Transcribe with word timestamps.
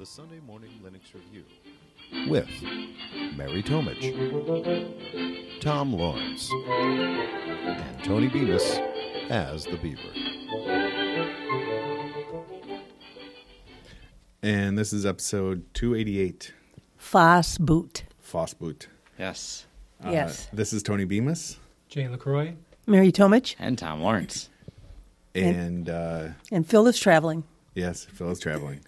the 0.00 0.06
Sunday 0.06 0.40
Morning 0.46 0.70
Linux 0.82 1.12
Review 1.14 1.44
with 2.30 2.48
Mary 3.36 3.62
Tomich, 3.62 4.00
Tom 5.60 5.92
Lawrence, 5.92 6.50
and 6.66 8.02
Tony 8.04 8.28
Bemis 8.28 8.78
as 9.28 9.66
the 9.66 9.76
Beaver. 9.76 10.00
And 14.42 14.78
this 14.78 14.94
is 14.94 15.04
episode 15.04 15.66
288, 15.74 16.54
Foss 16.96 17.58
boot. 17.58 18.04
Fossboot. 18.26 18.86
Yes. 19.18 19.66
Uh, 20.02 20.10
Yes. 20.12 20.48
This 20.50 20.72
is 20.72 20.82
Tony 20.82 21.04
Bemis, 21.04 21.58
Jay 21.90 22.08
LaCroix. 22.08 22.54
Mary 22.86 23.12
Tomich 23.12 23.54
And 23.58 23.76
Tom 23.76 24.00
Lawrence. 24.00 24.48
and 25.34 25.90
uh, 25.90 26.28
and 26.50 26.66
Phil 26.66 26.86
is 26.86 26.98
traveling. 26.98 27.44
yes, 27.74 28.06
Phil 28.06 28.30
is 28.30 28.40
traveling. 28.40 28.80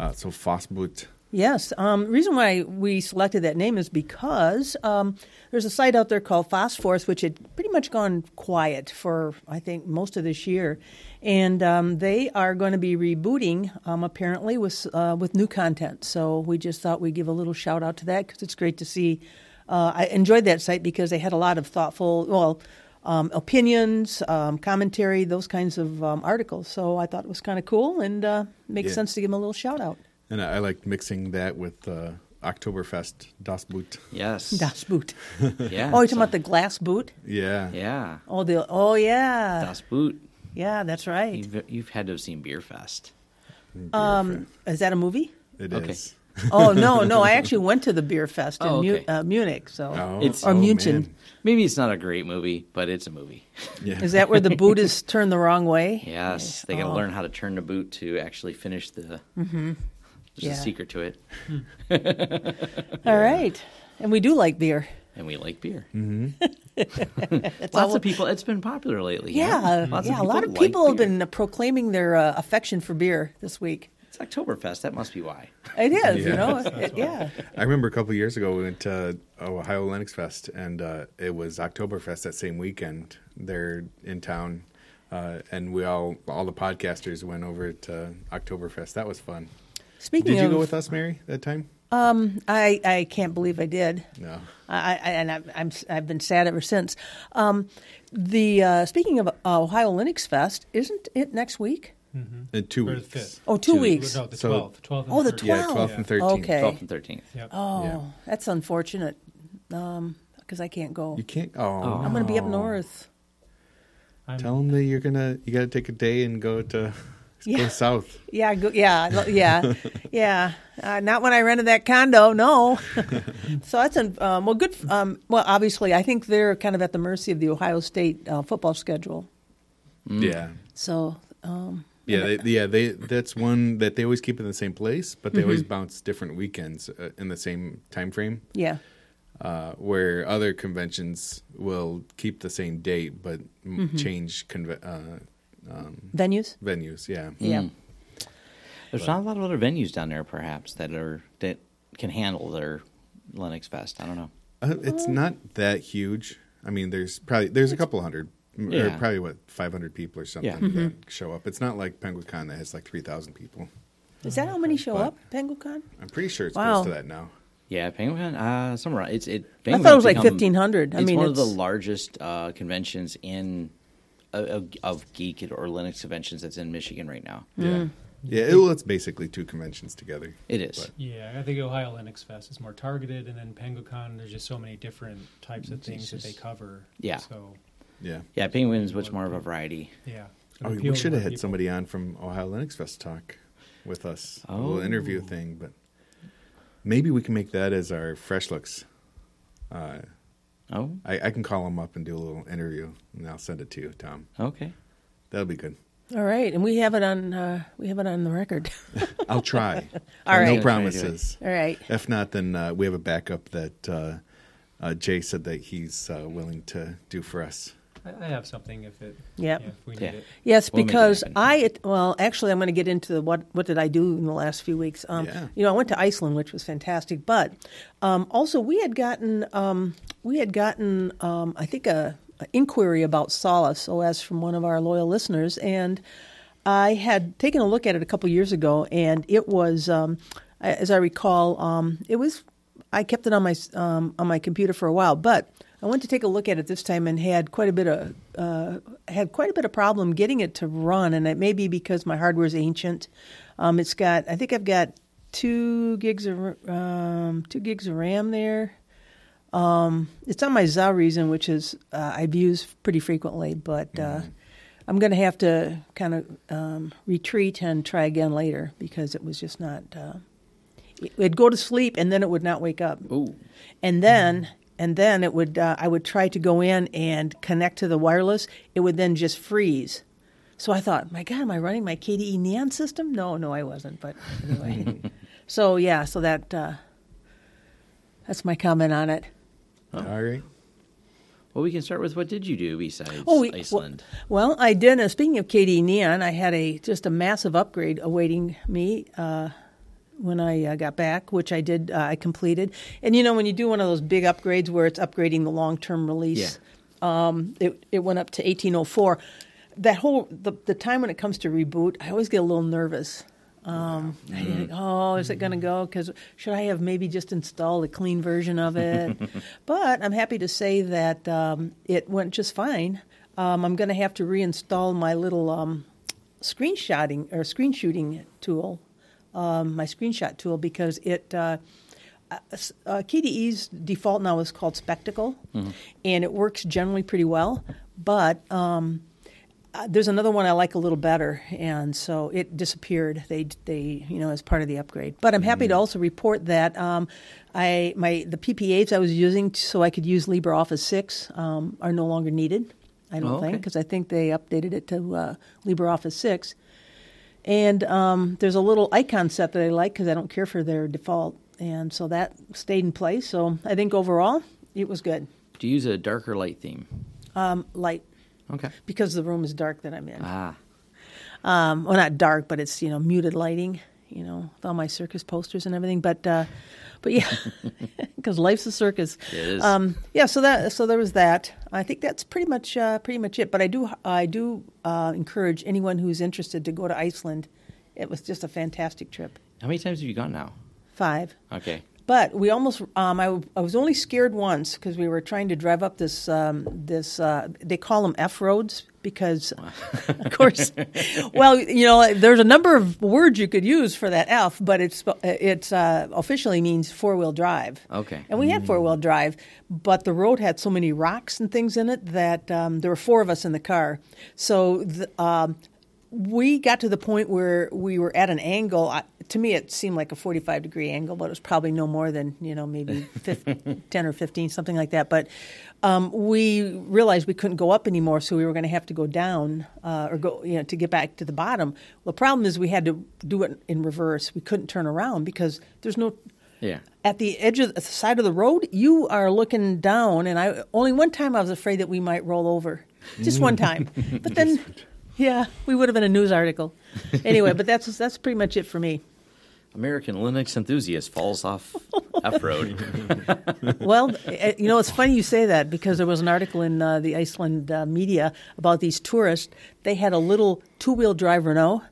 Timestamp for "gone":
7.90-8.24, 390.14-390.32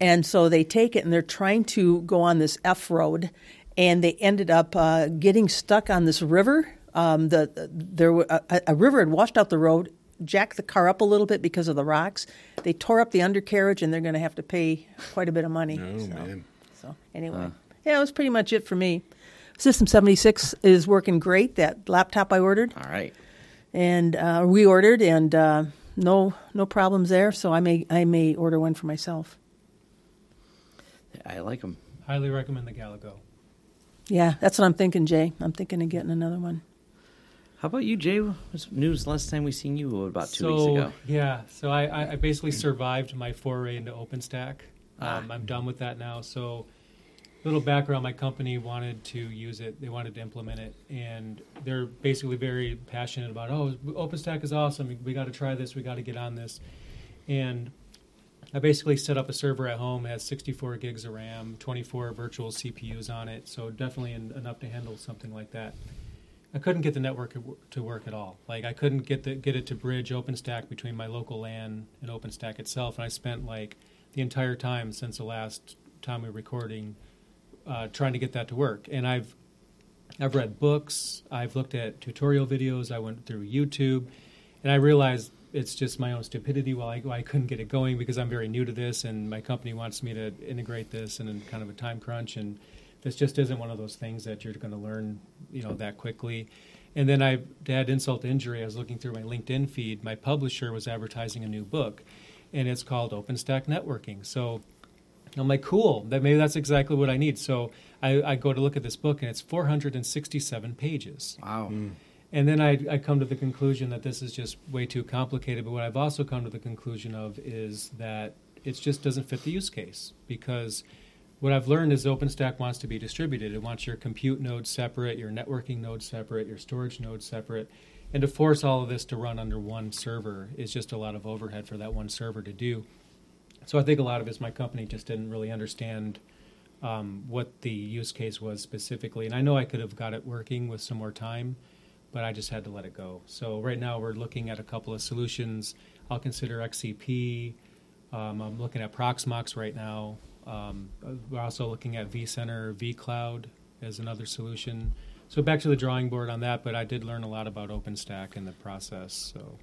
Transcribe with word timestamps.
and 0.00 0.24
so 0.24 0.48
they 0.48 0.64
take 0.64 0.94
it 0.96 1.04
and 1.04 1.12
they're 1.12 1.20
trying 1.20 1.64
to 1.64 2.02
go 2.02 2.20
on 2.22 2.38
this 2.38 2.58
F 2.64 2.90
road, 2.90 3.30
and 3.76 4.02
they 4.02 4.12
ended 4.14 4.50
up 4.50 4.74
uh, 4.76 5.08
getting 5.08 5.48
stuck 5.48 5.90
on 5.90 6.04
this 6.04 6.22
river. 6.22 6.72
Um, 6.94 7.28
the 7.28 7.68
there 7.70 8.12
were, 8.12 8.26
a, 8.30 8.62
a 8.68 8.74
river 8.74 9.00
had 9.00 9.08
washed 9.08 9.36
out 9.36 9.50
the 9.50 9.58
road, 9.58 9.92
jacked 10.24 10.56
the 10.56 10.62
car 10.62 10.88
up 10.88 11.00
a 11.00 11.04
little 11.04 11.26
bit 11.26 11.42
because 11.42 11.68
of 11.68 11.76
the 11.76 11.84
rocks. 11.84 12.26
They 12.62 12.72
tore 12.72 13.00
up 13.00 13.10
the 13.10 13.22
undercarriage, 13.22 13.82
and 13.82 13.92
they're 13.92 14.00
going 14.00 14.14
to 14.14 14.20
have 14.20 14.34
to 14.36 14.42
pay 14.42 14.86
quite 15.12 15.28
a 15.28 15.32
bit 15.32 15.44
of 15.44 15.50
money. 15.50 15.80
Oh 15.80 15.98
so. 15.98 16.06
man. 16.08 16.44
So 16.74 16.96
anyway, 17.14 17.50
yeah, 17.84 17.94
that 17.94 18.00
was 18.00 18.12
pretty 18.12 18.30
much 18.30 18.52
it 18.52 18.66
for 18.66 18.76
me. 18.76 19.02
System 19.58 19.86
76 19.86 20.54
is 20.62 20.86
working 20.86 21.18
great. 21.18 21.56
That 21.56 21.88
laptop 21.88 22.32
I 22.32 22.38
ordered 22.38 22.72
All 22.76 22.88
right. 22.88 23.12
and 23.72 24.14
uh, 24.14 24.44
we 24.46 24.64
ordered, 24.64 25.02
and 25.02 25.34
uh, 25.34 25.64
no 25.96 26.34
no 26.54 26.66
problems 26.66 27.08
there. 27.08 27.32
So 27.32 27.52
I 27.52 27.60
may 27.60 27.86
I 27.90 28.04
may 28.04 28.34
order 28.34 28.60
one 28.60 28.74
for 28.74 28.86
myself. 28.86 29.36
I 31.26 31.40
like 31.40 31.60
them. 31.60 31.76
Highly 32.06 32.30
recommend 32.30 32.66
the 32.66 32.72
Galago. 32.72 33.14
Yeah, 34.08 34.34
that's 34.40 34.58
what 34.58 34.64
I'm 34.64 34.74
thinking, 34.74 35.04
Jay. 35.04 35.32
I'm 35.40 35.52
thinking 35.52 35.82
of 35.82 35.88
getting 35.90 36.10
another 36.10 36.38
one. 36.38 36.62
How 37.58 37.66
about 37.66 37.84
you, 37.84 37.96
Jay? 37.96 38.20
Was 38.20 38.70
news 38.70 39.08
last 39.08 39.30
time 39.30 39.42
we 39.42 39.50
seen 39.50 39.76
you 39.76 40.04
about 40.04 40.28
two 40.28 40.44
so, 40.44 40.54
weeks 40.54 40.78
ago? 40.78 40.92
Yeah, 41.06 41.40
so 41.48 41.70
I, 41.70 42.12
I- 42.12 42.16
basically 42.16 42.52
survived 42.52 43.16
my 43.16 43.32
foray 43.32 43.76
into 43.76 43.90
OpenStack. 43.90 44.56
Ah. 45.00 45.18
Um, 45.18 45.30
I'm 45.32 45.44
done 45.44 45.66
with 45.66 45.78
that 45.78 45.98
now. 45.98 46.20
So, 46.20 46.66
little 47.42 47.60
background: 47.60 48.04
my 48.04 48.12
company 48.12 48.58
wanted 48.58 49.02
to 49.04 49.18
use 49.18 49.60
it. 49.60 49.80
They 49.80 49.88
wanted 49.88 50.14
to 50.14 50.20
implement 50.20 50.60
it, 50.60 50.74
and 50.88 51.42
they're 51.64 51.86
basically 51.86 52.36
very 52.36 52.76
passionate 52.76 53.30
about. 53.32 53.50
Oh, 53.50 53.74
OpenStack 53.86 54.44
is 54.44 54.52
awesome. 54.52 54.96
We 55.02 55.12
got 55.12 55.24
to 55.24 55.32
try 55.32 55.56
this. 55.56 55.74
We 55.74 55.82
got 55.82 55.96
to 55.96 56.02
get 56.02 56.16
on 56.16 56.36
this. 56.36 56.60
And 57.26 57.72
I 58.54 58.60
basically 58.60 58.96
set 58.96 59.18
up 59.18 59.28
a 59.28 59.32
server 59.32 59.66
at 59.66 59.78
home. 59.78 60.06
It 60.06 60.10
has 60.10 60.24
64 60.24 60.76
gigs 60.76 61.04
of 61.04 61.12
RAM, 61.12 61.56
24 61.58 62.12
virtual 62.12 62.50
CPUs 62.50 63.12
on 63.12 63.28
it. 63.28 63.48
So 63.48 63.68
definitely 63.70 64.14
en- 64.14 64.32
enough 64.36 64.60
to 64.60 64.68
handle 64.68 64.96
something 64.96 65.34
like 65.34 65.50
that. 65.50 65.74
I 66.54 66.58
couldn't 66.58 66.82
get 66.82 66.94
the 66.94 67.00
network 67.00 67.34
to 67.70 67.82
work 67.82 68.06
at 68.06 68.14
all. 68.14 68.38
Like 68.48 68.64
I 68.64 68.72
couldn't 68.72 69.00
get 69.00 69.22
the 69.24 69.34
get 69.34 69.54
it 69.54 69.66
to 69.66 69.74
bridge 69.74 70.10
OpenStack 70.10 70.68
between 70.68 70.96
my 70.96 71.06
local 71.06 71.40
LAN 71.40 71.86
and 72.00 72.10
OpenStack 72.10 72.58
itself. 72.58 72.96
And 72.96 73.04
I 73.04 73.08
spent 73.08 73.44
like 73.44 73.76
the 74.14 74.22
entire 74.22 74.56
time 74.56 74.92
since 74.92 75.18
the 75.18 75.24
last 75.24 75.76
time 76.00 76.22
we 76.22 76.28
were 76.28 76.34
recording 76.34 76.96
uh, 77.66 77.88
trying 77.88 78.14
to 78.14 78.18
get 78.18 78.32
that 78.32 78.48
to 78.48 78.54
work. 78.54 78.88
And 78.90 79.06
I've 79.06 79.34
I've 80.18 80.34
read 80.34 80.58
books. 80.58 81.22
I've 81.30 81.54
looked 81.54 81.74
at 81.74 82.00
tutorial 82.00 82.46
videos. 82.46 82.90
I 82.90 82.98
went 82.98 83.26
through 83.26 83.46
YouTube, 83.46 84.06
and 84.62 84.72
I 84.72 84.76
realized 84.76 85.32
it's 85.52 85.74
just 85.74 86.00
my 86.00 86.12
own 86.12 86.24
stupidity 86.24 86.74
why 86.74 87.02
I, 87.06 87.10
I 87.10 87.22
couldn't 87.22 87.46
get 87.46 87.60
it 87.60 87.68
going 87.68 87.98
because 87.98 88.18
I'm 88.18 88.28
very 88.28 88.48
new 88.48 88.64
to 88.64 88.72
this, 88.72 89.04
and 89.04 89.28
my 89.28 89.42
company 89.42 89.74
wants 89.74 90.02
me 90.02 90.14
to 90.14 90.32
integrate 90.46 90.90
this 90.90 91.20
and 91.20 91.28
in 91.28 91.40
kind 91.42 91.62
of 91.62 91.68
a 91.68 91.74
time 91.74 92.00
crunch, 92.00 92.36
and 92.36 92.58
this 93.02 93.16
just 93.16 93.38
isn't 93.38 93.58
one 93.58 93.70
of 93.70 93.78
those 93.78 93.96
things 93.96 94.24
that 94.24 94.44
you're 94.44 94.54
going 94.54 94.72
to 94.72 94.78
learn, 94.78 95.20
you 95.50 95.62
know, 95.62 95.74
that 95.74 95.96
quickly. 95.96 96.48
And 96.96 97.08
then 97.08 97.22
I, 97.22 97.38
to 97.64 97.72
add 97.72 97.90
insult 97.90 98.22
to 98.22 98.28
injury, 98.28 98.62
I 98.62 98.64
was 98.64 98.76
looking 98.76 98.98
through 98.98 99.12
my 99.12 99.22
LinkedIn 99.22 99.70
feed. 99.70 100.02
My 100.02 100.14
publisher 100.14 100.72
was 100.72 100.88
advertising 100.88 101.44
a 101.44 101.48
new 101.48 101.64
book, 101.64 102.02
and 102.52 102.66
it's 102.66 102.82
called 102.82 103.12
OpenStack 103.12 103.66
Networking. 103.66 104.26
So 104.26 104.62
I'm 105.36 105.48
like, 105.48 105.62
cool. 105.62 106.04
That 106.08 106.22
maybe 106.22 106.38
that's 106.38 106.56
exactly 106.56 106.96
what 106.96 107.10
I 107.10 107.16
need. 107.16 107.38
So 107.38 107.70
I, 108.02 108.22
I 108.22 108.34
go 108.36 108.52
to 108.52 108.60
look 108.60 108.76
at 108.76 108.82
this 108.82 108.96
book, 108.96 109.22
and 109.22 109.30
it's 109.30 109.40
467 109.40 110.74
pages. 110.74 111.38
Wow. 111.42 111.66
Hmm. 111.66 111.88
And 112.30 112.46
then 112.46 112.60
I, 112.60 112.78
I 112.90 112.98
come 112.98 113.20
to 113.20 113.24
the 113.24 113.36
conclusion 113.36 113.88
that 113.90 114.02
this 114.02 114.20
is 114.20 114.32
just 114.32 114.58
way 114.70 114.84
too 114.84 115.02
complicated. 115.02 115.64
But 115.64 115.70
what 115.70 115.82
I've 115.82 115.96
also 115.96 116.24
come 116.24 116.44
to 116.44 116.50
the 116.50 116.58
conclusion 116.58 117.14
of 117.14 117.38
is 117.38 117.90
that 117.98 118.34
it 118.64 118.72
just 118.72 119.02
doesn't 119.02 119.28
fit 119.28 119.44
the 119.44 119.50
use 119.50 119.70
case 119.70 120.12
because 120.26 120.84
what 121.40 121.52
I've 121.52 121.68
learned 121.68 121.92
is 121.92 122.04
OpenStack 122.04 122.58
wants 122.58 122.78
to 122.80 122.86
be 122.86 122.98
distributed. 122.98 123.52
It 123.52 123.62
wants 123.62 123.86
your 123.86 123.96
compute 123.96 124.40
nodes 124.40 124.70
separate, 124.70 125.18
your 125.18 125.30
networking 125.30 125.78
nodes 125.78 126.06
separate, 126.06 126.46
your 126.46 126.58
storage 126.58 126.98
nodes 126.98 127.24
separate. 127.24 127.70
And 128.12 128.22
to 128.22 128.28
force 128.28 128.64
all 128.64 128.82
of 128.82 128.88
this 128.88 129.04
to 129.06 129.16
run 129.16 129.38
under 129.38 129.58
one 129.58 129.92
server 129.92 130.48
is 130.56 130.72
just 130.72 130.92
a 130.92 130.96
lot 130.96 131.14
of 131.14 131.26
overhead 131.26 131.68
for 131.68 131.76
that 131.76 131.94
one 131.94 132.08
server 132.08 132.42
to 132.42 132.52
do. 132.52 132.84
So 133.66 133.78
I 133.78 133.82
think 133.82 134.00
a 134.00 134.02
lot 134.02 134.20
of 134.20 134.26
it 134.26 134.30
is 134.30 134.40
my 134.40 134.50
company 134.50 134.86
just 134.86 135.06
didn't 135.06 135.30
really 135.30 135.50
understand 135.50 136.18
um, 136.82 137.24
what 137.28 137.60
the 137.60 137.70
use 137.70 138.12
case 138.12 138.40
was 138.40 138.62
specifically. 138.62 139.26
And 139.26 139.34
I 139.34 139.42
know 139.42 139.56
I 139.56 139.64
could 139.64 139.80
have 139.80 139.94
got 139.94 140.14
it 140.14 140.26
working 140.26 140.68
with 140.68 140.80
some 140.80 140.96
more 140.96 141.12
time, 141.12 141.56
but 142.12 142.24
I 142.24 142.32
just 142.32 142.50
had 142.50 142.64
to 142.64 142.70
let 142.70 142.84
it 142.84 142.94
go. 142.94 143.20
So 143.26 143.60
right 143.60 143.78
now 143.78 143.98
we're 143.98 144.12
looking 144.12 144.48
at 144.48 144.58
a 144.58 144.62
couple 144.62 144.94
of 144.94 145.02
solutions. 145.02 145.74
I'll 146.10 146.18
consider 146.18 146.58
XCP. 146.58 147.54
Um, 148.12 148.40
I'm 148.40 148.58
looking 148.58 148.80
at 148.80 148.92
Proxmox 148.92 149.54
right 149.54 149.74
now. 149.74 150.16
Um, 150.48 150.88
we're 151.30 151.40
also 151.40 151.68
looking 151.68 151.96
at 151.96 152.10
vCenter, 152.10 152.74
vCloud 152.74 153.44
as 153.82 153.98
another 153.98 154.26
solution. 154.26 154.92
So 155.28 155.42
back 155.42 155.60
to 155.60 155.68
the 155.68 155.76
drawing 155.76 156.08
board 156.08 156.30
on 156.30 156.40
that, 156.40 156.64
but 156.64 156.74
I 156.74 156.84
did 156.84 157.04
learn 157.04 157.22
a 157.22 157.28
lot 157.28 157.46
about 157.46 157.68
OpenStack 157.68 158.34
in 158.36 158.44
the 158.46 158.52
process. 158.52 159.12
So 159.14 159.58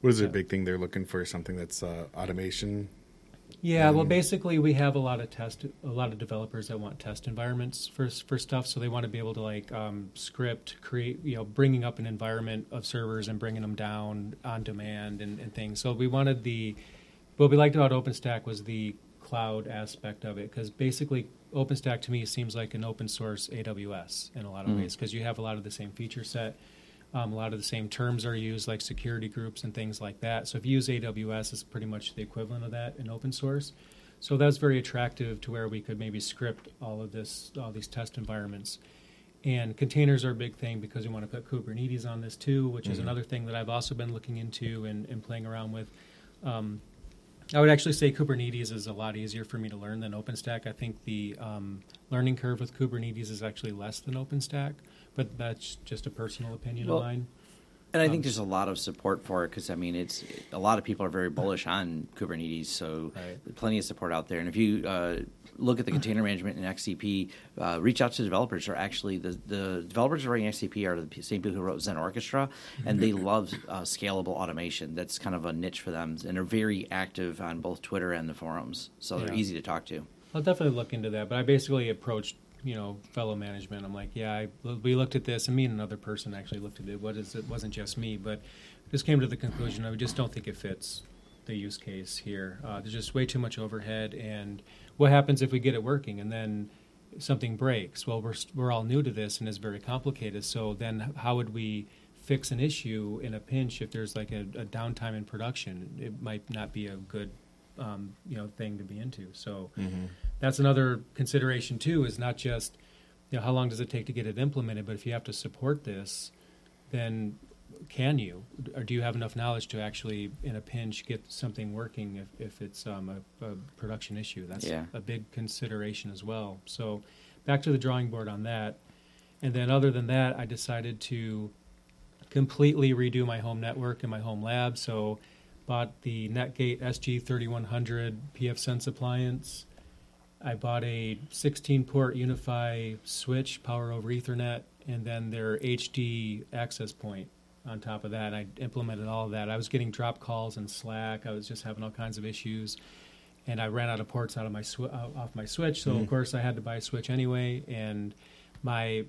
What 0.00 0.10
is 0.10 0.20
Yeah. 0.20 0.28
big 0.28 0.48
thing 0.48 0.64
they're 0.64 0.78
looking 0.78 1.04
for? 1.06 1.24
Something 1.24 1.56
that's 1.56 1.82
uh, 1.82 2.04
automation. 2.14 2.88
Yeah, 3.62 3.90
well, 3.90 4.02
Um, 4.02 4.08
basically, 4.08 4.58
we 4.60 4.74
have 4.74 4.94
a 4.94 4.98
lot 5.00 5.20
of 5.20 5.30
test, 5.30 5.64
a 5.82 5.88
lot 5.88 6.12
of 6.12 6.18
developers 6.18 6.68
that 6.68 6.78
want 6.78 6.98
test 7.00 7.26
environments 7.26 7.88
for 7.88 8.08
for 8.10 8.38
stuff. 8.38 8.66
So 8.66 8.78
they 8.78 8.86
want 8.88 9.04
to 9.04 9.08
be 9.08 9.18
able 9.18 9.34
to 9.34 9.40
like 9.40 9.72
um, 9.72 10.10
script, 10.14 10.76
create, 10.82 11.18
you 11.24 11.34
know, 11.34 11.44
bringing 11.44 11.82
up 11.82 11.98
an 11.98 12.06
environment 12.06 12.66
of 12.70 12.84
servers 12.86 13.26
and 13.26 13.38
bringing 13.40 13.62
them 13.62 13.74
down 13.74 14.36
on 14.44 14.62
demand 14.62 15.20
and, 15.22 15.40
and 15.40 15.52
things. 15.52 15.80
So 15.80 15.92
we 15.92 16.06
wanted 16.06 16.44
the, 16.44 16.76
what 17.38 17.50
we 17.50 17.56
liked 17.56 17.74
about 17.74 17.90
OpenStack 17.90 18.44
was 18.44 18.62
the 18.64 18.94
cloud 19.28 19.66
aspect 19.68 20.24
of 20.24 20.38
it 20.38 20.50
because 20.50 20.70
basically 20.70 21.26
OpenStack 21.54 22.00
to 22.02 22.10
me 22.10 22.24
seems 22.24 22.56
like 22.56 22.74
an 22.74 22.84
open 22.84 23.08
source 23.08 23.48
AWS 23.52 24.30
in 24.34 24.44
a 24.46 24.50
lot 24.50 24.64
of 24.64 24.70
Mm. 24.72 24.76
ways 24.78 24.96
because 24.96 25.12
you 25.12 25.22
have 25.22 25.38
a 25.38 25.42
lot 25.42 25.56
of 25.58 25.64
the 25.64 25.70
same 25.70 25.90
feature 25.92 26.24
set. 26.24 26.58
Um, 27.14 27.32
a 27.32 27.36
lot 27.36 27.52
of 27.52 27.58
the 27.58 27.64
same 27.64 27.88
terms 27.88 28.24
are 28.26 28.34
used, 28.36 28.68
like 28.68 28.80
security 28.82 29.28
groups 29.28 29.64
and 29.64 29.72
things 29.74 30.00
like 30.00 30.20
that. 30.20 30.46
So 30.48 30.58
if 30.58 30.66
you 30.66 30.72
use 30.72 30.88
AWS, 30.88 31.52
it's 31.52 31.62
pretty 31.62 31.86
much 31.86 32.14
the 32.14 32.22
equivalent 32.22 32.64
of 32.64 32.70
that 32.72 32.96
in 32.98 33.08
open 33.08 33.32
source. 33.32 33.72
So 34.20 34.36
that's 34.36 34.56
very 34.58 34.78
attractive 34.78 35.40
to 35.42 35.50
where 35.50 35.68
we 35.68 35.80
could 35.80 35.98
maybe 35.98 36.20
script 36.20 36.68
all 36.82 37.00
of 37.02 37.12
this, 37.12 37.50
all 37.60 37.70
these 37.70 37.86
test 37.86 38.18
environments. 38.18 38.78
And 39.44 39.76
containers 39.76 40.24
are 40.24 40.30
a 40.32 40.34
big 40.34 40.56
thing 40.56 40.80
because 40.80 41.06
we 41.06 41.12
want 41.12 41.30
to 41.30 41.34
put 41.40 41.48
Kubernetes 41.50 42.04
on 42.06 42.20
this 42.20 42.36
too, 42.36 42.68
which 42.68 42.88
is 42.88 42.98
Mhm. 42.98 43.02
another 43.02 43.22
thing 43.22 43.46
that 43.46 43.54
I've 43.54 43.68
also 43.70 43.94
been 43.94 44.12
looking 44.12 44.36
into 44.38 44.84
and, 44.84 45.06
and 45.06 45.22
playing 45.22 45.46
around 45.46 45.72
with. 45.72 45.88
Um, 46.42 46.80
I 47.54 47.60
would 47.60 47.70
actually 47.70 47.94
say 47.94 48.12
Kubernetes 48.12 48.72
is 48.72 48.86
a 48.86 48.92
lot 48.92 49.16
easier 49.16 49.44
for 49.44 49.56
me 49.58 49.68
to 49.70 49.76
learn 49.76 50.00
than 50.00 50.12
OpenStack. 50.12 50.66
I 50.66 50.72
think 50.72 51.02
the 51.04 51.34
um, 51.40 51.80
learning 52.10 52.36
curve 52.36 52.60
with 52.60 52.78
Kubernetes 52.78 53.30
is 53.30 53.42
actually 53.42 53.72
less 53.72 54.00
than 54.00 54.14
OpenStack, 54.14 54.74
but 55.16 55.38
that's 55.38 55.76
just 55.84 56.06
a 56.06 56.10
personal 56.10 56.52
opinion 56.54 56.88
Well, 56.88 56.98
of 56.98 57.04
mine. 57.04 57.26
And 57.94 58.02
I 58.02 58.04
Um, 58.04 58.10
think 58.10 58.24
there's 58.24 58.36
a 58.36 58.42
lot 58.42 58.68
of 58.68 58.78
support 58.78 59.24
for 59.24 59.44
it 59.44 59.48
because 59.48 59.70
I 59.70 59.74
mean, 59.74 59.94
it's 59.94 60.22
a 60.52 60.58
lot 60.58 60.76
of 60.78 60.84
people 60.84 61.06
are 61.06 61.10
very 61.10 61.30
bullish 61.30 61.66
on 61.66 62.06
Kubernetes, 62.16 62.66
so 62.66 63.12
Right. 63.16 63.54
plenty 63.56 63.78
of 63.78 63.84
support 63.86 64.12
out 64.12 64.28
there. 64.28 64.40
And 64.40 64.48
if 64.48 64.56
you 64.56 64.86
uh, 64.86 65.20
look 65.58 65.80
at 65.80 65.86
the 65.86 65.92
container 65.92 66.22
management 66.22 66.56
in 66.56 66.64
XCP, 66.64 67.30
uh, 67.60 67.78
reach 67.80 68.00
out 68.00 68.12
to 68.12 68.22
developers. 68.22 68.68
Are 68.68 68.76
actually 68.76 69.18
the 69.18 69.38
the 69.46 69.84
developers 69.86 70.26
writing 70.26 70.46
XCP 70.46 70.86
are 70.86 71.00
the 71.00 71.22
same 71.22 71.42
people 71.42 71.56
who 71.56 71.62
wrote 71.62 71.80
Xen 71.80 72.00
Orchestra, 72.00 72.48
and 72.86 72.98
they 72.98 73.12
love 73.12 73.52
uh, 73.68 73.82
scalable 73.82 74.28
automation. 74.28 74.94
That's 74.94 75.18
kind 75.18 75.34
of 75.34 75.44
a 75.44 75.52
niche 75.52 75.80
for 75.80 75.90
them, 75.90 76.16
and 76.26 76.36
they're 76.36 76.44
very 76.44 76.86
active 76.90 77.40
on 77.40 77.60
both 77.60 77.82
Twitter 77.82 78.12
and 78.12 78.28
the 78.28 78.34
forums, 78.34 78.90
so 78.98 79.18
they're 79.18 79.34
easy 79.34 79.54
to 79.54 79.62
talk 79.62 79.84
to. 79.86 80.06
I'll 80.34 80.42
definitely 80.42 80.76
look 80.76 80.92
into 80.92 81.10
that. 81.10 81.28
But 81.28 81.38
I 81.38 81.42
basically 81.42 81.88
approached, 81.88 82.36
you 82.62 82.74
know, 82.74 82.98
fellow 83.12 83.34
management. 83.34 83.84
I'm 83.84 83.94
like, 83.94 84.10
yeah, 84.14 84.32
I, 84.32 84.48
we 84.82 84.94
looked 84.94 85.16
at 85.16 85.24
this, 85.24 85.48
and 85.48 85.56
me 85.56 85.64
and 85.64 85.74
another 85.74 85.96
person 85.96 86.34
actually 86.34 86.60
looked 86.60 86.80
at 86.80 86.88
it. 86.88 87.00
What 87.00 87.16
is 87.16 87.34
it? 87.34 87.48
Wasn't 87.48 87.72
just 87.72 87.96
me, 87.98 88.16
but 88.16 88.42
just 88.90 89.06
came 89.06 89.20
to 89.20 89.26
the 89.26 89.36
conclusion 89.36 89.84
I 89.84 89.94
just 89.94 90.16
don't 90.16 90.32
think 90.32 90.46
it 90.46 90.56
fits 90.56 91.02
the 91.46 91.54
use 91.54 91.78
case 91.78 92.18
here. 92.18 92.58
Uh, 92.64 92.80
there's 92.80 92.92
just 92.92 93.14
way 93.14 93.26
too 93.26 93.38
much 93.38 93.58
overhead, 93.58 94.14
and 94.14 94.62
what 94.98 95.10
happens 95.10 95.40
if 95.40 95.50
we 95.50 95.58
get 95.58 95.74
it 95.74 95.82
working 95.82 96.20
and 96.20 96.30
then 96.30 96.68
something 97.18 97.56
breaks? 97.56 98.06
Well, 98.06 98.20
we're 98.20 98.34
we're 98.54 98.70
all 98.70 98.84
new 98.84 99.02
to 99.02 99.10
this, 99.10 99.40
and 99.40 99.48
it's 99.48 99.58
very 99.58 99.80
complicated. 99.80 100.44
So 100.44 100.74
then, 100.74 101.14
how 101.16 101.36
would 101.36 101.54
we 101.54 101.86
fix 102.20 102.50
an 102.50 102.60
issue 102.60 103.20
in 103.22 103.32
a 103.32 103.40
pinch 103.40 103.80
if 103.80 103.90
there's 103.90 104.14
like 104.14 104.30
a, 104.32 104.40
a 104.40 104.66
downtime 104.66 105.16
in 105.16 105.24
production? 105.24 105.96
It 105.98 106.20
might 106.20 106.50
not 106.50 106.72
be 106.72 106.88
a 106.88 106.96
good, 106.96 107.30
um, 107.78 108.14
you 108.28 108.36
know, 108.36 108.48
thing 108.58 108.76
to 108.78 108.84
be 108.84 108.98
into. 108.98 109.28
So 109.32 109.70
that's 110.40 110.58
another 110.58 111.02
consideration 111.14 111.78
too 111.78 112.04
is 112.04 112.18
not 112.18 112.36
just 112.36 112.76
you 113.30 113.38
know 113.38 113.44
how 113.44 113.52
long 113.52 113.68
does 113.68 113.80
it 113.80 113.90
take 113.90 114.06
to 114.06 114.12
get 114.12 114.26
it 114.26 114.38
implemented 114.38 114.86
but 114.86 114.94
if 114.94 115.04
you 115.04 115.12
have 115.12 115.24
to 115.24 115.32
support 115.32 115.84
this 115.84 116.32
then 116.90 117.38
can 117.88 118.18
you 118.18 118.44
or 118.74 118.82
do 118.84 118.94
you 118.94 119.02
have 119.02 119.14
enough 119.14 119.36
knowledge 119.36 119.68
to 119.68 119.80
actually 119.80 120.30
in 120.42 120.56
a 120.56 120.60
pinch 120.60 121.06
get 121.06 121.22
something 121.30 121.72
working 121.72 122.16
if, 122.16 122.28
if 122.40 122.62
it's 122.62 122.86
um, 122.86 123.22
a, 123.40 123.44
a 123.46 123.54
production 123.76 124.16
issue? 124.16 124.46
That's 124.46 124.64
Yeah. 124.64 124.84
a 124.92 125.00
big 125.00 125.30
consideration 125.32 126.10
as 126.10 126.22
well. 126.24 126.60
So 126.66 127.02
back 127.46 127.62
to 127.62 127.72
the 127.72 127.78
drawing 127.78 128.08
board 128.08 128.28
on 128.28 128.42
that. 128.44 128.78
And 129.42 129.54
then 129.54 129.70
other 129.70 129.90
than 129.90 130.06
that 130.08 130.38
i 130.38 130.44
decided 130.44 131.00
to 131.02 131.50
completely 132.30 132.92
redo 132.92 133.24
my 133.24 133.38
home 133.38 133.60
network 133.60 134.02
and 134.02 134.10
my 134.10 134.20
home 134.20 134.42
lab. 134.42 134.76
So 134.76 135.18
bought 135.66 136.00
the 136.02 136.28
netgate 136.30 136.80
sg3100 136.80 138.16
pfSense 138.38 138.86
appliance. 138.86 139.66
I 140.40 140.54
bought 140.54 140.84
a 140.84 141.18
16 141.30 141.84
port 141.84 142.16
UniFi 142.16 142.98
switch, 143.04 143.62
power 143.62 143.90
over 143.92 144.08
Ethernet, 144.08 144.62
and 144.86 145.04
then 145.04 145.30
their 145.30 145.58
HD 145.58 146.44
access 146.52 146.92
point 146.92 147.28
on 147.66 147.80
top 147.80 148.04
of 148.04 148.10
that. 148.12 148.34
I 148.34 148.46
implemented 148.58 149.06
all 149.06 149.26
of 149.26 149.30
that. 149.32 149.50
I 149.50 149.56
was 149.56 149.68
getting 149.68 149.90
drop 149.90 150.20
calls 150.20 150.56
in 150.56 150.68
Slack. 150.68 151.26
I 151.26 151.30
was 151.32 151.46
just 151.48 151.62
having 151.64 151.82
all 151.84 151.90
kinds 151.90 152.18
of 152.18 152.24
issues, 152.24 152.76
and 153.46 153.60
I 153.60 153.68
ran 153.68 153.88
out 153.88 154.00
of 154.00 154.08
ports 154.08 154.36
out 154.36 154.46
of 154.46 154.52
my 154.52 154.62
sw- 154.62 154.80
off 154.80 155.34
my 155.34 155.44
switch. 155.44 155.82
So 155.82 155.96
of 155.96 156.06
course 156.08 156.34
I 156.34 156.40
had 156.40 156.56
to 156.56 156.62
buy 156.62 156.76
a 156.76 156.80
switch 156.80 157.10
anyway. 157.10 157.62
And 157.68 158.14
my 158.62 159.04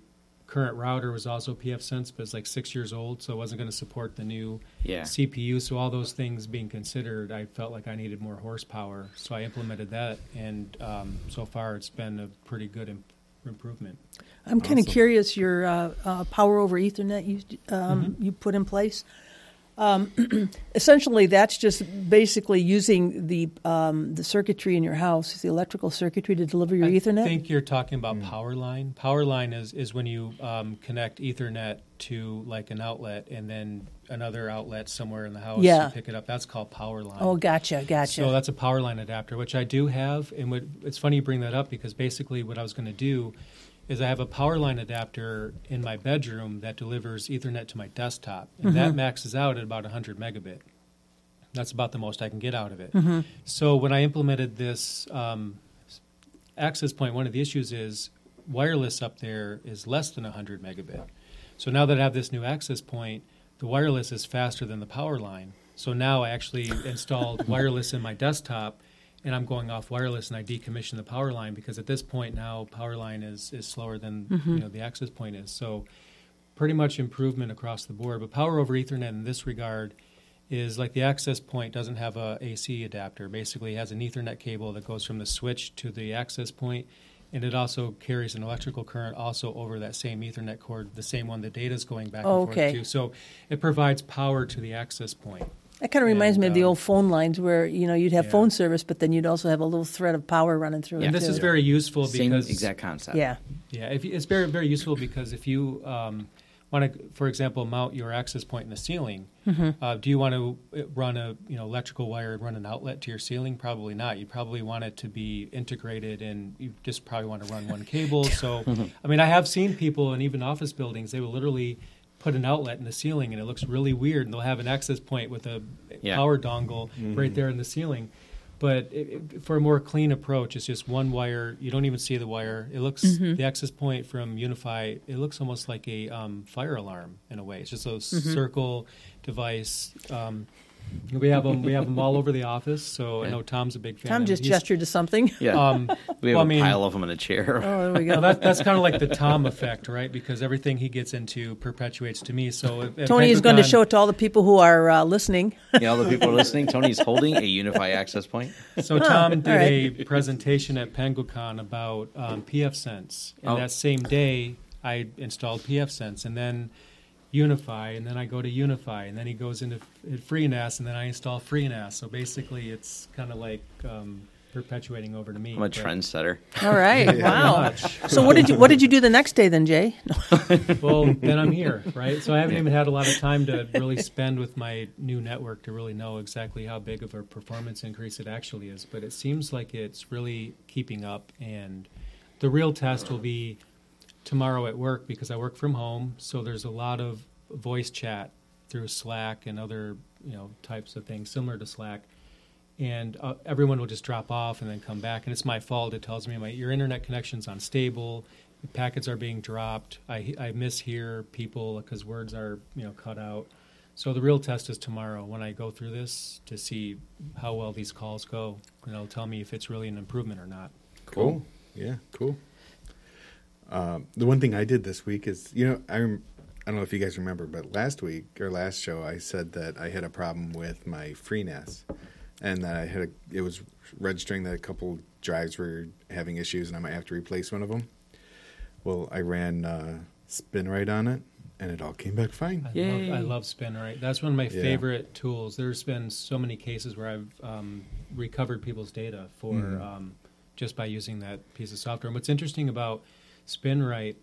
current 0.47 0.75
router 0.77 1.11
was 1.11 1.27
also 1.27 1.53
pfSense, 1.53 2.11
but 2.15 2.23
it's 2.23 2.33
like 2.33 2.47
six 2.47 2.73
years 2.73 2.91
old, 2.91 3.21
so 3.21 3.33
it 3.33 3.35
wasn't 3.35 3.59
going 3.59 3.69
to 3.69 3.75
support 3.75 4.15
the 4.15 4.23
new 4.23 4.59
Yeah. 4.83 5.03
CPU. 5.03 5.61
So 5.61 5.77
all 5.77 5.91
those 5.91 6.11
things 6.11 6.47
being 6.47 6.69
considered, 6.69 7.31
I 7.31 7.45
felt 7.45 7.71
like 7.71 7.87
I 7.87 7.93
needed 7.95 8.19
more 8.19 8.35
horsepower. 8.35 9.09
So 9.15 9.35
I 9.35 9.43
implemented 9.43 9.91
that, 9.91 10.17
and 10.35 10.75
um, 10.81 11.19
so 11.27 11.45
far 11.45 11.75
it's 11.75 11.89
been 11.89 12.19
a 12.19 12.27
pretty 12.45 12.67
good 12.67 12.89
imp- 12.89 13.13
improvement. 13.45 13.97
I'm 14.45 14.59
kind 14.61 14.79
of 14.79 14.83
Awesome. 14.85 14.93
curious 14.93 15.37
your 15.37 15.65
uh, 15.65 15.93
uh, 16.05 16.23
power 16.25 16.57
over 16.57 16.77
Ethernet 16.79 17.25
you 17.27 17.57
um, 17.75 18.05
Mm-hmm. 18.15 18.23
you 18.23 18.31
put 18.31 18.55
in 18.55 18.65
place. 18.65 19.03
Um, 19.79 20.11
essentially, 20.75 21.25
that's 21.25 21.57
just 21.57 21.81
basically 22.09 22.59
using 22.59 23.27
the 23.27 23.49
um, 23.63 24.13
the 24.13 24.25
circuitry 24.25 24.75
in 24.75 24.83
your 24.83 24.93
house, 24.93 25.41
the 25.41 25.47
electrical 25.47 25.89
circuitry 25.89 26.35
to 26.35 26.45
deliver 26.45 26.75
your 26.75 26.87
I 26.87 26.91
Ethernet. 26.91 27.21
I 27.21 27.23
think 27.23 27.49
you're 27.49 27.61
talking 27.61 27.97
about 27.97 28.21
power 28.21 28.55
line. 28.55 28.91
Power 28.91 29.23
line 29.23 29.53
is, 29.53 29.71
is 29.71 29.93
when 29.93 30.05
you 30.05 30.33
um, 30.41 30.75
connect 30.81 31.19
Ethernet 31.19 31.79
to 31.99 32.43
like 32.45 32.71
an 32.71 32.81
outlet 32.81 33.29
and 33.31 33.49
then 33.49 33.87
another 34.09 34.49
outlet 34.49 34.89
somewhere 34.89 35.25
in 35.25 35.33
the 35.33 35.39
house 35.39 35.63
Yeah. 35.63 35.85
to 35.85 35.91
pick 35.91 36.09
it 36.09 36.15
up. 36.15 36.25
That's 36.25 36.45
called 36.45 36.71
power 36.71 37.01
line. 37.01 37.19
oh, 37.21 37.37
gotcha, 37.37 37.83
gotcha. 37.87 38.11
So 38.11 38.31
that's 38.31 38.47
a 38.49 38.53
power 38.53 38.81
line 38.81 38.99
adapter, 38.99 39.37
which 39.37 39.55
I 39.55 39.63
do 39.63 39.87
have. 39.87 40.33
And 40.35 40.51
what, 40.51 40.63
it's 40.81 40.97
funny 40.97 41.17
you 41.17 41.21
bring 41.21 41.39
that 41.41 41.53
up 41.53 41.69
because 41.69 41.93
basically 41.93 42.43
what 42.43 42.57
I 42.57 42.63
was 42.63 42.73
going 42.73 42.87
to 42.87 42.91
do 42.91 43.33
is 43.89 43.99
I 43.99 44.07
have 44.07 44.19
a 44.19 44.25
power 44.25 44.57
line 44.57 44.79
adapter 44.79 45.53
in 45.67 45.81
my 45.81 45.97
bedroom 45.97 46.61
that 46.61 46.77
delivers 46.77 47.27
Ethernet 47.27 47.67
to 47.69 47.77
my 47.77 47.87
desktop, 47.87 48.47
and 48.61 48.75
that 48.75 48.95
maxes 48.95 49.35
out 49.35 49.57
at 49.57 49.63
about 49.63 49.83
100 49.83 50.17
megabit. 50.17 50.59
That's 51.53 51.71
about 51.71 51.91
the 51.91 51.97
most 51.97 52.21
I 52.21 52.29
can 52.29 52.37
get 52.37 52.53
out 52.53 52.71
of 52.71 52.79
it. 52.79 52.91
So 53.45 53.75
when 53.75 53.91
I 53.91 54.03
implemented 54.03 54.55
this 54.55 55.07
um, 55.09 55.57
access 56.55 56.93
point, 56.93 57.15
one 57.15 57.25
of 57.25 57.33
the 57.33 57.41
issues 57.41 57.73
is 57.73 58.11
wireless 58.47 59.01
up 59.01 59.19
there 59.19 59.59
is 59.65 59.87
less 59.87 60.11
than 60.11 60.23
100 60.23 60.61
megabit. 60.61 61.07
So 61.57 61.71
now 61.71 61.87
that 61.87 61.99
I 61.99 62.03
have 62.03 62.13
this 62.13 62.31
new 62.31 62.43
access 62.43 62.81
point, 62.81 63.23
the 63.57 63.65
wireless 63.65 64.11
is 64.11 64.23
faster 64.23 64.65
than 64.65 64.79
the 64.79 64.85
power 64.85 65.19
line. 65.19 65.53
So 65.75 65.93
now 65.93 66.23
I 66.23 66.29
actually 66.29 66.69
installed 66.85 67.47
wireless 67.49 67.93
in 67.93 68.01
my 68.01 68.13
desktop, 68.13 68.81
and 69.23 69.35
I'm 69.35 69.45
going 69.45 69.69
off 69.69 69.89
wireless, 69.91 70.29
and 70.29 70.37
I 70.37 70.43
decommission 70.43 70.95
the 70.95 71.03
power 71.03 71.31
line 71.31 71.53
because 71.53 71.77
at 71.77 71.85
this 71.85 72.01
point 72.01 72.35
now 72.35 72.67
power 72.71 72.95
line 72.95 73.23
is 73.23 73.51
is 73.53 73.67
slower 73.67 73.97
than 73.97 74.25
mm-hmm. 74.25 74.53
you 74.55 74.59
know 74.59 74.69
the 74.69 74.81
access 74.81 75.09
point 75.09 75.35
is. 75.35 75.51
So 75.51 75.85
pretty 76.55 76.73
much 76.73 76.99
improvement 76.99 77.51
across 77.51 77.85
the 77.85 77.93
board. 77.93 78.19
But 78.19 78.31
power 78.31 78.59
over 78.59 78.73
Ethernet 78.73 79.09
in 79.09 79.23
this 79.23 79.47
regard 79.47 79.93
is 80.49 80.77
like 80.77 80.93
the 80.93 81.03
access 81.03 81.39
point 81.39 81.73
doesn't 81.73 81.95
have 81.95 82.17
a 82.17 82.37
AC 82.41 82.83
adapter. 82.83 83.29
Basically, 83.29 83.75
it 83.75 83.77
has 83.77 83.91
an 83.91 83.99
Ethernet 83.99 84.39
cable 84.39 84.73
that 84.73 84.85
goes 84.85 85.05
from 85.05 85.19
the 85.19 85.25
switch 85.25 85.75
to 85.75 85.89
the 85.91 86.13
access 86.13 86.51
point, 86.51 86.87
and 87.31 87.43
it 87.43 87.53
also 87.53 87.91
carries 87.99 88.35
an 88.35 88.43
electrical 88.43 88.83
current 88.83 89.15
also 89.15 89.53
over 89.53 89.79
that 89.79 89.95
same 89.95 90.21
Ethernet 90.21 90.59
cord, 90.59 90.95
the 90.95 91.03
same 91.03 91.27
one 91.27 91.41
the 91.41 91.49
data 91.49 91.73
is 91.73 91.85
going 91.85 92.09
back 92.09 92.25
and 92.25 92.33
Oh, 92.33 92.45
forth 92.45 92.55
to. 92.73 92.83
So 92.83 93.11
it 93.49 93.61
provides 93.61 94.01
power 94.01 94.45
to 94.45 94.59
the 94.59 94.73
access 94.73 95.13
point. 95.13 95.49
That 95.79 95.91
kind 95.91 96.03
of 96.03 96.07
reminds 96.07 96.35
And, 96.35 96.41
me 96.41 96.47
of 96.47 96.53
the 96.53 96.63
old 96.63 96.77
phone 96.79 97.09
lines 97.09 97.39
where 97.39 97.65
you 97.65 97.87
know 97.87 97.93
you'd 97.93 98.11
have 98.13 98.25
Yeah. 98.25 98.31
phone 98.31 98.49
service, 98.51 98.83
but 98.83 98.99
then 98.99 99.13
you'd 99.13 99.25
also 99.25 99.49
have 99.49 99.59
a 99.61 99.65
little 99.65 99.85
thread 99.85 100.13
of 100.15 100.27
power 100.27 100.57
running 100.57 100.81
through 100.81 100.99
it. 100.99 101.05
And 101.05 101.15
it. 101.15 101.19
this 101.19 101.27
too. 101.27 101.33
is 101.33 101.39
very 101.39 101.61
useful 101.61 102.05
Same 102.05 102.31
because 102.31 102.49
exact 102.49 102.79
concept. 102.79 103.17
yeah. 103.17 103.37
Yeah, 103.71 103.87
if 103.87 104.03
you, 104.03 104.13
it's 104.13 104.25
very 104.25 104.47
very 104.47 104.67
useful 104.67 104.95
because 104.95 105.31
if 105.33 105.47
you 105.47 105.81
um, 105.85 106.27
want 106.71 106.91
to, 106.93 106.99
for 107.13 107.27
example, 107.27 107.65
mount 107.65 107.95
your 107.95 108.11
access 108.11 108.43
point 108.43 108.63
in 108.65 108.69
the 108.69 108.77
ceiling, 108.77 109.27
Mm-hmm. 109.47 109.83
uh, 109.83 109.95
do 109.95 110.11
you 110.11 110.19
want 110.19 110.35
to 110.35 110.59
run 110.93 111.17
a 111.17 111.35
you 111.47 111.55
know 111.55 111.63
electrical 111.65 112.07
wire 112.07 112.33
and 112.33 112.41
run 112.43 112.55
an 112.55 112.65
outlet 112.67 113.01
to 113.01 113.09
your 113.09 113.17
ceiling? 113.17 113.55
Probably 113.55 113.95
not. 113.95 114.19
You 114.19 114.27
probably 114.27 114.61
want 114.61 114.83
it 114.83 114.97
to 114.97 115.07
be 115.07 115.49
integrated, 115.51 116.21
and 116.21 116.53
you 116.59 116.73
just 116.83 117.03
probably 117.05 117.27
want 117.29 117.43
to 117.47 117.51
run 117.53 117.67
one 117.67 117.83
cable. 117.85 118.23
So, 118.39 118.63
I 119.03 119.07
mean, 119.07 119.19
I 119.19 119.25
have 119.25 119.47
seen 119.47 119.75
people 119.75 120.13
in 120.13 120.21
even 120.21 120.43
office 120.43 120.71
buildings 120.73 121.11
they 121.11 121.19
will 121.21 121.31
literally 121.31 121.79
put 122.19 122.35
an 122.35 122.45
outlet 122.45 122.77
in 122.77 122.83
the 122.85 122.91
ceiling, 122.91 123.33
and 123.33 123.41
it 123.41 123.45
looks 123.45 123.63
really 123.63 123.93
weird. 123.93 124.27
And 124.27 124.33
they'll 124.33 124.41
have 124.41 124.59
an 124.59 124.67
access 124.67 124.99
point 124.99 125.29
with 125.31 125.45
a 125.47 125.61
Yeah. 126.01 126.15
power 126.15 126.37
dongle 126.37 126.89
right 127.17 127.33
there 127.33 127.49
in 127.49 127.57
the 127.57 127.63
ceiling. 127.63 128.09
But 128.59 128.89
it, 128.91 129.21
it- 129.33 129.45
for 129.45 129.55
a 129.55 129.61
more 129.61 129.79
clean 129.79 130.11
approach, 130.11 130.57
it's 130.57 130.65
just 130.65 130.85
one 130.89 131.11
wire. 131.11 131.55
You 131.61 131.71
don't 131.71 131.85
even 131.85 131.97
see 131.97 132.17
the 132.17 132.27
wire. 132.27 132.67
It 132.73 132.81
looks 132.81 133.05
Mm-hmm. 133.05 133.35
the 133.35 133.43
access 133.45 133.71
point 133.71 134.05
from 134.05 134.35
UniFi. 134.35 134.99
It 135.07 135.17
looks 135.17 135.39
almost 135.39 135.69
like 135.69 135.87
a 135.87 136.09
um, 136.09 136.43
fire 136.43 136.75
alarm 136.75 137.19
in 137.29 137.39
a 137.39 137.43
way. 137.43 137.61
It's 137.61 137.69
just 137.69 137.85
a 137.85 137.89
Mm-hmm. 137.91 138.33
circle 138.33 138.85
device. 139.23 139.93
Um, 140.09 140.45
we 141.13 141.29
have 141.29 141.43
them. 141.43 141.63
We 141.63 141.73
have 141.73 141.85
them 141.85 141.97
all 141.99 142.17
over 142.17 142.31
the 142.31 142.43
office. 142.43 142.83
So 142.83 143.23
I 143.23 143.29
know 143.29 143.41
Tom's 143.41 143.75
a 143.75 143.79
big 143.79 143.99
fan. 143.99 144.11
Tom 144.11 144.25
just 144.25 144.43
gestured 144.43 144.79
to 144.81 144.85
something. 144.85 145.31
Yeah. 145.39 145.69
Um, 145.69 145.87
we 146.21 146.31
have 146.31 146.35
well, 146.35 146.39
I 146.39 146.41
a 146.41 146.45
mean- 146.45 146.63
pile 146.63 146.83
of 146.83 146.93
them 146.93 147.03
in 147.03 147.09
a 147.09 147.15
chair. 147.15 147.57
Oh, 147.63 147.93
there 147.93 148.01
we 148.01 148.07
well, 148.07 148.15
go. 148.17 148.21
that, 148.21 148.41
that's 148.41 148.61
kind 148.61 148.75
of 148.77 148.83
like 148.83 148.99
the 148.99 149.07
Tom 149.07 149.45
effect, 149.45 149.87
right? 149.87 150.11
Because 150.11 150.41
everything 150.41 150.77
he 150.77 150.89
gets 150.89 151.13
into 151.13 151.55
perpetuates 151.55 152.21
to 152.23 152.33
me. 152.33 152.51
So 152.51 152.81
at- 152.81 152.99
at 152.99 153.07
Tony 153.07 153.29
is 153.29 153.41
going 153.41 153.55
to 153.55 153.63
show 153.63 153.81
it 153.81 153.89
to 153.91 153.97
all 153.97 154.07
the 154.07 154.13
people 154.13 154.43
who 154.43 154.57
are 154.57 154.89
uh, 154.89 155.03
listening. 155.03 155.55
Yeah, 155.79 155.89
all 155.89 155.97
the 155.97 156.09
people 156.09 156.29
are 156.29 156.33
listening. 156.33 156.67
Tony's 156.67 156.99
holding 156.99 157.35
a 157.37 157.41
UniFi 157.41 157.93
access 157.95 158.27
point. 158.27 158.51
So 158.81 158.99
Tom 158.99 159.31
did 159.41 159.47
all 159.47 159.55
right. 159.57 159.99
a 159.99 160.03
presentation 160.03 160.77
at 160.77 160.93
Penguicon 160.93 161.59
about 161.59 162.09
um, 162.15 162.41
pfSense, 162.43 163.33
and 163.41 163.51
Oh. 163.51 163.55
that 163.57 163.71
same 163.71 163.99
day 163.99 164.55
I 164.83 165.07
installed 165.17 165.61
pfSense, 165.61 166.25
and 166.25 166.35
then 166.37 166.69
UniFi, 167.33 167.97
and 167.97 168.05
then 168.05 168.17
I 168.17 168.25
go 168.25 168.41
to 168.41 168.49
UniFi, 168.51 169.09
and 169.09 169.17
then 169.17 169.27
he 169.27 169.33
goes 169.33 169.61
into 169.61 169.75
F- 169.77 170.19
FreeNAS, 170.27 170.79
and 170.79 170.87
then 170.87 170.95
I 170.95 171.05
install 171.05 171.39
FreeNAS. 171.39 171.93
So 171.93 172.07
basically, 172.07 172.71
it's 172.71 173.07
kind 173.15 173.31
of 173.31 173.37
like 173.37 173.61
um, 173.87 174.21
perpetuating 174.51 175.15
over 175.15 175.31
to 175.31 175.37
me. 175.37 175.51
I'm 175.51 175.57
a 175.57 175.61
but- 175.61 175.71
trendsetter. 175.73 176.37
All 176.63 176.73
right. 176.73 177.17
Wow. 177.21 177.73
So 178.07 178.23
what 178.23 178.35
did 178.35 178.49
you 178.49 178.55
what 178.55 178.69
did 178.69 178.81
you 178.81 178.87
do 178.87 178.99
the 178.99 179.09
next 179.09 179.33
day 179.33 179.47
then, 179.47 179.65
Jay? 179.65 179.95
Well, 180.81 181.13
then 181.13 181.37
I'm 181.37 181.51
here, 181.51 181.83
right? 181.93 182.21
So 182.23 182.33
I 182.33 182.39
haven't 182.39 182.57
even 182.57 182.71
had 182.73 182.87
a 182.87 182.91
lot 182.91 183.07
of 183.07 183.15
time 183.19 183.45
to 183.47 183.67
really 183.75 183.97
spend 183.97 184.39
with 184.39 184.57
my 184.57 184.87
new 184.97 185.21
network 185.21 185.61
to 185.63 185.71
really 185.71 185.93
know 185.93 186.17
exactly 186.17 186.65
how 186.65 186.79
big 186.79 187.03
of 187.03 187.13
a 187.13 187.21
performance 187.21 187.83
increase 187.83 188.19
it 188.19 188.27
actually 188.27 188.69
is. 188.69 188.85
But 188.85 189.03
it 189.03 189.13
seems 189.13 189.53
like 189.53 189.75
it's 189.75 190.11
really 190.11 190.55
keeping 190.67 191.05
up, 191.05 191.31
and 191.39 191.87
the 192.39 192.49
real 192.49 192.73
test 192.73 193.11
will 193.11 193.17
be 193.19 193.59
tomorrow 194.29 194.67
at 194.67 194.77
work 194.77 195.07
because 195.07 195.31
I 195.31 195.37
work 195.37 195.57
from 195.57 195.73
home. 195.73 196.13
So 196.19 196.43
there's 196.43 196.63
a 196.63 196.69
lot 196.69 197.01
of 197.01 197.19
voice 197.49 197.89
chat 197.89 198.29
through 198.69 198.87
Slack 198.87 199.47
and 199.47 199.59
other 199.59 199.97
you 200.23 200.33
know 200.33 200.51
types 200.61 200.95
of 200.95 201.05
things 201.05 201.31
similar 201.31 201.57
to 201.57 201.65
Slack. 201.65 202.03
And 202.77 203.17
uh, 203.19 203.33
everyone 203.43 203.79
will 203.79 203.87
just 203.87 204.03
drop 204.03 204.31
off 204.31 204.61
and 204.61 204.69
then 204.69 204.81
come 204.81 204.99
back, 204.99 205.25
and 205.25 205.33
it's 205.33 205.45
my 205.45 205.59
fault. 205.59 205.95
It 205.95 206.03
tells 206.03 206.27
me 206.27 206.37
my 206.37 206.49
your 206.49 206.71
internet 206.71 207.01
connection's 207.01 207.47
unstable, 207.47 208.23
packets 208.73 209.07
are 209.07 209.17
being 209.17 209.41
dropped. 209.41 209.97
I 210.07 210.35
I 210.39 210.51
mishear 210.51 211.25
people 211.31 211.81
because 211.81 212.05
words 212.05 212.35
are 212.35 212.59
you 212.75 212.83
know 212.83 212.91
cut 212.91 213.17
out. 213.17 213.47
So 213.95 214.13
the 214.13 214.21
real 214.21 214.39
test 214.39 214.69
is 214.69 214.77
tomorrow 214.77 215.25
when 215.25 215.41
I 215.41 215.53
go 215.53 215.71
through 215.71 215.89
this 215.89 216.39
to 216.45 216.55
see 216.55 216.97
how 217.41 217.55
well 217.55 217.71
these 217.71 217.91
calls 217.91 218.25
go, 218.25 218.59
and 218.85 218.93
it'll 218.93 219.07
tell 219.07 219.25
me 219.25 219.41
if 219.41 219.53
it's 219.55 219.71
really 219.71 219.87
an 219.87 219.97
improvement 219.97 220.39
or 220.39 220.45
not. 220.45 220.69
Cool. 221.07 221.43
Yeah, 221.73 221.95
cool. 222.11 222.37
Um, 223.69 224.07
the 224.17 224.25
one 224.25 224.39
thing 224.39 224.53
I 224.55 224.63
did 224.63 224.83
this 224.83 225.05
week 225.05 225.27
is, 225.27 225.51
you 225.53 225.67
know, 225.67 225.81
I 225.89 225.99
rem- 225.99 226.23
I 226.65 226.71
don't 226.71 226.75
know 226.77 226.83
if 226.83 226.93
you 226.93 226.99
guys 226.99 227.17
remember, 227.17 227.45
but 227.47 227.71
last 227.73 228.01
week 228.01 228.25
or 228.39 228.51
last 228.51 228.79
show, 228.81 229.01
I 229.03 229.17
said 229.17 229.53
that 229.53 229.77
I 229.79 229.89
had 229.89 230.03
a 230.03 230.09
problem 230.09 230.53
with 230.53 230.85
my 230.85 231.09
FreeNAS, 231.09 231.83
and 232.41 232.63
that 232.63 232.75
I 232.77 232.85
had 232.85 233.01
a, 233.03 233.07
it 233.35 233.41
was 233.41 233.61
registering 233.99 234.43
that 234.43 234.53
a 234.53 234.57
couple 234.59 234.99
drives 235.21 235.57
were 235.57 235.87
having 236.11 236.37
issues, 236.37 236.67
and 236.67 236.77
I 236.77 236.79
might 236.79 236.93
have 236.93 237.05
to 237.05 237.15
replace 237.15 237.51
one 237.51 237.63
of 237.63 237.69
them. 237.69 237.87
Well, 238.83 239.07
I 239.11 239.21
ran 239.21 239.65
uh, 239.65 239.99
SpinRite 240.27 240.89
on 240.89 241.07
it, 241.07 241.21
and 241.59 241.71
it 241.71 241.81
all 241.81 241.93
came 241.93 242.15
back 242.15 242.31
fine. 242.31 242.67
I 242.69 242.77
Yay. 242.77 243.09
love, 243.09 243.17
I 243.17 243.21
love 243.21 243.43
SpinRite. 243.43 243.99
That's 243.99 244.21
one 244.21 244.31
of 244.33 244.37
my 244.37 244.43
Yeah. 244.43 244.61
favorite 244.61 245.13
tools. 245.15 245.55
There's 245.57 245.81
been 245.83 246.09
so 246.09 246.37
many 246.37 246.55
cases 246.55 246.95
where 246.95 247.07
I've 247.07 247.31
um, 247.43 247.83
recovered 248.15 248.61
people's 248.61 248.91
data 248.91 249.25
for 249.37 249.53
Mhm. 249.53 249.81
um, 249.81 250.15
just 250.55 250.75
by 250.75 250.85
using 250.85 251.19
that 251.19 251.51
piece 251.55 251.71
of 251.71 251.79
software. 251.79 252.09
And 252.09 252.15
what's 252.15 252.29
interesting 252.29 252.69
about 252.69 253.01
SpinRite 253.49 254.15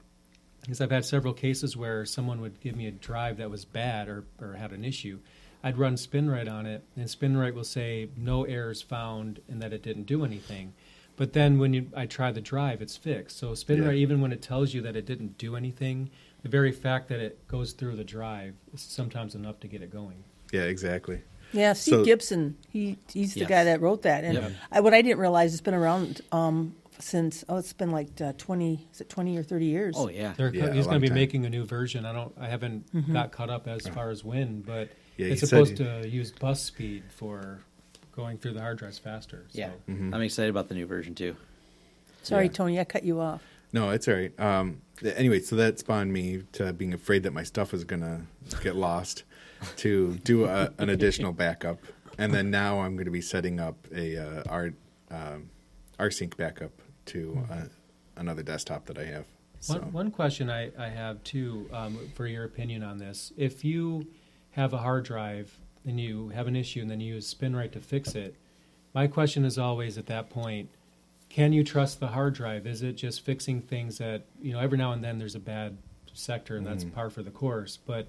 because 0.62 0.80
I've 0.80 0.90
had 0.90 1.04
several 1.04 1.32
cases 1.34 1.76
where 1.76 2.04
someone 2.04 2.40
would 2.40 2.60
give 2.60 2.74
me 2.76 2.86
a 2.86 2.90
drive 2.90 3.36
that 3.36 3.50
was 3.50 3.64
bad 3.64 4.08
or, 4.08 4.24
or 4.40 4.54
had 4.54 4.72
an 4.72 4.84
issue. 4.84 5.18
I'd 5.62 5.78
run 5.78 5.94
SpinRite 5.94 6.50
on 6.50 6.66
it, 6.66 6.82
and 6.96 7.06
SpinRite 7.06 7.54
will 7.54 7.64
say 7.64 8.08
no 8.16 8.44
errors 8.44 8.82
found 8.82 9.40
and 9.48 9.60
that 9.62 9.72
it 9.72 9.82
didn't 9.82 10.04
do 10.04 10.24
anything. 10.24 10.72
But 11.16 11.32
then 11.32 11.58
when 11.58 11.72
you, 11.72 11.90
I 11.96 12.06
try 12.06 12.30
the 12.30 12.40
drive, 12.40 12.82
it's 12.82 12.96
fixed. 12.96 13.38
So 13.38 13.52
SpinRite, 13.52 13.84
Yeah. 13.86 13.92
even 13.92 14.20
when 14.20 14.32
it 14.32 14.42
tells 14.42 14.74
you 14.74 14.82
that 14.82 14.96
it 14.96 15.06
didn't 15.06 15.38
do 15.38 15.56
anything, 15.56 16.10
the 16.42 16.48
very 16.48 16.72
fact 16.72 17.08
that 17.08 17.20
it 17.20 17.46
goes 17.48 17.72
through 17.72 17.96
the 17.96 18.04
drive 18.04 18.54
is 18.74 18.80
sometimes 18.82 19.34
enough 19.34 19.58
to 19.60 19.68
get 19.68 19.82
it 19.82 19.90
going. 19.90 20.24
Yeah, 20.52 20.62
exactly. 20.62 21.22
Yeah, 21.52 21.72
Steve 21.74 21.94
So- 21.94 22.04
Gibson. 22.04 22.56
He 22.70 22.98
he's 23.12 23.34
the 23.34 23.40
Yes. 23.40 23.48
guy 23.48 23.64
that 23.64 23.80
wrote 23.80 24.02
that. 24.02 24.24
And 24.24 24.34
Yep. 24.34 24.52
I, 24.72 24.80
what 24.80 24.94
I 24.94 25.00
didn't 25.02 25.18
realize 25.20 25.52
it's 25.52 25.62
been 25.62 25.74
around 25.74 26.20
um, 26.32 26.74
since 26.98 27.44
oh, 27.48 27.56
it's 27.56 27.72
been 27.72 27.90
like 27.90 28.08
uh, 28.20 28.32
twenty. 28.38 28.86
Is 28.92 29.00
it 29.00 29.08
twenty 29.08 29.36
or 29.36 29.42
thirty 29.42 29.66
years? 29.66 29.94
Oh 29.98 30.08
yeah. 30.08 30.32
They're, 30.36 30.54
Yeah, 30.54 30.72
he's 30.72 30.84
going 30.84 30.86
long 30.86 30.94
to 30.94 31.00
be 31.00 31.08
time. 31.08 31.14
making 31.14 31.44
a 31.46 31.50
new 31.50 31.64
version. 31.64 32.04
I 32.06 32.12
don't. 32.12 32.32
I 32.38 32.48
haven't 32.48 33.12
got 33.12 33.32
caught 33.32 33.50
up 33.50 33.66
as 33.68 33.86
far 33.88 34.10
as 34.10 34.24
when, 34.24 34.62
but 34.62 34.90
Yeah, 35.16 35.26
it's 35.26 35.40
he 35.40 35.46
said 35.46 35.48
supposed 35.48 35.78
he- 35.78 35.84
to 35.84 36.08
use 36.08 36.32
bus 36.32 36.62
speed 36.62 37.04
for 37.10 37.60
going 38.14 38.38
through 38.38 38.52
the 38.54 38.60
hard 38.60 38.78
drives 38.78 38.98
faster. 38.98 39.44
So. 39.50 39.58
Yeah. 39.58 39.70
Mhm. 39.88 40.14
I'm 40.14 40.22
excited 40.22 40.50
about 40.50 40.68
the 40.68 40.74
new 40.74 40.86
version 40.86 41.14
too. 41.14 41.36
Sorry, 42.22 42.46
Yeah. 42.46 42.52
Tony, 42.52 42.80
I 42.80 42.84
cut 42.84 43.04
you 43.04 43.20
off. 43.20 43.42
No, 43.72 43.90
it's 43.90 44.08
all 44.08 44.14
right. 44.14 44.40
Um, 44.40 44.80
th- 45.00 45.14
anyway, 45.16 45.40
so 45.40 45.54
that 45.56 45.78
spawned 45.78 46.12
me 46.12 46.44
to 46.52 46.72
being 46.72 46.94
afraid 46.94 47.24
that 47.24 47.32
my 47.32 47.42
stuff 47.42 47.72
was 47.72 47.84
gonna 47.84 48.26
get 48.62 48.74
lost, 48.74 49.24
to 49.76 50.14
do 50.24 50.44
a, 50.46 50.70
an 50.78 50.88
additional 50.88 51.32
backup, 51.44 51.78
and 52.16 52.32
then 52.32 52.50
now 52.50 52.80
I'm 52.80 52.94
going 52.94 53.04
to 53.06 53.10
be 53.10 53.20
setting 53.20 53.58
up 53.60 53.76
a 53.94 54.16
uh, 54.16 54.42
R 54.48 54.72
um, 55.10 55.50
RSync 55.98 56.36
backup 56.36 56.70
to 57.06 57.46
uh, 57.50 57.64
another 58.16 58.42
desktop 58.42 58.84
that 58.86 58.98
I 58.98 59.04
have. 59.04 59.24
So 59.60 59.74
One, 59.78 59.92
one 59.92 60.10
question 60.10 60.50
I, 60.50 60.70
I 60.78 60.88
have 60.88 61.22
too, 61.24 61.68
um, 61.72 61.98
for 62.14 62.26
your 62.26 62.44
opinion 62.44 62.82
on 62.82 62.98
this: 62.98 63.32
If 63.36 63.64
you 63.64 64.06
have 64.50 64.72
a 64.72 64.78
hard 64.78 65.04
drive 65.04 65.58
and 65.86 65.98
you 66.00 66.28
have 66.30 66.46
an 66.46 66.56
issue, 66.56 66.80
and 66.82 66.90
then 66.90 67.00
you 67.00 67.14
use 67.14 67.32
SpinRite 67.32 67.72
to 67.72 67.80
fix 67.80 68.14
it, 68.14 68.34
my 68.94 69.06
question 69.06 69.44
is 69.44 69.58
always 69.58 69.96
at 69.98 70.06
that 70.06 70.28
point: 70.30 70.68
Can 71.28 71.52
you 71.52 71.64
trust 71.64 72.00
the 72.00 72.08
hard 72.08 72.34
drive? 72.34 72.66
Is 72.66 72.82
it 72.82 72.92
just 72.94 73.22
fixing 73.22 73.62
things 73.62 73.98
that 73.98 74.26
you 74.42 74.52
know? 74.52 74.60
Every 74.60 74.78
now 74.78 74.92
and 74.92 75.02
then 75.02 75.18
there's 75.18 75.34
a 75.34 75.40
bad 75.40 75.78
sector, 76.12 76.56
and 76.56 76.66
that's 76.66 76.84
Mhm. 76.84 76.92
par 76.94 77.10
for 77.10 77.22
the 77.22 77.30
course. 77.30 77.78
But 77.84 78.08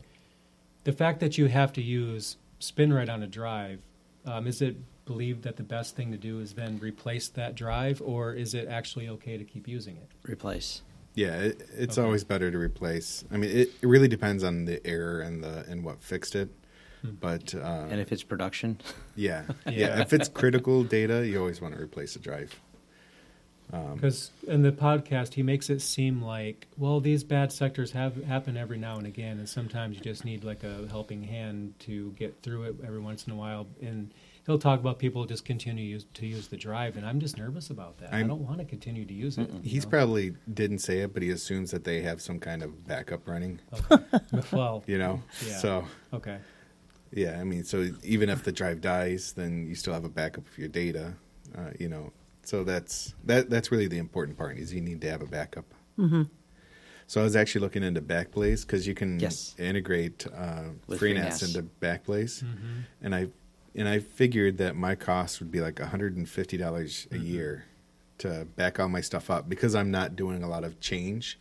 the 0.83 0.93
fact 0.93 1.19
that 1.19 1.37
you 1.37 1.47
have 1.47 1.73
to 1.73 1.81
use 1.81 2.37
SpinRite 2.59 3.09
on 3.09 3.21
a 3.23 3.27
drive, 3.27 3.81
um, 4.25 4.47
is 4.47 4.61
it 4.61 4.77
believed 5.07 5.41
that 5.43 5.55
the 5.57 5.63
best 5.63 5.95
thing 5.95 6.11
to 6.11 6.17
do 6.17 6.39
is 6.39 6.53
then 6.53 6.77
replace 6.79 7.27
that 7.29 7.55
drive, 7.55 7.99
or 8.05 8.33
is 8.33 8.53
it 8.53 8.67
actually 8.67 9.09
okay 9.09 9.37
to 9.37 9.43
keep 9.43 9.67
using 9.67 9.97
it? 9.97 10.09
Replace. 10.23 10.81
yeah, 11.15 11.33
it, 11.47 11.67
it's 11.75 11.97
Okay. 11.97 12.05
always 12.05 12.23
better 12.23 12.51
to 12.51 12.57
replace. 12.59 13.25
I 13.31 13.37
mean, 13.37 13.49
it, 13.49 13.69
it 13.81 13.87
really 13.87 14.07
depends 14.07 14.43
on 14.43 14.65
the 14.65 14.85
error 14.85 15.21
and 15.21 15.43
the 15.43 15.65
and 15.67 15.83
what 15.83 16.03
fixed 16.03 16.35
it. 16.35 16.49
Hmm. 17.01 17.11
But 17.19 17.55
uh, 17.55 17.87
And 17.89 17.99
if 17.99 18.11
it's 18.11 18.23
production, 18.23 18.79
yeah, 19.15 19.43
yeah, 19.65 19.71
Yeah. 19.71 20.01
if 20.01 20.13
it's 20.13 20.29
critical 20.29 20.83
data, 20.83 21.25
you 21.25 21.39
always 21.39 21.59
want 21.61 21.73
to 21.75 21.81
replace 21.81 22.15
a 22.15 22.19
drive. 22.19 22.59
Um, 23.73 23.95
Because 23.95 24.31
in 24.47 24.61
the 24.61 24.71
podcast, 24.71 25.33
he 25.33 25.43
makes 25.43 25.69
it 25.69 25.81
seem 25.81 26.21
like, 26.21 26.67
well, 26.77 27.01
these 27.01 27.23
bad 27.25 27.51
sectors 27.51 27.91
have 27.91 28.23
happen 28.23 28.55
every 28.55 28.77
now 28.77 28.95
and 28.97 29.05
again, 29.05 29.39
and 29.39 29.49
sometimes 29.49 29.97
you 29.97 30.01
just 30.01 30.23
need 30.23 30.43
like 30.45 30.63
a 30.63 30.87
helping 30.89 31.23
hand 31.23 31.73
to 31.79 32.11
get 32.11 32.41
through 32.41 32.63
it 32.63 32.75
every 32.85 32.99
once 32.99 33.27
in 33.27 33.33
a 33.33 33.35
while. 33.35 33.67
And 33.81 34.13
he'll 34.47 34.57
talk 34.57 34.79
about 34.79 34.97
people 34.97 35.25
just 35.25 35.45
continue 35.45 35.83
use, 35.85 36.05
to 36.15 36.25
use 36.25 36.47
the 36.47 36.57
drive, 36.57 36.97
and 36.97 37.05
I'm 37.05 37.19
just 37.19 37.37
nervous 37.37 37.69
about 37.69 37.99
that. 37.99 38.11
I 38.13 38.17
I'm- 38.17 38.27
don't 38.27 38.41
want 38.41 38.57
to 38.59 38.65
continue 38.65 39.05
to 39.05 39.13
use 39.13 39.37
it. 39.37 39.49
you 39.51 39.59
He's 39.69 39.83
know? 39.83 39.89
probably 39.91 40.33
didn't 40.51 40.79
say 40.79 41.01
it, 41.01 41.13
but 41.13 41.21
he 41.21 41.29
assumes 41.29 41.69
that 41.71 41.83
they 41.83 42.01
have 42.01 42.21
some 42.21 42.39
kind 42.39 42.63
of 42.63 42.87
backup 42.87 43.27
running. 43.27 43.59
okay. 43.91 44.03
well, 44.51 44.83
You 44.87 44.97
know, 44.97 45.21
Yeah. 45.45 45.57
so 45.57 45.85
okay. 46.13 46.39
Yeah, 47.11 47.39
I 47.39 47.43
mean, 47.43 47.63
so 47.63 47.89
even 48.03 48.29
if 48.29 48.43
the 48.43 48.51
drive 48.51 48.81
dies, 48.81 49.33
then 49.33 49.67
you 49.67 49.75
still 49.75 49.93
have 49.93 50.03
a 50.05 50.09
backup 50.09 50.47
of 50.47 50.57
your 50.57 50.67
data. 50.67 51.13
Uh, 51.57 51.69
you 51.79 51.87
know, 51.87 52.11
so 52.43 52.63
that's 52.65 53.13
that. 53.23 53.49
That's 53.49 53.71
really 53.71 53.87
the 53.87 53.97
important 53.97 54.37
part 54.37 54.57
is 54.57 54.73
you 54.73 54.81
need 54.81 54.99
to 55.01 55.09
have 55.09 55.21
a 55.21 55.25
backup. 55.25 55.65
Mm-hmm. 55.97 56.23
So 57.09 57.21
I 57.21 57.23
was 57.23 57.37
actually 57.37 57.61
looking 57.61 57.83
into 57.83 58.01
Backblaze 58.01 58.65
because 58.65 58.85
you 58.85 58.93
can 58.93 59.17
Yes. 59.21 59.55
integrate 59.57 60.27
uh, 60.27 60.71
FreeNAS 60.89 60.99
FreeNAS. 60.99 61.47
into 61.55 61.63
Backblaze, 61.79 62.43
Mm-hmm. 62.43 62.79
and 63.03 63.15
I 63.15 63.27
and 63.77 63.87
I 63.87 63.99
figured 63.99 64.57
that 64.57 64.75
my 64.75 64.95
cost 64.95 65.39
would 65.39 65.51
be 65.51 65.61
like 65.61 65.79
hundred 65.79 66.17
and 66.17 66.27
fifty 66.27 66.57
dollars 66.57 67.07
Mm-hmm. 67.11 67.15
a 67.23 67.25
year 67.25 67.65
to 68.19 68.47
back 68.55 68.79
all 68.79 68.89
my 68.89 69.01
stuff 69.01 69.29
up 69.29 69.47
because 69.47 69.75
I'm 69.75 69.91
not 69.91 70.15
doing 70.15 70.41
a 70.43 70.49
lot 70.49 70.63
of 70.63 70.79
change. 70.79 71.39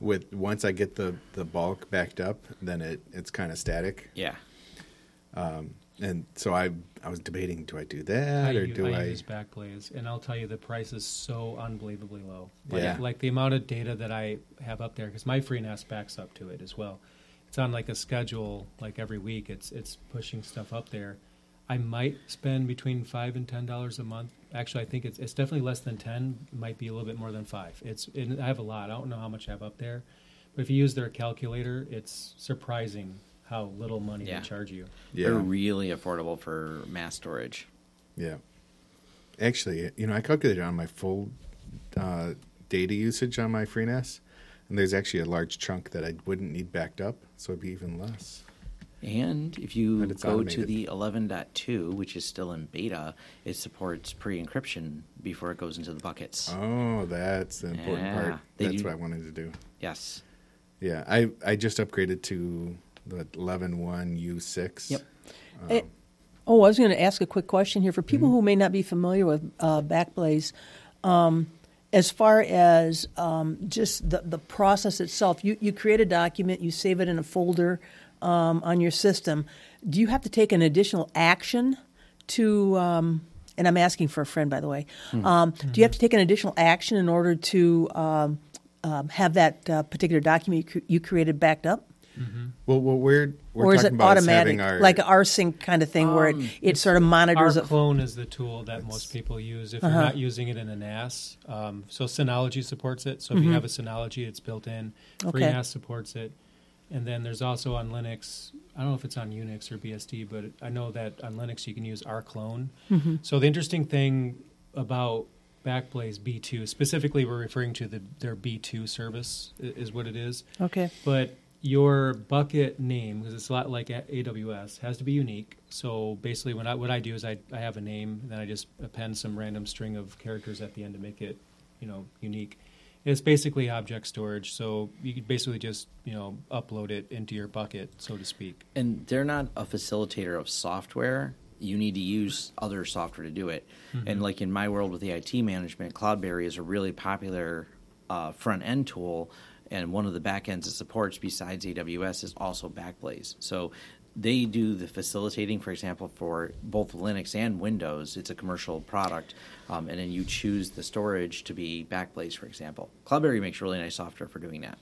With 0.00 0.32
once 0.32 0.64
I 0.64 0.72
get 0.72 0.94
the 0.96 1.14
the 1.32 1.44
bulk 1.44 1.90
backed 1.90 2.20
up, 2.20 2.44
then 2.62 2.80
it 2.82 3.00
it's 3.12 3.30
kind 3.30 3.50
of 3.52 3.58
static. 3.58 4.10
Yeah. 4.14 4.34
And 6.00 6.26
so 6.36 6.54
I 6.54 6.70
I 7.02 7.08
was 7.08 7.18
debating, 7.18 7.64
do 7.64 7.76
I 7.76 7.82
do 7.84 7.98
I, 7.98 8.02
that 8.02 8.56
or 8.56 8.64
u- 8.64 8.74
do 8.74 8.86
I 8.86 9.00
I? 9.00 9.04
use 9.06 9.20
Backblaze, 9.22 9.92
and 9.92 10.06
I'll 10.06 10.20
tell 10.20 10.36
you 10.36 10.46
the 10.46 10.56
price 10.56 10.92
is 10.92 11.04
so 11.04 11.56
unbelievably 11.58 12.22
low. 12.22 12.50
Like, 12.70 12.82
Yeah. 12.84 12.96
like 13.00 13.18
the 13.18 13.26
amount 13.28 13.54
of 13.54 13.66
data 13.66 13.96
that 13.96 14.12
I 14.12 14.38
have 14.60 14.80
up 14.80 14.94
there, 14.94 15.06
because 15.06 15.26
my 15.26 15.40
FreeNAS 15.40 15.86
backs 15.88 16.16
up 16.18 16.34
to 16.34 16.48
it 16.50 16.62
as 16.62 16.76
well. 16.78 17.00
It's 17.48 17.58
on 17.58 17.72
like 17.72 17.88
a 17.88 17.94
schedule, 17.96 18.68
like 18.80 18.98
every 19.00 19.18
week. 19.18 19.50
It's 19.50 19.72
it's 19.72 19.96
pushing 20.12 20.42
stuff 20.44 20.72
up 20.72 20.88
there. 20.90 21.16
I 21.68 21.76
might 21.78 22.16
spend 22.26 22.66
between 22.66 23.04
five 23.04 23.36
and 23.36 23.46
ten 23.46 23.66
dollars 23.66 23.98
a 23.98 24.04
month. 24.04 24.32
Actually, 24.54 24.82
I 24.84 24.86
think 24.86 25.04
it's 25.04 25.18
it's 25.18 25.34
definitely 25.34 25.66
less 25.66 25.80
than 25.80 25.96
ten. 25.98 26.46
It 26.52 26.58
might 26.58 26.78
be 26.78 26.88
a 26.88 26.92
little 26.92 27.06
bit 27.06 27.18
more 27.18 27.30
than 27.32 27.44
five. 27.44 27.80
It's 27.84 28.08
and 28.14 28.40
I 28.40 28.46
have 28.46 28.58
a 28.58 28.62
lot. 28.62 28.90
I 28.90 28.94
don't 28.94 29.08
know 29.08 29.18
how 29.18 29.28
much 29.28 29.48
I 29.48 29.52
have 29.52 29.62
up 29.62 29.76
there, 29.78 30.02
but 30.56 30.62
if 30.62 30.70
you 30.70 30.76
use 30.76 30.94
their 30.94 31.08
calculator, 31.10 31.86
it's 31.90 32.34
surprising 32.38 33.18
how 33.44 33.64
little 33.78 34.00
money 34.00 34.24
Yeah. 34.26 34.40
they 34.40 34.46
charge 34.46 34.70
you. 34.70 34.86
Yeah, 35.12 35.28
They're 35.28 35.38
really 35.38 35.88
affordable 35.88 36.38
for 36.38 36.82
mass 36.88 37.14
storage. 37.14 37.66
yeah. 38.16 38.36
Actually, 39.40 39.90
you 39.96 40.06
know, 40.06 40.14
I 40.14 40.20
calculated 40.20 40.60
on 40.62 40.74
my 40.74 40.86
full 40.86 41.30
uh, 41.96 42.34
data 42.68 42.92
usage 42.94 43.38
on 43.38 43.52
my 43.52 43.64
FreeNAS, 43.64 44.18
and 44.68 44.76
there's 44.76 44.92
actually 44.92 45.20
a 45.20 45.24
large 45.26 45.58
chunk 45.58 45.90
that 45.90 46.04
I 46.04 46.14
wouldn't 46.26 46.50
need 46.50 46.72
backed 46.72 47.00
up, 47.00 47.16
so 47.36 47.52
it'd 47.52 47.62
be 47.62 47.70
even 47.70 47.98
less. 48.00 48.42
And 49.02 49.56
if 49.58 49.76
you 49.76 50.02
And 50.02 50.10
it's 50.10 50.24
go 50.24 50.42
to 50.42 50.66
the 50.66 50.86
11.2, 50.90 51.92
which 51.94 52.16
is 52.16 52.24
still 52.24 52.52
in 52.52 52.66
beta, 52.66 53.14
it 53.44 53.54
supports 53.54 54.12
pre-encryption 54.12 55.02
before 55.22 55.52
it 55.52 55.56
goes 55.58 55.78
into 55.78 55.92
the 55.92 56.00
buckets. 56.00 56.52
Oh, 56.52 57.06
that's 57.06 57.60
the 57.60 57.68
important 57.70 58.06
Yeah, 58.06 58.20
part. 58.22 58.40
they 58.56 58.64
That's 58.66 58.78
do- 58.78 58.84
what 58.84 58.92
I 58.92 58.96
wanted 58.96 59.22
to 59.24 59.30
do. 59.30 59.52
Yes. 59.80 60.22
Yeah, 60.80 61.04
I 61.08 61.30
I 61.44 61.56
just 61.56 61.78
upgraded 61.78 62.22
to 62.22 62.76
the 63.06 63.24
11.1 63.24 64.16
U6. 64.20 64.90
Yep. 64.90 65.02
Eh, 65.70 65.80
oh, 66.46 66.62
I 66.62 66.68
was 66.68 66.78
going 66.78 66.90
to 66.90 67.00
ask 67.00 67.20
a 67.20 67.26
quick 67.26 67.46
question 67.46 67.82
here 67.82 67.92
for 67.92 68.02
people 68.02 68.28
who 68.30 68.42
may 68.42 68.54
not 68.56 68.70
be 68.72 68.82
familiar 68.82 69.26
with 69.26 69.50
uh, 69.60 69.82
Backblaze. 69.82 70.52
Um, 71.04 71.48
as 71.92 72.10
far 72.10 72.42
as 72.42 73.08
um, 73.16 73.58
just 73.68 74.08
the, 74.08 74.22
the 74.24 74.38
process 74.38 75.00
itself, 75.00 75.42
you, 75.44 75.56
you 75.60 75.72
create 75.72 76.00
a 76.00 76.04
document, 76.04 76.60
you 76.60 76.70
save 76.70 77.00
it 77.00 77.08
in 77.08 77.18
a 77.18 77.22
folder 77.22 77.80
um, 78.22 78.62
on 78.64 78.80
your 78.80 78.90
system. 78.90 79.46
Do 79.88 80.00
you 80.00 80.08
have 80.08 80.22
to 80.22 80.28
take 80.28 80.52
an 80.52 80.62
additional 80.62 81.10
action 81.14 81.76
to, 82.28 82.76
um, 82.76 83.22
and 83.56 83.66
I'm 83.68 83.76
asking 83.76 84.08
for 84.08 84.20
a 84.22 84.26
friend, 84.26 84.50
by 84.50 84.60
the 84.60 84.68
way, 84.68 84.86
um, 85.24 85.50
do 85.72 85.80
you 85.80 85.84
have 85.84 85.92
to 85.92 85.98
take 85.98 86.12
an 86.12 86.20
additional 86.20 86.54
action 86.56 86.96
in 86.96 87.08
order 87.08 87.34
to 87.34 87.88
um, 87.94 88.38
um, 88.84 89.08
have 89.08 89.34
that 89.34 89.68
uh, 89.70 89.82
particular 89.84 90.20
document 90.20 90.64
you, 90.66 90.80
cre- 90.80 90.86
you 90.88 91.00
created 91.00 91.38
backed 91.40 91.66
up? 91.66 91.84
Well, 92.66 92.80
what 92.80 92.96
we're 92.98 93.34
we're 93.54 93.66
or 93.66 93.74
is 93.76 93.84
it 93.84 93.92
about 93.92 94.16
automatic, 94.18 94.58
our 94.60 94.80
like 94.80 94.98
an 94.98 95.04
rsync 95.04 95.60
kind 95.60 95.84
of 95.84 95.90
thing, 95.90 96.12
where 96.14 96.30
it, 96.30 96.36
it 96.60 96.76
sort 96.76 96.96
of 96.96 97.04
monitors 97.04 97.56
Our 97.56 97.62
it? 97.62 97.66
clone 97.68 98.00
is 98.00 98.16
the 98.16 98.24
tool 98.24 98.64
that 98.64 98.82
most 98.84 99.12
people 99.12 99.38
use 99.38 99.72
if 99.72 99.84
Uh-huh. 99.84 99.94
you're 99.94 100.02
not 100.04 100.16
using 100.16 100.48
it 100.48 100.56
in 100.56 100.68
a 100.68 100.74
NAS. 100.74 101.36
Um, 101.46 101.84
so 101.86 102.06
Synology 102.06 102.64
supports 102.64 103.06
it. 103.06 103.22
So 103.22 103.36
if 103.36 103.44
you 103.44 103.52
have 103.52 103.64
a 103.64 103.68
Synology, 103.68 104.26
it's 104.26 104.40
built 104.40 104.66
in. 104.66 104.92
Mm-hmm. 105.20 105.28
Okay. 105.28 105.38
FreeNAS 105.42 105.66
supports 105.66 106.16
it. 106.16 106.32
And 106.90 107.06
then 107.06 107.22
there's 107.22 107.42
also 107.42 107.74
on 107.74 107.90
Linux. 107.90 108.52
I 108.76 108.80
don't 108.80 108.90
know 108.90 108.94
if 108.94 109.04
it's 109.04 109.16
on 109.16 109.30
Unix 109.30 109.70
or 109.70 109.78
BSD, 109.78 110.28
but 110.30 110.44
I 110.64 110.70
know 110.70 110.90
that 110.92 111.22
on 111.22 111.34
Linux 111.36 111.66
you 111.66 111.74
can 111.74 111.84
use 111.84 112.02
rclone. 112.02 112.68
Mm-hmm. 112.90 113.16
So 113.22 113.38
the 113.38 113.46
interesting 113.46 113.84
thing 113.84 114.38
about 114.74 115.26
Backblaze 115.66 116.18
B2, 116.18 116.66
specifically, 116.66 117.24
we're 117.24 117.38
referring 117.38 117.72
to 117.74 117.86
the, 117.86 118.00
their 118.20 118.34
B2 118.36 118.88
service, 118.88 119.52
is 119.58 119.92
what 119.92 120.06
it 120.06 120.16
is 120.16 120.44
Okay. 120.60 120.90
but 121.04 121.36
your 121.60 122.14
bucket 122.14 122.78
name 122.78 123.18
because 123.18 123.34
it's 123.34 123.48
a 123.48 123.52
lot 123.52 123.68
like 123.68 123.88
AWS 123.88 124.78
has 124.78 124.96
to 124.98 125.04
be 125.04 125.12
unique. 125.12 125.56
So 125.68 126.16
basically, 126.22 126.54
when 126.54 126.66
I, 126.68 126.74
what 126.74 126.90
I 126.90 127.00
do 127.00 127.14
is 127.14 127.24
I, 127.24 127.38
I 127.52 127.58
have 127.58 127.76
a 127.76 127.80
name, 127.80 128.20
and 128.22 128.30
then 128.30 128.38
I 128.38 128.46
just 128.46 128.68
append 128.82 129.18
some 129.18 129.36
random 129.38 129.66
string 129.66 129.96
of 129.96 130.16
characters 130.18 130.60
at 130.60 130.74
the 130.74 130.84
end 130.84 130.94
to 130.94 131.00
make 131.00 131.20
it, 131.20 131.36
you 131.80 131.88
know, 131.88 132.06
unique. 132.20 132.58
It's 133.04 133.20
basically 133.20 133.70
object 133.70 134.06
storage. 134.06 134.52
So 134.52 134.90
you 135.02 135.14
could 135.14 135.26
basically 135.26 135.58
just 135.58 135.88
you 136.04 136.12
know 136.12 136.38
upload 136.50 136.90
it 136.90 137.10
into 137.10 137.34
your 137.34 137.48
bucket, 137.48 137.90
so 137.98 138.16
to 138.16 138.24
speak. 138.24 138.64
And 138.74 139.06
they're 139.06 139.24
not 139.24 139.48
a 139.56 139.64
facilitator 139.64 140.38
of 140.38 140.48
software. 140.48 141.34
You 141.60 141.76
need 141.76 141.94
to 141.94 142.00
use 142.00 142.52
other 142.56 142.84
software 142.84 143.24
to 143.24 143.32
do 143.32 143.48
it. 143.48 143.66
And 144.06 144.22
like 144.22 144.40
in 144.40 144.52
my 144.52 144.68
world 144.68 144.92
with 144.92 145.00
the 145.00 145.10
IT 145.10 145.34
management, 145.34 145.92
Cloudberry 145.92 146.46
is 146.46 146.56
a 146.56 146.62
really 146.62 146.92
popular 146.92 147.66
uh, 148.08 148.32
front 148.32 148.62
end 148.62 148.86
tool. 148.86 149.30
And 149.70 149.92
one 149.92 150.06
of 150.06 150.12
the 150.12 150.20
back 150.20 150.48
ends 150.48 150.66
it 150.66 150.72
supports 150.72 151.18
besides 151.18 151.66
AWS 151.66 152.24
is 152.24 152.34
also 152.36 152.68
Backblaze. 152.68 153.34
So 153.40 153.72
they 154.20 154.44
do 154.46 154.74
the 154.74 154.88
facilitating, 154.88 155.60
for 155.60 155.70
example, 155.70 156.08
for 156.08 156.50
both 156.62 156.92
Linux 156.92 157.34
and 157.36 157.60
Windows. 157.60 158.16
It's 158.16 158.30
a 158.30 158.34
commercial 158.34 158.80
product. 158.80 159.34
Um, 159.70 159.88
and 159.88 159.98
then 159.98 160.10
you 160.10 160.24
choose 160.24 160.70
the 160.70 160.82
storage 160.82 161.44
to 161.44 161.54
be 161.54 161.86
Backblaze, 161.88 162.36
for 162.36 162.46
example. 162.46 162.90
Cloudberry 163.06 163.40
makes 163.40 163.60
really 163.60 163.78
nice 163.78 163.94
software 163.94 164.28
for 164.28 164.40
doing 164.40 164.62
that. 164.62 164.78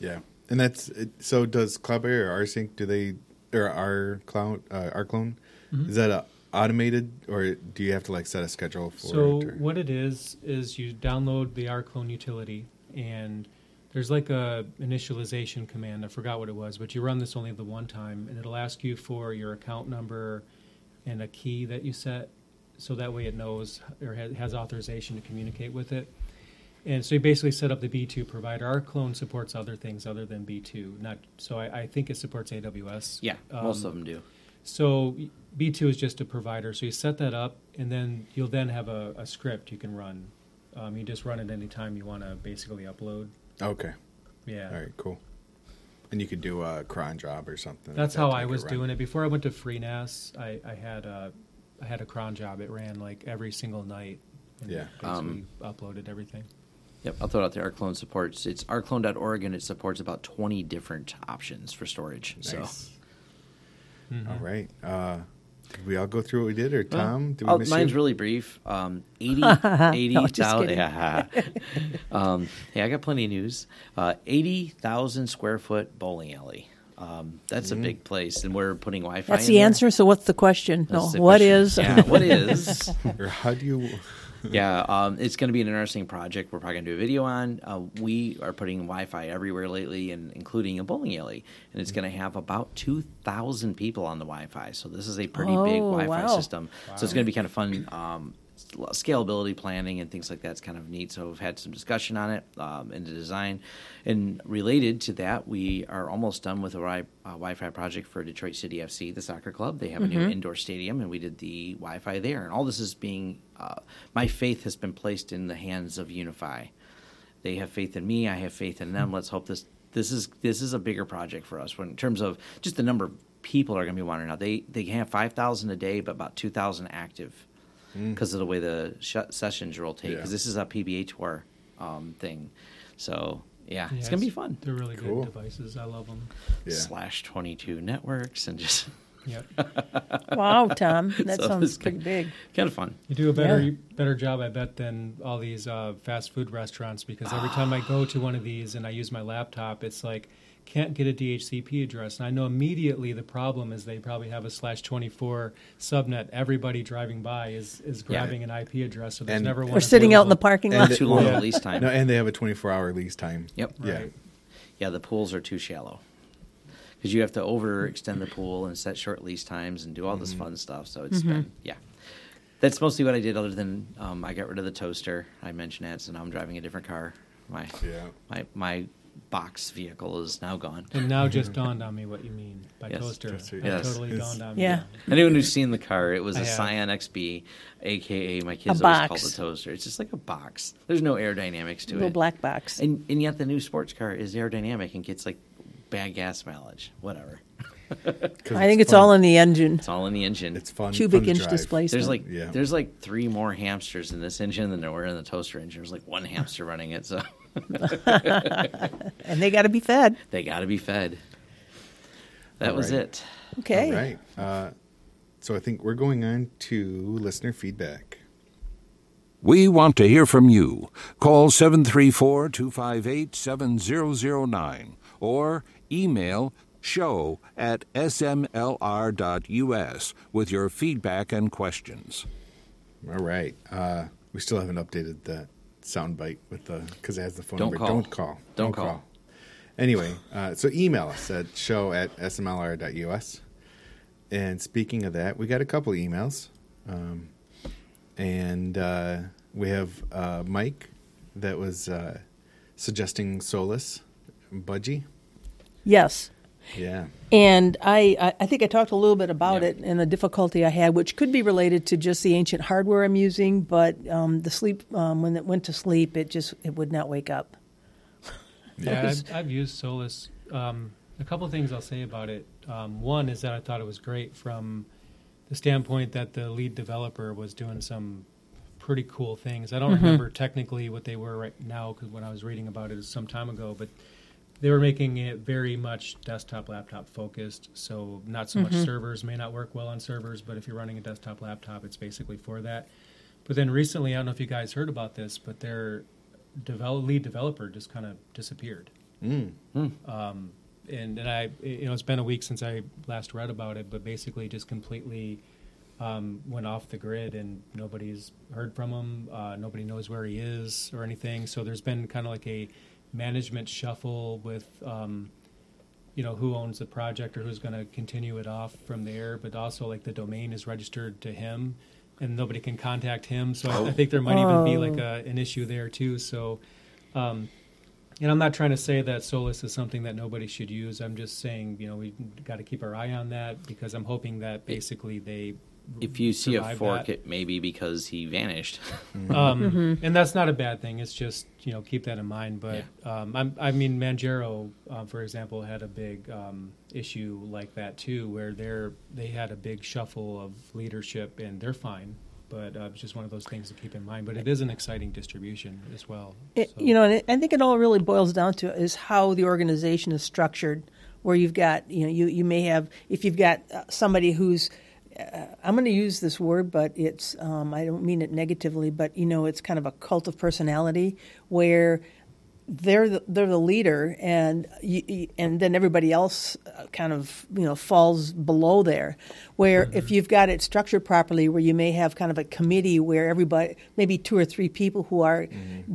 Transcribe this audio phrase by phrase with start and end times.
[0.00, 1.46] Yeah, and that's it, so.
[1.46, 3.14] Does Cloudberry or RSync do they
[3.56, 5.34] or our cloud uh, rclone
[5.72, 5.88] Mm-hmm.
[5.90, 9.38] is that a automated or do you have to like set a schedule for So
[9.40, 9.44] it?
[9.48, 12.66] or- what it is is you download the rclone utility,
[12.96, 13.48] and
[13.94, 16.04] there's like a initialization command.
[16.04, 18.56] I forgot what it was, but you run this only the one time, and it'll
[18.56, 20.42] ask you for your account number
[21.06, 22.28] and a key that you set,
[22.76, 26.12] so that way it knows or has, authorization to communicate with it.
[26.84, 28.66] And so you basically set up the B2 provider.
[28.80, 31.00] rclone supports other things other than B2.
[31.00, 33.20] Not so I, I think it supports AWS.
[33.22, 34.22] Yeah, most Um, of them do.
[34.64, 35.16] so
[35.56, 36.72] B2 is just a provider.
[36.72, 39.94] So you set that up, and then you'll then have a, a script you can
[39.94, 40.26] run.
[40.74, 43.28] Um, you just run it anytime you want to basically upload.
[43.62, 43.92] Okay,
[44.46, 44.70] Yeah.
[44.72, 45.18] all right, cool.
[46.10, 47.94] And you could do a cron job or something.
[47.94, 48.72] That's like how that I was run.
[48.74, 50.36] doing it before I went to FreeNAS.
[50.38, 51.32] I, I had a
[51.82, 52.60] I had a cron job.
[52.60, 54.20] It ran like every single night.
[54.66, 54.84] Yeah.
[55.00, 56.44] basically Um, uploaded everything.
[57.02, 57.68] Yep, I'll throw it out there.
[57.70, 62.36] rclone supports it's rclone.org and it supports about 20 different options for storage.
[62.40, 62.58] So
[64.12, 64.30] Mm-hmm.
[64.30, 64.70] All right.
[64.82, 65.18] Uh,
[65.76, 67.34] did we all go through what we did, or Tom?
[67.34, 67.96] did we Oh, miss mine's you?
[67.96, 68.58] really brief.
[68.66, 70.60] Um, 80, just 80,000.
[70.60, 70.78] kidding.
[70.78, 71.26] yeah.
[72.12, 73.66] um, hey, I got plenty of news.
[73.96, 76.68] Uh, 80,000 square foot bowling alley.
[76.96, 77.80] Um, that's Mm-hmm.
[77.80, 79.32] a big place, and we're putting Wi Fi.
[79.34, 79.90] That's the answer.
[79.90, 80.86] So what's the question?
[80.88, 81.48] That's no, the what question.
[81.52, 81.78] is?
[81.78, 82.90] Yeah, what is?
[83.18, 83.88] Or how do you?
[84.50, 86.52] Yeah, um, it's going to be an interesting project.
[86.52, 87.60] We're probably going to do a video on.
[87.62, 92.10] Uh, we are putting Wi-Fi everywhere lately, and including a bowling alley, and it's going
[92.10, 94.72] to have about two thousand people on the Wi-Fi.
[94.72, 96.36] So this is a pretty big Oh, Wi-Fi wow.
[96.36, 96.68] system.
[96.96, 97.88] So it's going to be kind of fun.
[97.90, 98.34] Um,
[98.72, 101.12] scalability planning and things like that's kind of neat.
[101.12, 103.60] So we've had some discussion on it um, in the design.
[104.04, 108.24] And related to that, we are almost done with a wi- uh, Wi-Fi project for
[108.24, 109.78] Detroit City FC, the soccer club.
[109.78, 112.44] They have a new indoor stadium, and we did the Wi-Fi there.
[112.44, 113.76] And all this is being, uh,
[114.14, 116.70] my faith has been placed in the hands of UniFi.
[117.42, 118.28] They have faith in me.
[118.28, 119.12] I have faith in them.
[119.12, 122.20] Let's hope this this is this is a bigger project for us when, in terms
[122.20, 124.40] of just the number of people are going to be wandering out.
[124.40, 127.46] They they have five thousand a day, but about two thousand active
[127.94, 130.12] because of the way the sh- sessions rotate.
[130.12, 130.34] Because Yeah.
[130.34, 131.44] this is a PBA tour
[131.78, 132.50] um, thing,
[132.96, 134.58] so yeah, Yeah, it's gonna be fun.
[134.60, 135.24] They're really Cool.
[135.24, 135.76] good devices.
[135.76, 136.28] I love them.
[136.66, 136.74] Yeah.
[136.74, 138.88] Slash twenty two networks and just
[139.26, 139.46] Yep.
[140.36, 142.28] Wow, Tom, that So sounds pretty big.
[142.54, 142.94] kind of fun.
[143.08, 143.70] You do a better Yeah.
[143.96, 147.80] better job, I bet, than all these uh, fast food restaurants because every time I
[147.88, 150.28] go to one of these and I use my laptop, it's like
[150.66, 154.44] can't get a DHCP address, and I know immediately the problem is they probably have
[154.44, 156.28] a slash twenty four subnet.
[156.32, 159.76] Everybody driving by is is grabbing an IP address, so there's And- never one.
[159.76, 160.88] Or sitting out in the parking lot.
[160.88, 161.38] the- Too long Yeah.
[161.38, 161.82] a lease time.
[161.82, 163.46] No, and they have a 24 hour lease time.
[163.56, 163.74] Yep.
[163.84, 163.92] Yeah.
[163.94, 164.12] Right.
[164.78, 166.00] Yeah, the pools are too shallow
[166.96, 170.16] because you have to overextend the pool and set short lease times and do all
[170.16, 170.86] this fun stuff.
[170.88, 171.74] So it's been yeah.
[172.60, 173.36] That's mostly what I did.
[173.36, 175.26] Other than um, I got rid of the toaster.
[175.42, 177.12] I mentioned that, so now I'm driving a different car.
[177.48, 178.06] My Yeah.
[178.30, 178.86] my my
[179.34, 180.86] box vehicle is now gone.
[180.92, 181.64] And now just mm-hmm.
[181.64, 183.00] dawned on me what you mean by Yes.
[183.00, 183.30] toaster.
[183.30, 183.82] Toaster, yes.
[183.84, 184.62] totally It's- dawned on me.
[184.62, 184.84] Yeah.
[185.10, 186.54] Anyone who's seen the car, it was I a have.
[186.54, 187.42] Scion XB,
[187.82, 189.24] aka my kids A always call box.
[189.24, 189.72] it a toaster.
[189.72, 190.74] It's just like a box.
[190.86, 192.12] There's no aerodynamics to Little it.
[192.12, 192.78] black box.
[192.78, 195.38] And and yet the new sports car is aerodynamic and gets like
[195.90, 196.92] bad gas mileage.
[197.00, 197.40] Whatever.
[198.06, 199.00] I think it's fun.
[199.00, 199.74] all in the engine.
[199.80, 200.56] It's all in the engine.
[200.56, 200.92] It's fun.
[200.92, 201.50] Cubic fun inch drive.
[201.50, 201.90] displacement.
[201.90, 202.52] There's like Yeah.
[202.52, 205.80] there's like three more hamsters in this engine than there were in the toaster engine.
[205.82, 207.20] There's like one hamster running it, so
[209.24, 210.16] and they got to be fed.
[210.30, 211.18] they got to be fed.
[212.58, 213.00] That All was right.
[213.02, 213.22] it.
[213.60, 213.86] Okay.
[213.86, 214.18] All right.
[214.36, 214.70] Uh,
[215.40, 218.18] so I think we're going on to listener feedback.
[219.42, 220.88] We want to hear from you.
[221.20, 228.74] Call 734 258 7009 or email show at smlr.us
[230.32, 232.26] with your feedback and questions.
[233.06, 233.54] All right.
[233.70, 235.48] Uh, we still haven't updated that
[235.84, 237.78] soundbite with the because it has the phone Don't number.
[237.78, 237.88] call.
[237.88, 238.40] Don't call.
[238.56, 239.04] Don't call.
[239.78, 243.40] Anyway, uh, so email us at show at smlr.us.
[244.30, 246.48] And speaking of that, we got a couple emails.
[246.88, 247.28] Um,
[248.16, 249.18] and uh,
[249.52, 250.90] we have uh, Mike
[251.36, 252.18] that was uh,
[252.76, 254.00] suggesting Solus,
[254.52, 255.04] Budgie.
[255.84, 256.30] Yes.
[256.76, 257.06] Yeah.
[257.32, 259.68] And I, I- I think I talked a little bit about Yeah.
[259.68, 263.04] it and the difficulty I had, which could be related to just the ancient hardware
[263.04, 263.60] I'm using.
[263.62, 267.08] But um, the sleep, um, when it went to sleep, it just it would not
[267.08, 267.56] wake up.
[268.76, 270.30] Yeah, I've, I've used Solus.
[270.50, 272.44] Um, a couple things I'll say about it.
[272.68, 274.84] Um, one is that I thought it was great from
[275.48, 278.24] the standpoint that the lead developer was doing some
[278.80, 279.72] pretty cool things.
[279.72, 282.90] I don't remember technically what they were right now because when I was reading about
[282.90, 283.88] it some time ago, but
[284.60, 287.70] they were making it very much desktop laptop focused.
[287.74, 290.96] So not so much servers may not work well on servers, but if you're running
[290.96, 292.88] a desktop laptop, it's basically for that.
[293.44, 296.04] But then recently, I don't know if you guys heard about this, but their
[296.64, 298.90] develop, lead developer just kind of disappeared.
[299.22, 299.52] Mm.
[300.06, 300.50] Um,
[300.88, 303.90] and and I, you know, it's been a week since I last read about it,
[303.90, 305.40] but basically just completely
[306.00, 309.28] um, went off the grid, and nobody's heard from him.
[309.32, 311.46] Uh, nobody knows where he is or anything.
[311.46, 312.68] So there's been kind of like a
[313.14, 314.66] management shuffle with.
[314.84, 315.30] Um,
[316.14, 319.36] you know who owns the project or who's going to continue it off from there,
[319.36, 321.74] but also like the domain is registered to him,
[322.20, 323.54] and nobody can contact him.
[323.54, 326.18] So I, I think there might even be like a, an issue there too.
[326.18, 326.60] So,
[327.14, 327.48] um,
[328.20, 331.00] and I'm not trying to say that Solus is something that nobody should use.
[331.00, 334.04] I'm just saying, you know, we got to keep our eye on that because I'm
[334.04, 335.54] hoping that basically they.
[336.00, 337.12] If you see a fork, that.
[337.12, 338.80] it may be because he vanished.
[339.30, 340.98] Um, and that's not a bad thing.
[340.98, 342.60] It's just you know keep that in mind.
[342.60, 347.74] But um, I'm, I mean, Manjaro, uh, for example, had a big um, issue like
[347.74, 352.14] that too, where they're they had a big shuffle of leadership, and they're fine.
[352.48, 354.26] But uh, it's just one of those things to keep in mind.
[354.26, 356.34] But it is an exciting distribution as well.
[356.54, 358.94] It, So- You know, and it, I think it all really boils down to is
[358.94, 360.84] how the organization is structured.
[361.22, 364.68] Where you've got, you know, you, you may have if you've got uh, somebody who's,
[365.62, 369.16] I'm going to use this word, but it's um, I don't mean it negatively, but
[369.16, 371.16] you know, it's kind of a cult of personality
[371.48, 372.00] where
[372.66, 377.64] they're the, they're the leader, and you, and then everybody else uh, kind of you
[377.64, 379.16] know falls below there.
[379.56, 382.98] Where if you've got it structured properly, where you may have kind of a committee
[382.98, 385.46] where everybody, maybe two or three people who are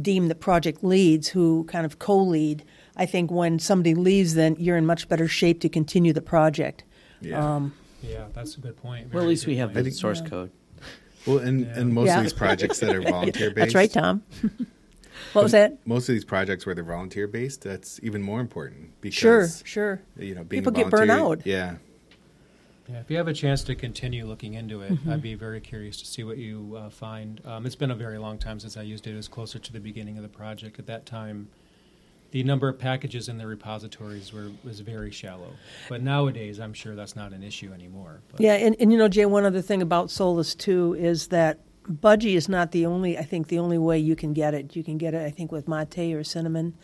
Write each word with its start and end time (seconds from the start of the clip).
deemed 0.02 0.30
the 0.30 0.36
project 0.36 0.84
leads, 0.84 1.28
who 1.28 1.66
kind 1.66 1.86
of 1.86 2.00
co-lead. 2.00 2.64
I 2.96 3.06
think 3.06 3.32
when 3.32 3.60
somebody 3.60 3.96
leaves, 3.96 4.36
then 4.36 4.56
you're 4.60 4.78
in 4.78 4.86
much 4.86 5.10
better 5.10 5.28
shape 5.28 5.62
to 5.62 5.70
continue 5.70 6.14
the 6.14 6.22
project. 6.22 6.84
Yeah. 7.22 7.56
Um, 7.56 7.74
yeah, 8.02 8.26
that's 8.34 8.56
a 8.58 8.60
good 8.62 8.78
point. 8.78 9.14
well, 9.14 9.24
at 9.24 9.30
least 9.30 9.46
we 9.48 9.58
have 9.58 9.74
point. 9.74 9.86
the 9.86 9.92
source 9.92 10.22
code. 10.22 10.52
Well, 11.26 11.40
and, 11.40 11.66
and 11.68 11.94
most 11.94 12.08
Yeah. 12.08 12.18
of 12.18 12.24
these 12.24 12.34
projects 12.34 12.80
that 12.80 12.96
are 12.96 13.02
volunteer 13.18 13.50
based. 13.52 13.74
That's 13.74 13.76
right, 13.76 13.92
Tom. 13.92 14.24
what 15.34 15.44
was 15.44 15.52
that? 15.52 15.78
Most 15.86 16.08
of 16.10 16.14
these 16.14 16.24
projects 16.26 16.66
where 16.66 16.74
they're 16.74 16.84
volunteer 16.84 17.28
based, 17.28 17.62
that's 17.62 18.00
even 18.04 18.22
more 18.22 18.40
important 18.40 19.00
because 19.02 19.16
Sure, 19.18 19.48
sure. 19.66 20.02
you 20.18 20.34
know 20.36 20.44
being 20.44 20.62
People 20.64 20.72
get 20.72 20.90
burnt 20.90 21.10
volunteer- 21.12 21.26
out. 21.42 21.46
Yeah, 21.46 21.76
Yeah, 22.90 23.00
if 23.02 23.12
you 23.12 23.18
have 23.18 23.28
a 23.28 23.34
chance 23.34 23.64
to 23.66 23.76
continue 23.76 24.26
looking 24.26 24.54
into 24.54 24.82
it, 24.82 24.94
Mm-hmm. 24.94 25.12
I'd 25.12 25.22
be 25.22 25.36
very 25.36 25.60
curious 25.60 25.98
to 25.98 26.06
see 26.06 26.24
what 26.24 26.38
you 26.38 26.76
uh, 26.78 26.90
find. 26.90 27.42
Um, 27.46 27.66
it's 27.66 27.76
been 27.76 27.92
a 27.92 27.96
very 27.96 28.18
long 28.18 28.38
time 28.38 28.60
since 28.60 28.78
I 28.78 28.82
used 28.84 29.06
it. 29.06 29.12
It 29.14 29.18
was 29.18 29.28
closer 29.28 29.60
to 29.60 29.74
the 29.74 29.80
beginning 29.82 30.16
of 30.18 30.24
the 30.24 30.30
project. 30.30 30.80
At 30.80 30.88
that 30.88 31.06
time, 31.06 31.50
the 32.32 32.44
number 32.44 32.68
of 32.68 32.78
packages 32.78 33.30
in 33.30 33.38
the 33.38 33.48
repositories 33.48 34.32
were 34.32 34.52
was 34.64 34.80
very 34.82 35.12
shallow. 35.12 35.52
But 35.88 36.02
nowadays, 36.02 36.60
I'm 36.60 36.74
sure 36.74 36.96
that's 36.96 37.16
not 37.16 37.34
an 37.34 37.44
issue 37.44 37.72
anymore. 37.74 38.22
But 38.32 38.42
Yeah, 38.42 38.54
and, 38.54 38.76
and 38.80 38.92
you 38.92 38.98
know, 38.98 39.08
Jay, 39.08 39.26
one 39.26 39.46
other 39.46 39.62
thing 39.62 39.82
about 39.82 40.12
Solus 40.12 40.56
too 40.56 40.96
is 41.00 41.28
that 41.28 41.60
budgie 41.90 42.36
is 42.36 42.48
not 42.48 42.72
the 42.72 42.86
only. 42.86 43.18
I 43.18 43.24
think 43.24 43.48
the 43.48 43.60
only 43.60 43.78
way 43.78 44.00
you 44.00 44.16
can 44.16 44.34
get 44.34 44.54
it. 44.54 44.76
You 44.76 44.84
can 44.84 44.98
get 44.98 45.14
it, 45.14 45.26
I 45.26 45.32
think, 45.32 45.52
with 45.52 45.68
mate 45.68 46.14
or 46.14 46.24
cinnamon. 46.24 46.76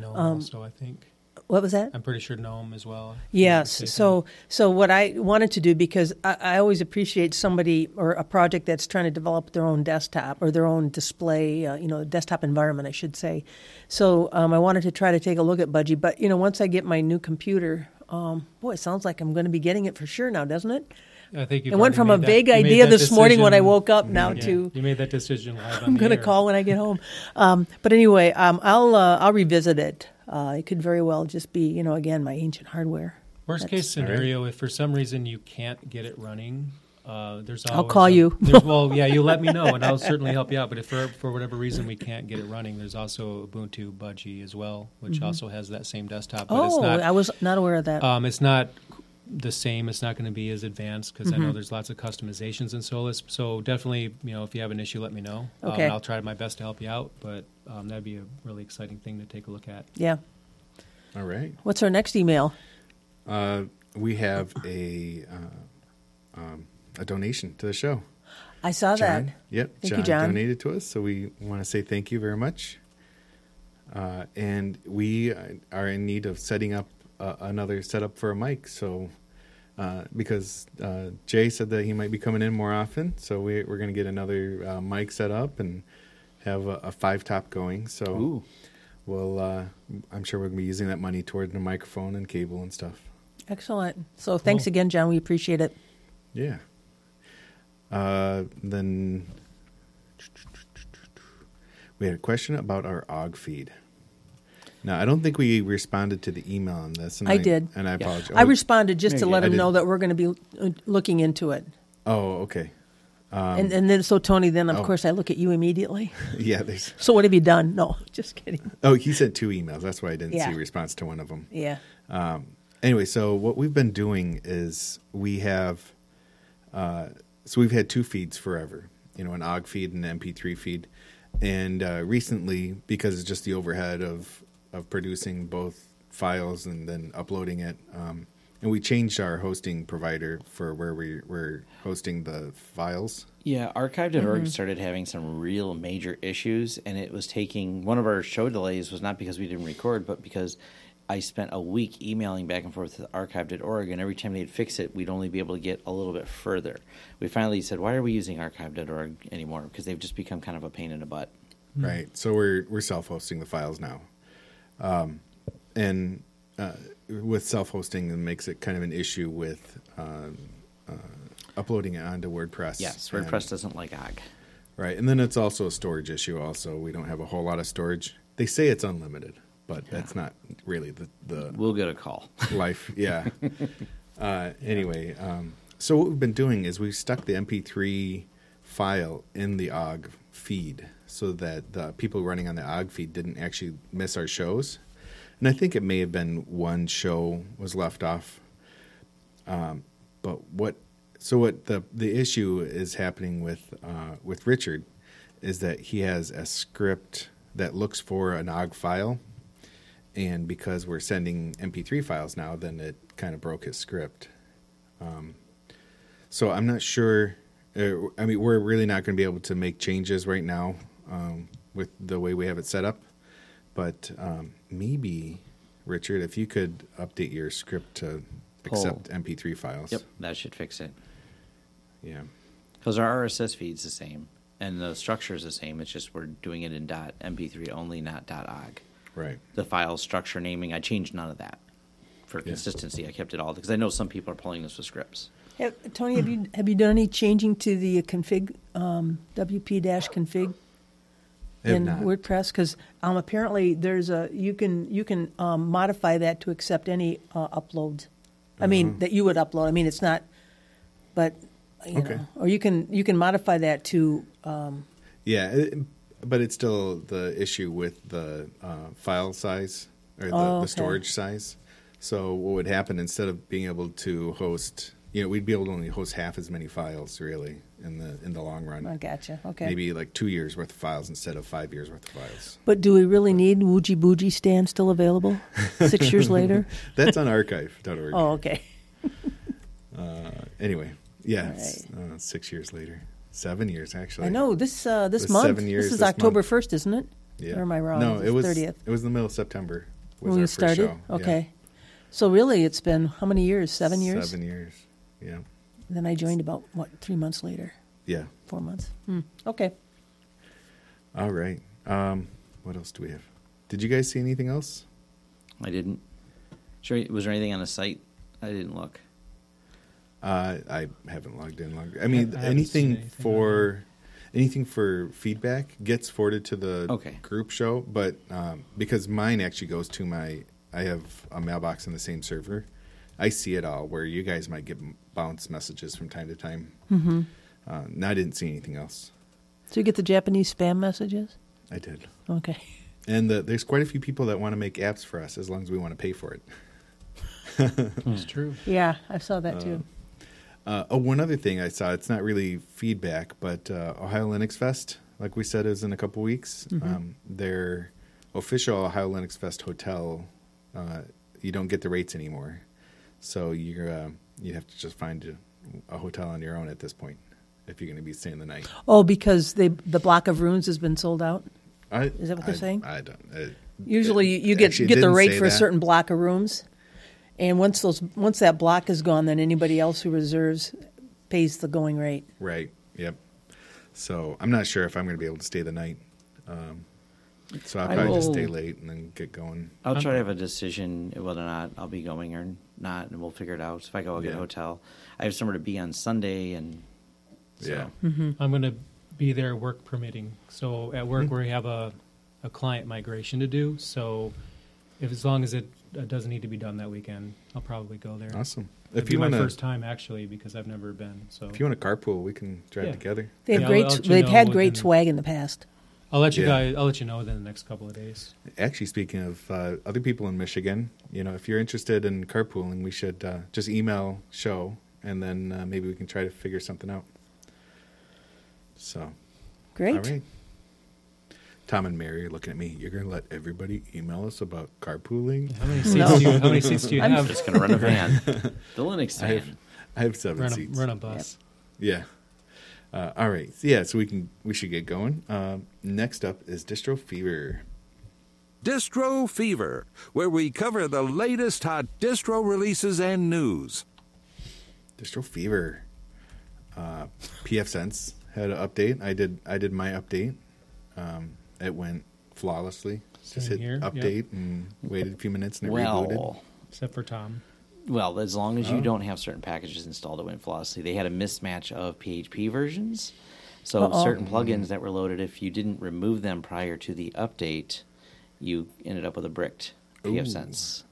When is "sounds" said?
18.78-19.04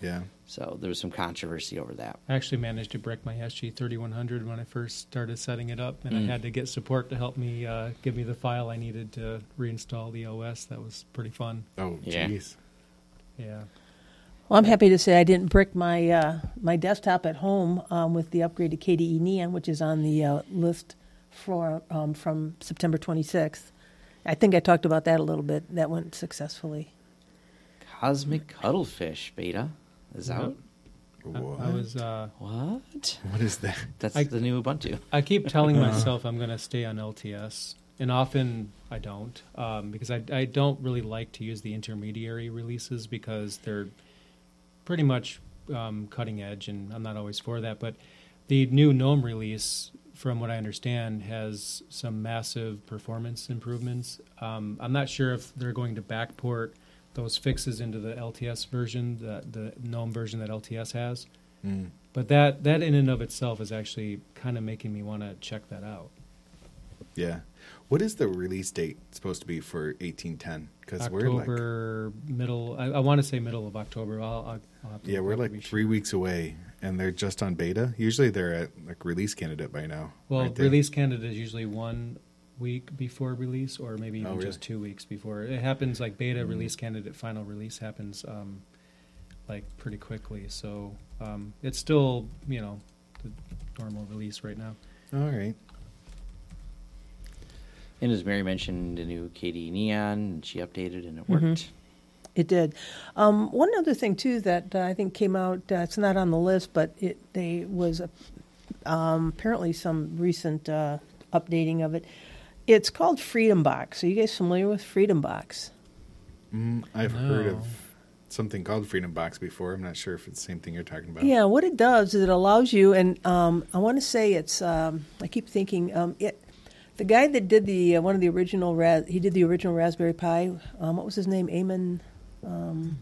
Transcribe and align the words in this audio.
Yeah. 0.00 0.22
So 0.48 0.78
there 0.80 0.88
was 0.88 1.00
some 1.00 1.10
controversy 1.10 1.78
over 1.80 1.92
that. 1.94 2.20
I 2.28 2.34
actually 2.34 2.58
managed 2.58 2.92
to 2.92 2.98
break 3.00 3.24
my 3.26 3.34
SG3100 3.34 4.46
when 4.46 4.60
I 4.60 4.64
first 4.64 4.98
started 5.00 5.38
setting 5.40 5.70
it 5.70 5.80
up, 5.80 6.04
and 6.04 6.12
Mm. 6.14 6.18
I 6.24 6.26
had 6.32 6.42
to 6.42 6.50
get 6.50 6.68
support 6.68 7.10
to 7.10 7.16
help 7.16 7.36
me 7.36 7.66
uh, 7.66 7.90
give 8.02 8.14
me 8.14 8.22
the 8.22 8.34
file 8.34 8.70
I 8.70 8.76
needed 8.76 9.10
to 9.12 9.40
reinstall 9.58 10.12
the 10.12 10.26
OS. 10.26 10.64
That 10.66 10.80
was 10.80 11.04
pretty 11.12 11.30
fun. 11.30 11.64
Oh, 11.78 11.98
Yeah. 12.04 12.28
jeez. 12.28 12.54
Yeah. 13.36 13.62
Well, 14.48 14.58
I'm 14.58 14.64
happy 14.64 14.88
to 14.90 14.98
say 14.98 15.18
I 15.18 15.24
didn't 15.24 15.50
brick 15.50 15.74
my 15.74 16.08
uh, 16.08 16.38
my 16.60 16.76
desktop 16.76 17.26
at 17.26 17.36
home 17.36 17.82
um, 17.90 18.14
with 18.14 18.30
the 18.30 18.42
upgrade 18.42 18.70
to 18.70 18.76
KDE 18.76 19.18
Neon, 19.20 19.52
which 19.52 19.68
is 19.68 19.82
on 19.82 20.02
the 20.02 20.24
uh, 20.24 20.42
list 20.50 20.94
for 21.30 21.82
um, 21.90 22.14
from 22.14 22.54
September 22.60 22.96
26th. 22.96 23.72
I 24.24 24.34
think 24.34 24.54
I 24.54 24.60
talked 24.60 24.84
about 24.84 25.04
that 25.04 25.18
a 25.20 25.22
little 25.22 25.42
bit. 25.42 25.74
That 25.74 25.90
went 25.90 26.14
successfully. 26.14 26.92
Cosmic 28.00 28.48
Cuttlefish 28.48 29.32
beta 29.34 29.70
is 30.14 30.28
Yep. 30.28 30.38
out. 30.38 30.56
I, 31.24 31.28
What? 31.40 31.60
I 31.60 31.70
was. 31.70 31.96
Uh, 31.96 32.28
What? 32.38 33.18
what 33.30 33.40
is 33.40 33.58
that? 33.58 33.76
That's 33.98 34.14
I- 34.16 34.24
the 34.24 34.40
new 34.40 34.62
Ubuntu. 34.62 35.00
I 35.12 35.22
keep 35.22 35.48
telling 35.48 35.76
Uh-huh. 35.80 35.90
myself 35.90 36.24
I'm 36.24 36.36
going 36.36 36.50
to 36.50 36.58
stay 36.58 36.84
on 36.84 36.96
LTS, 36.98 37.74
and 37.98 38.12
often 38.12 38.70
I 38.92 38.98
don't 39.00 39.42
um, 39.56 39.90
because 39.90 40.12
I, 40.12 40.22
I 40.32 40.44
don't 40.44 40.78
really 40.80 41.02
like 41.02 41.32
to 41.32 41.44
use 41.44 41.62
the 41.62 41.74
intermediary 41.74 42.48
releases 42.48 43.08
because 43.08 43.56
they're 43.58 43.88
pretty 44.86 45.02
much 45.02 45.40
um, 45.74 46.06
cutting 46.08 46.40
edge, 46.42 46.68
and 46.68 46.94
I'm 46.94 47.02
not 47.02 47.18
always 47.18 47.38
for 47.38 47.60
that. 47.60 47.78
But 47.78 47.96
the 48.46 48.64
new 48.66 48.94
GNOME 48.94 49.22
release, 49.22 49.90
from 50.14 50.40
what 50.40 50.50
I 50.50 50.56
understand, 50.56 51.24
has 51.24 51.82
some 51.90 52.22
massive 52.22 52.86
performance 52.86 53.50
improvements. 53.50 54.20
Um, 54.40 54.78
I'm 54.80 54.92
not 54.92 55.10
sure 55.10 55.34
if 55.34 55.54
they're 55.54 55.72
going 55.72 55.96
to 55.96 56.02
backport 56.02 56.72
those 57.12 57.36
fixes 57.36 57.80
into 57.80 57.98
the 57.98 58.14
LTS 58.14 58.68
version, 58.68 59.18
the, 59.18 59.44
the 59.50 59.72
GNOME 59.82 60.12
version 60.12 60.40
that 60.40 60.48
LTS 60.48 60.92
has. 60.92 61.26
Mm. 61.64 61.90
But 62.12 62.28
that 62.28 62.64
that 62.64 62.82
in 62.82 62.94
and 62.94 63.10
of 63.10 63.20
itself 63.20 63.60
is 63.60 63.72
actually 63.72 64.20
kind 64.34 64.56
of 64.56 64.64
making 64.64 64.92
me 64.92 65.02
want 65.02 65.22
to 65.22 65.34
check 65.40 65.68
that 65.68 65.84
out. 65.84 66.10
Yeah. 67.14 67.40
What 67.88 68.02
is 68.02 68.16
the 68.16 68.28
release 68.28 68.70
date 68.70 68.98
supposed 69.10 69.40
to 69.42 69.46
be 69.46 69.60
for 69.60 69.86
1810? 70.00 70.68
Because 70.80 71.08
we're 71.10 71.30
like 71.30 71.40
October 71.40 72.12
middle. 72.26 72.76
I, 72.78 72.86
I 72.86 72.98
want 73.00 73.20
to 73.20 73.22
say 73.22 73.38
middle 73.38 73.66
of 73.66 73.76
October. 73.76 74.20
I'll, 74.20 74.26
I'll, 74.26 74.42
I'll 74.46 74.58
have 74.58 74.60
to 74.60 74.75
yeah, 75.04 75.20
we're 75.20 75.36
like 75.36 75.50
to 75.50 75.56
be 75.56 75.60
three 75.62 75.84
weeks 75.84 76.12
away, 76.12 76.56
and 76.82 76.98
they're 76.98 77.10
just 77.12 77.42
on 77.42 77.54
beta. 77.54 77.94
Usually 77.96 78.30
they're 78.30 78.54
at 78.54 78.70
like 78.86 79.04
release 79.04 79.34
candidate 79.34 79.72
by 79.72 79.86
now. 79.86 80.12
Well, 80.28 80.42
aren't 80.42 80.58
release 80.58 80.88
candidate 80.88 81.30
is 81.32 81.38
usually 81.38 81.66
one 81.66 82.18
week 82.58 82.96
before 82.96 83.34
release, 83.34 83.78
or 83.78 83.96
maybe 83.98 84.20
even 84.20 84.30
Oh, 84.32 84.34
really? 84.36 84.46
just 84.46 84.60
two 84.62 84.78
weeks 84.80 85.04
before. 85.04 85.42
It 85.42 85.60
happens 85.60 86.00
like 86.00 86.16
beta 86.16 86.44
release 86.46 86.74
candidate, 86.76 87.14
final 87.14 87.44
release 87.44 87.78
happens 87.78 88.24
um, 88.26 88.62
like 89.48 89.64
pretty 89.76 89.98
quickly. 89.98 90.46
So 90.48 90.94
um, 91.20 91.52
it's 91.62 91.78
still 91.78 92.26
you 92.48 92.60
know 92.60 92.80
the 93.22 93.30
normal 93.78 94.04
release 94.06 94.42
right 94.42 94.56
now. 94.56 94.74
All 95.12 95.28
right. 95.30 95.54
And 98.02 98.12
as 98.12 98.24
Mary 98.24 98.42
mentioned, 98.42 98.98
the 98.98 99.04
new 99.04 99.30
KDE 99.30 99.72
Neon, 99.72 100.42
she 100.42 100.58
updated 100.58 101.08
and 101.08 101.18
it 101.18 101.26
Mm-hmm. 101.28 101.46
worked. 101.50 101.70
It 102.36 102.46
did. 102.46 102.74
Um, 103.16 103.50
one 103.50 103.70
other 103.78 103.94
thing 103.94 104.14
too 104.14 104.40
that 104.42 104.74
uh, 104.74 104.80
I 104.80 104.94
think 104.94 105.14
came 105.14 105.34
out. 105.34 105.62
Uh, 105.72 105.76
it's 105.76 105.98
not 105.98 106.16
on 106.16 106.30
the 106.30 106.38
list, 106.38 106.72
but 106.74 106.94
it 107.00 107.18
they 107.32 107.64
was 107.64 108.00
a, 108.00 108.10
um, 108.84 109.32
apparently 109.36 109.72
some 109.72 110.16
recent 110.18 110.68
uh, 110.68 110.98
updating 111.32 111.84
of 111.84 111.94
it. 111.94 112.04
It's 112.66 112.90
called 112.90 113.18
Freedom 113.20 113.62
Box. 113.62 114.04
Are 114.04 114.08
you 114.08 114.16
guys 114.16 114.36
familiar 114.36 114.68
with 114.68 114.84
Freedom 114.84 115.20
Box? 115.20 115.70
Mm, 116.54 116.84
I've 116.94 117.12
heard 117.12 117.46
of 117.46 117.66
something 118.28 118.64
called 118.64 118.86
Freedom 118.86 119.12
Box 119.12 119.38
before. 119.38 119.72
I'm 119.72 119.82
not 119.82 119.96
sure 119.96 120.14
if 120.14 120.28
it's 120.28 120.40
the 120.40 120.46
same 120.46 120.60
thing 120.60 120.74
you're 120.74 120.82
talking 120.82 121.08
about. 121.10 121.24
Yeah, 121.24 121.44
what 121.44 121.64
it 121.64 121.76
does 121.76 122.12
is 122.12 122.22
it 122.22 122.28
allows 122.28 122.72
you, 122.72 122.92
and 122.92 123.24
um, 123.26 123.64
I 123.72 123.78
want 123.78 123.96
to 123.96 124.02
say 124.02 124.34
it's. 124.34 124.60
Um, 124.60 125.06
I 125.22 125.26
keep 125.26 125.48
thinking 125.48 125.96
um, 125.96 126.16
it. 126.18 126.40
The 126.98 127.04
guy 127.04 127.28
that 127.28 127.48
did 127.48 127.66
the 127.66 127.96
uh, 127.96 128.02
one 128.02 128.14
of 128.14 128.20
the 128.20 128.28
original, 128.28 128.74
Ra- 128.74 129.02
he 129.06 129.20
did 129.20 129.32
the 129.32 129.44
original 129.44 129.74
Raspberry 129.74 130.12
Pi. 130.12 130.52
Um, 130.80 130.96
what 130.96 131.06
was 131.06 131.14
his 131.14 131.26
name? 131.26 131.48
Eamon. 132.46 132.94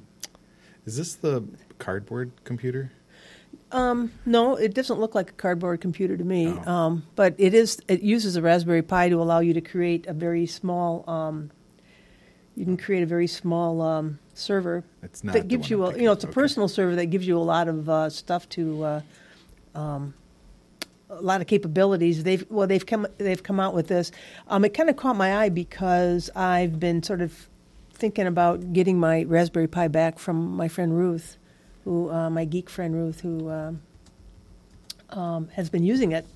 Is 0.86 0.96
this 0.96 1.14
the 1.14 1.44
cardboard 1.78 2.32
computer? 2.44 2.92
Um, 3.72 4.12
no, 4.26 4.54
it 4.56 4.74
doesn't 4.74 5.00
look 5.00 5.14
like 5.14 5.30
a 5.30 5.34
cardboard 5.34 5.80
computer 5.80 6.16
to 6.16 6.24
me. 6.24 6.48
Oh. 6.66 6.70
Um, 6.70 7.06
but 7.16 7.34
it 7.38 7.54
is. 7.54 7.80
It 7.88 8.02
uses 8.02 8.36
a 8.36 8.42
Raspberry 8.42 8.82
Pi 8.82 9.08
to 9.08 9.20
allow 9.20 9.40
you 9.40 9.54
to 9.54 9.60
create 9.60 10.06
a 10.06 10.12
very 10.12 10.46
small. 10.46 11.08
Um, 11.08 11.50
you 12.56 12.64
can 12.64 12.76
create 12.76 13.02
a 13.02 13.06
very 13.06 13.26
small 13.26 13.82
um, 13.82 14.18
server 14.34 14.84
It's 15.02 15.24
not. 15.24 15.32
that 15.32 15.48
gives 15.48 15.70
you 15.70 15.84
a. 15.84 15.96
You 15.96 16.04
know, 16.04 16.12
it's 16.12 16.24
a 16.24 16.28
Okay. 16.28 16.34
personal 16.34 16.68
server 16.68 16.94
that 16.96 17.06
gives 17.06 17.26
you 17.26 17.36
a 17.36 17.40
lot 17.42 17.68
of 17.68 17.88
uh, 17.88 18.10
stuff 18.10 18.48
to. 18.50 18.84
Uh, 18.84 19.00
um, 19.74 20.14
a 21.10 21.20
lot 21.20 21.40
of 21.40 21.46
capabilities. 21.46 22.24
They've 22.24 22.44
well, 22.50 22.66
they've 22.66 22.84
come 22.84 23.06
they've 23.18 23.42
come 23.42 23.58
out 23.60 23.74
with 23.74 23.88
this. 23.88 24.10
Um, 24.48 24.64
it 24.64 24.74
kind 24.74 24.90
of 24.90 24.96
caught 24.96 25.16
my 25.16 25.36
eye 25.36 25.48
because 25.48 26.30
I've 26.34 26.78
been 26.80 27.02
sort 27.02 27.20
of 27.20 27.48
thinking 27.94 28.26
about 28.26 28.72
getting 28.72 28.98
my 28.98 29.22
Raspberry 29.22 29.68
Pi 29.68 29.88
back 29.88 30.18
from 30.18 30.56
my 30.56 30.68
friend 30.68 30.96
Ruth, 30.96 31.38
who 31.84 32.10
uh, 32.10 32.30
my 32.30 32.44
geek 32.44 32.68
friend 32.68 32.94
Ruth, 32.94 33.20
who 33.20 33.50
um, 33.50 33.82
um, 35.10 35.48
has 35.48 35.70
been 35.70 35.84
using 35.84 36.12
it. 36.12 36.26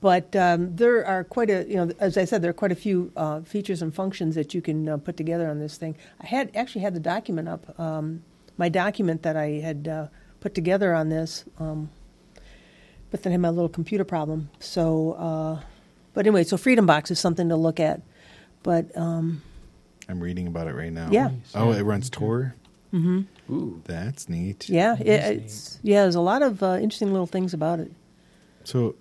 But 0.00 0.34
um, 0.34 0.74
there 0.76 1.04
are 1.04 1.24
quite 1.24 1.50
a 1.50 1.66
you 1.68 1.76
know, 1.76 1.92
as 2.00 2.16
I 2.16 2.24
said, 2.24 2.42
there 2.42 2.50
are 2.50 2.54
quite 2.54 2.72
a 2.72 2.76
few 2.76 3.12
uh, 3.16 3.42
features 3.42 3.82
and 3.82 3.94
functions 3.94 4.34
that 4.34 4.54
you 4.54 4.62
can 4.62 4.88
uh, 4.88 4.96
put 4.96 5.16
together 5.16 5.48
on 5.48 5.58
this 5.58 5.76
thing. 5.76 5.96
I 6.20 6.26
had 6.26 6.50
actually 6.56 6.80
had 6.82 6.94
the 6.94 7.00
document 7.00 7.48
up, 7.48 7.78
um, 7.78 8.22
my 8.56 8.68
document 8.68 9.22
that 9.22 9.36
I 9.36 9.60
had 9.60 9.86
uh, 9.86 10.06
put 10.40 10.54
together 10.54 10.94
on 10.94 11.10
this. 11.10 11.44
Um, 11.58 11.90
but 13.10 13.22
then 13.22 13.32
I 13.32 13.34
had 13.34 13.40
my 13.40 13.50
little 13.50 13.68
computer 13.68 14.04
problem. 14.04 14.50
So, 14.58 15.12
uh, 15.12 15.60
but 16.14 16.26
anyway, 16.26 16.44
so 16.44 16.56
Freedom 16.56 16.86
Box 16.86 17.10
is 17.10 17.18
something 17.18 17.48
to 17.48 17.56
look 17.56 17.78
at. 17.78 18.00
But 18.62 18.96
um, 18.96 19.42
I'm 20.10 20.20
reading 20.20 20.46
about 20.46 20.66
it 20.66 20.74
right 20.74 20.92
now. 20.92 21.08
Yeah. 21.10 21.30
Oh, 21.54 21.72
Yeah. 21.72 21.78
it 21.78 21.82
runs 21.82 22.10
Tor. 22.10 22.54
Mm-hmm. 22.92 23.54
Ooh. 23.54 23.82
That's 23.84 24.28
neat. 24.28 24.68
yeah, 24.68 24.96
it, 24.98 25.04
That's 25.06 25.28
it's 25.30 25.78
yeah, 25.82 26.02
there's 26.02 26.16
a 26.16 26.20
lot 26.20 26.42
of 26.42 26.62
uh, 26.62 26.78
interesting 26.80 27.12
little 27.12 27.26
things 27.26 27.54
about 27.54 27.78
it. 27.78 27.92
So, 28.64 28.96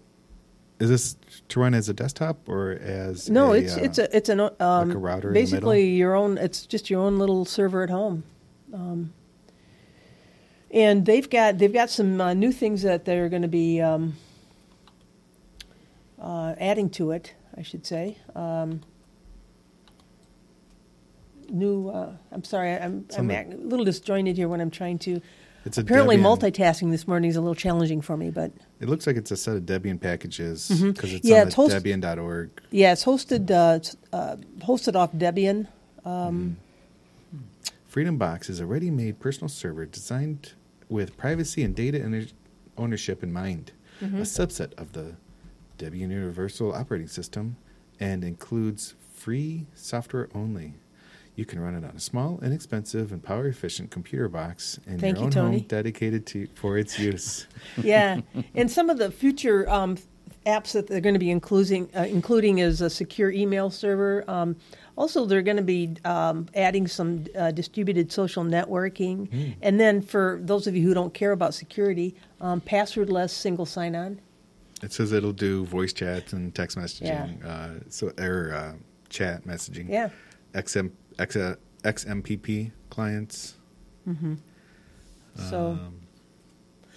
is 0.79 0.89
this 0.89 1.15
to 1.49 1.59
run 1.59 1.73
as 1.73 1.89
a 1.89 1.93
desktop 1.93 2.47
or 2.47 2.71
as 2.73 3.29
No, 3.29 3.53
a, 3.53 3.57
it's 3.57 3.75
uh, 3.75 3.79
it's 3.81 3.97
a 3.97 4.15
it's 4.15 4.29
an 4.29 4.39
um, 4.39 4.49
like 4.59 4.93
a 4.95 4.97
router 4.99 5.29
in 5.29 5.33
the 5.33 5.39
basically 5.39 5.89
your 5.89 6.15
own. 6.15 6.37
It's 6.37 6.65
just 6.67 6.89
your 6.91 7.01
own 7.01 7.17
little 7.17 7.45
server 7.45 7.81
at 7.83 7.89
home. 7.89 8.23
Um, 8.73 9.13
and 10.71 11.03
they've 11.05 11.27
got 11.29 11.57
they've 11.57 11.73
got 11.73 11.89
some 11.89 12.21
uh, 12.21 12.33
new 12.35 12.51
things 12.51 12.83
that 12.83 13.05
they're 13.05 13.27
going 13.29 13.41
to 13.41 13.47
be 13.47 13.81
um, 13.81 14.15
uh, 16.21 16.53
adding 16.59 16.89
to 16.91 17.11
it. 17.11 17.33
I 17.57 17.63
should 17.63 17.85
say. 17.85 18.17
Um, 18.35 18.81
new. 21.51 21.89
Uh, 21.89 22.13
I'm 22.31 22.43
sorry. 22.43 22.73
I'm, 22.75 23.05
I'm 23.17 23.29
a 23.29 23.45
little 23.55 23.85
disjointed 23.85 24.37
here 24.37 24.47
when 24.47 24.61
I'm 24.61 24.71
trying 24.71 24.99
to. 24.99 25.21
It's 25.65 25.77
Apparently, 25.77 26.15
Debian- 26.17 26.39
multitasking 26.53 26.89
this 26.89 27.05
morning 27.07 27.29
is 27.29 27.35
a 27.35 27.41
little 27.41 27.53
challenging 27.55 27.99
for 28.01 28.15
me, 28.15 28.29
but 28.29 28.51
It 28.79 28.87
looks 28.87 29.05
like 29.05 29.17
it's 29.17 29.29
a 29.31 29.35
set 29.37 29.57
of 29.57 29.63
Debian 29.63 29.99
packages 29.99 30.69
because 30.69 31.13
it's 31.13 31.27
Yeah, 31.27 31.41
on 31.41 31.47
it's 31.47 31.55
the 31.55 31.61
host- 31.63 31.75
Debian.org. 31.75 32.49
yeah, 32.71 32.93
it's 32.93 33.03
hosted 33.03 33.51
uh, 33.51 33.75
it's, 33.75 33.97
uh, 34.13 34.37
hosted 34.59 34.95
off 34.95 35.11
Debian. 35.11 35.67
Um, 36.05 36.57
Freedom 37.87 38.17
Box 38.17 38.49
is 38.49 38.59
a 38.59 38.65
ready-made 38.65 39.19
personal 39.19 39.49
server 39.49 39.85
designed 39.85 40.53
with 40.87 41.17
privacy 41.17 41.63
and 41.63 41.75
data 41.75 42.03
owner- 42.03 42.25
ownership 42.77 43.21
in 43.23 43.33
mind. 43.33 43.71
Mm-hmm. 44.01 44.17
A 44.19 44.21
subset 44.21 44.73
of 44.75 44.93
the 44.93 45.15
Debian 45.77 46.09
Universal 46.09 46.73
Operating 46.73 47.07
System 47.07 47.57
and 47.99 48.23
includes 48.23 48.95
free 49.13 49.65
software 49.75 50.29
only. 50.33 50.75
You 51.39 51.45
can 51.45 51.61
run 51.61 51.73
it 51.73 51.85
on 51.85 51.91
a 51.95 51.99
small, 52.01 52.37
inexpensive, 52.43 53.13
and 53.13 53.23
power-efficient 53.23 53.91
computer 53.91 54.27
box 54.27 54.77
in 54.85 54.99
Thank 54.99 55.15
your 55.15 55.21
you, 55.21 55.25
own 55.27 55.31
Tony. 55.31 55.57
home 55.59 55.67
dedicated 55.69 56.25
to 56.27 56.47
for 56.53 56.77
its 56.77 56.99
use. 56.99 57.47
yeah, 57.81 58.19
and 58.55 58.69
some 58.69 58.89
of 58.89 58.97
the 58.97 59.09
future 59.09 59.69
um, 59.69 59.95
apps 60.45 60.73
that 60.73 60.87
they're 60.87 60.99
going 60.99 61.15
to 61.15 61.19
be 61.19 61.31
including 61.31 61.89
uh, 61.95 62.01
including 62.01 62.57
is 62.57 62.81
a 62.81 62.89
secure 62.89 63.31
email 63.31 63.69
server. 63.69 64.29
Um, 64.29 64.57
also, 64.97 65.25
they're 65.25 65.41
going 65.41 65.55
to 65.55 65.63
be 65.63 65.95
um, 66.03 66.47
adding 66.55 66.87
some 66.87 67.23
uh, 67.37 67.51
distributed 67.51 68.11
social 68.11 68.43
networking, 68.43 69.55
and 69.61 69.79
then 69.79 70.01
for 70.01 70.41
those 70.43 70.67
of 70.67 70.75
you 70.75 70.85
who 70.85 70.93
don't 70.93 71.13
care 71.13 71.31
about 71.31 71.53
security, 71.53 72.15
um, 72.41 72.59
passwordless 72.59 73.29
single 73.29 73.65
sign-on. 73.65 74.19
It 74.83 74.91
says 74.91 75.13
it'll 75.13 75.31
do 75.31 75.65
voice 75.65 75.93
chat 75.93 76.33
and 76.33 76.53
text 76.53 76.77
messaging, 76.77 77.45
uh, 77.45 77.79
so 77.87 78.11
or 78.19 78.53
uh, 78.53 78.73
chat 79.07 79.45
messaging. 79.45 79.87
Yeah. 79.87 80.09
XM, 80.53 80.91
X, 81.19 81.35
uh, 81.35 81.55
XMPP 81.83 82.71
clients. 82.89 83.55
So. 85.35 85.71
Um, 85.71 85.99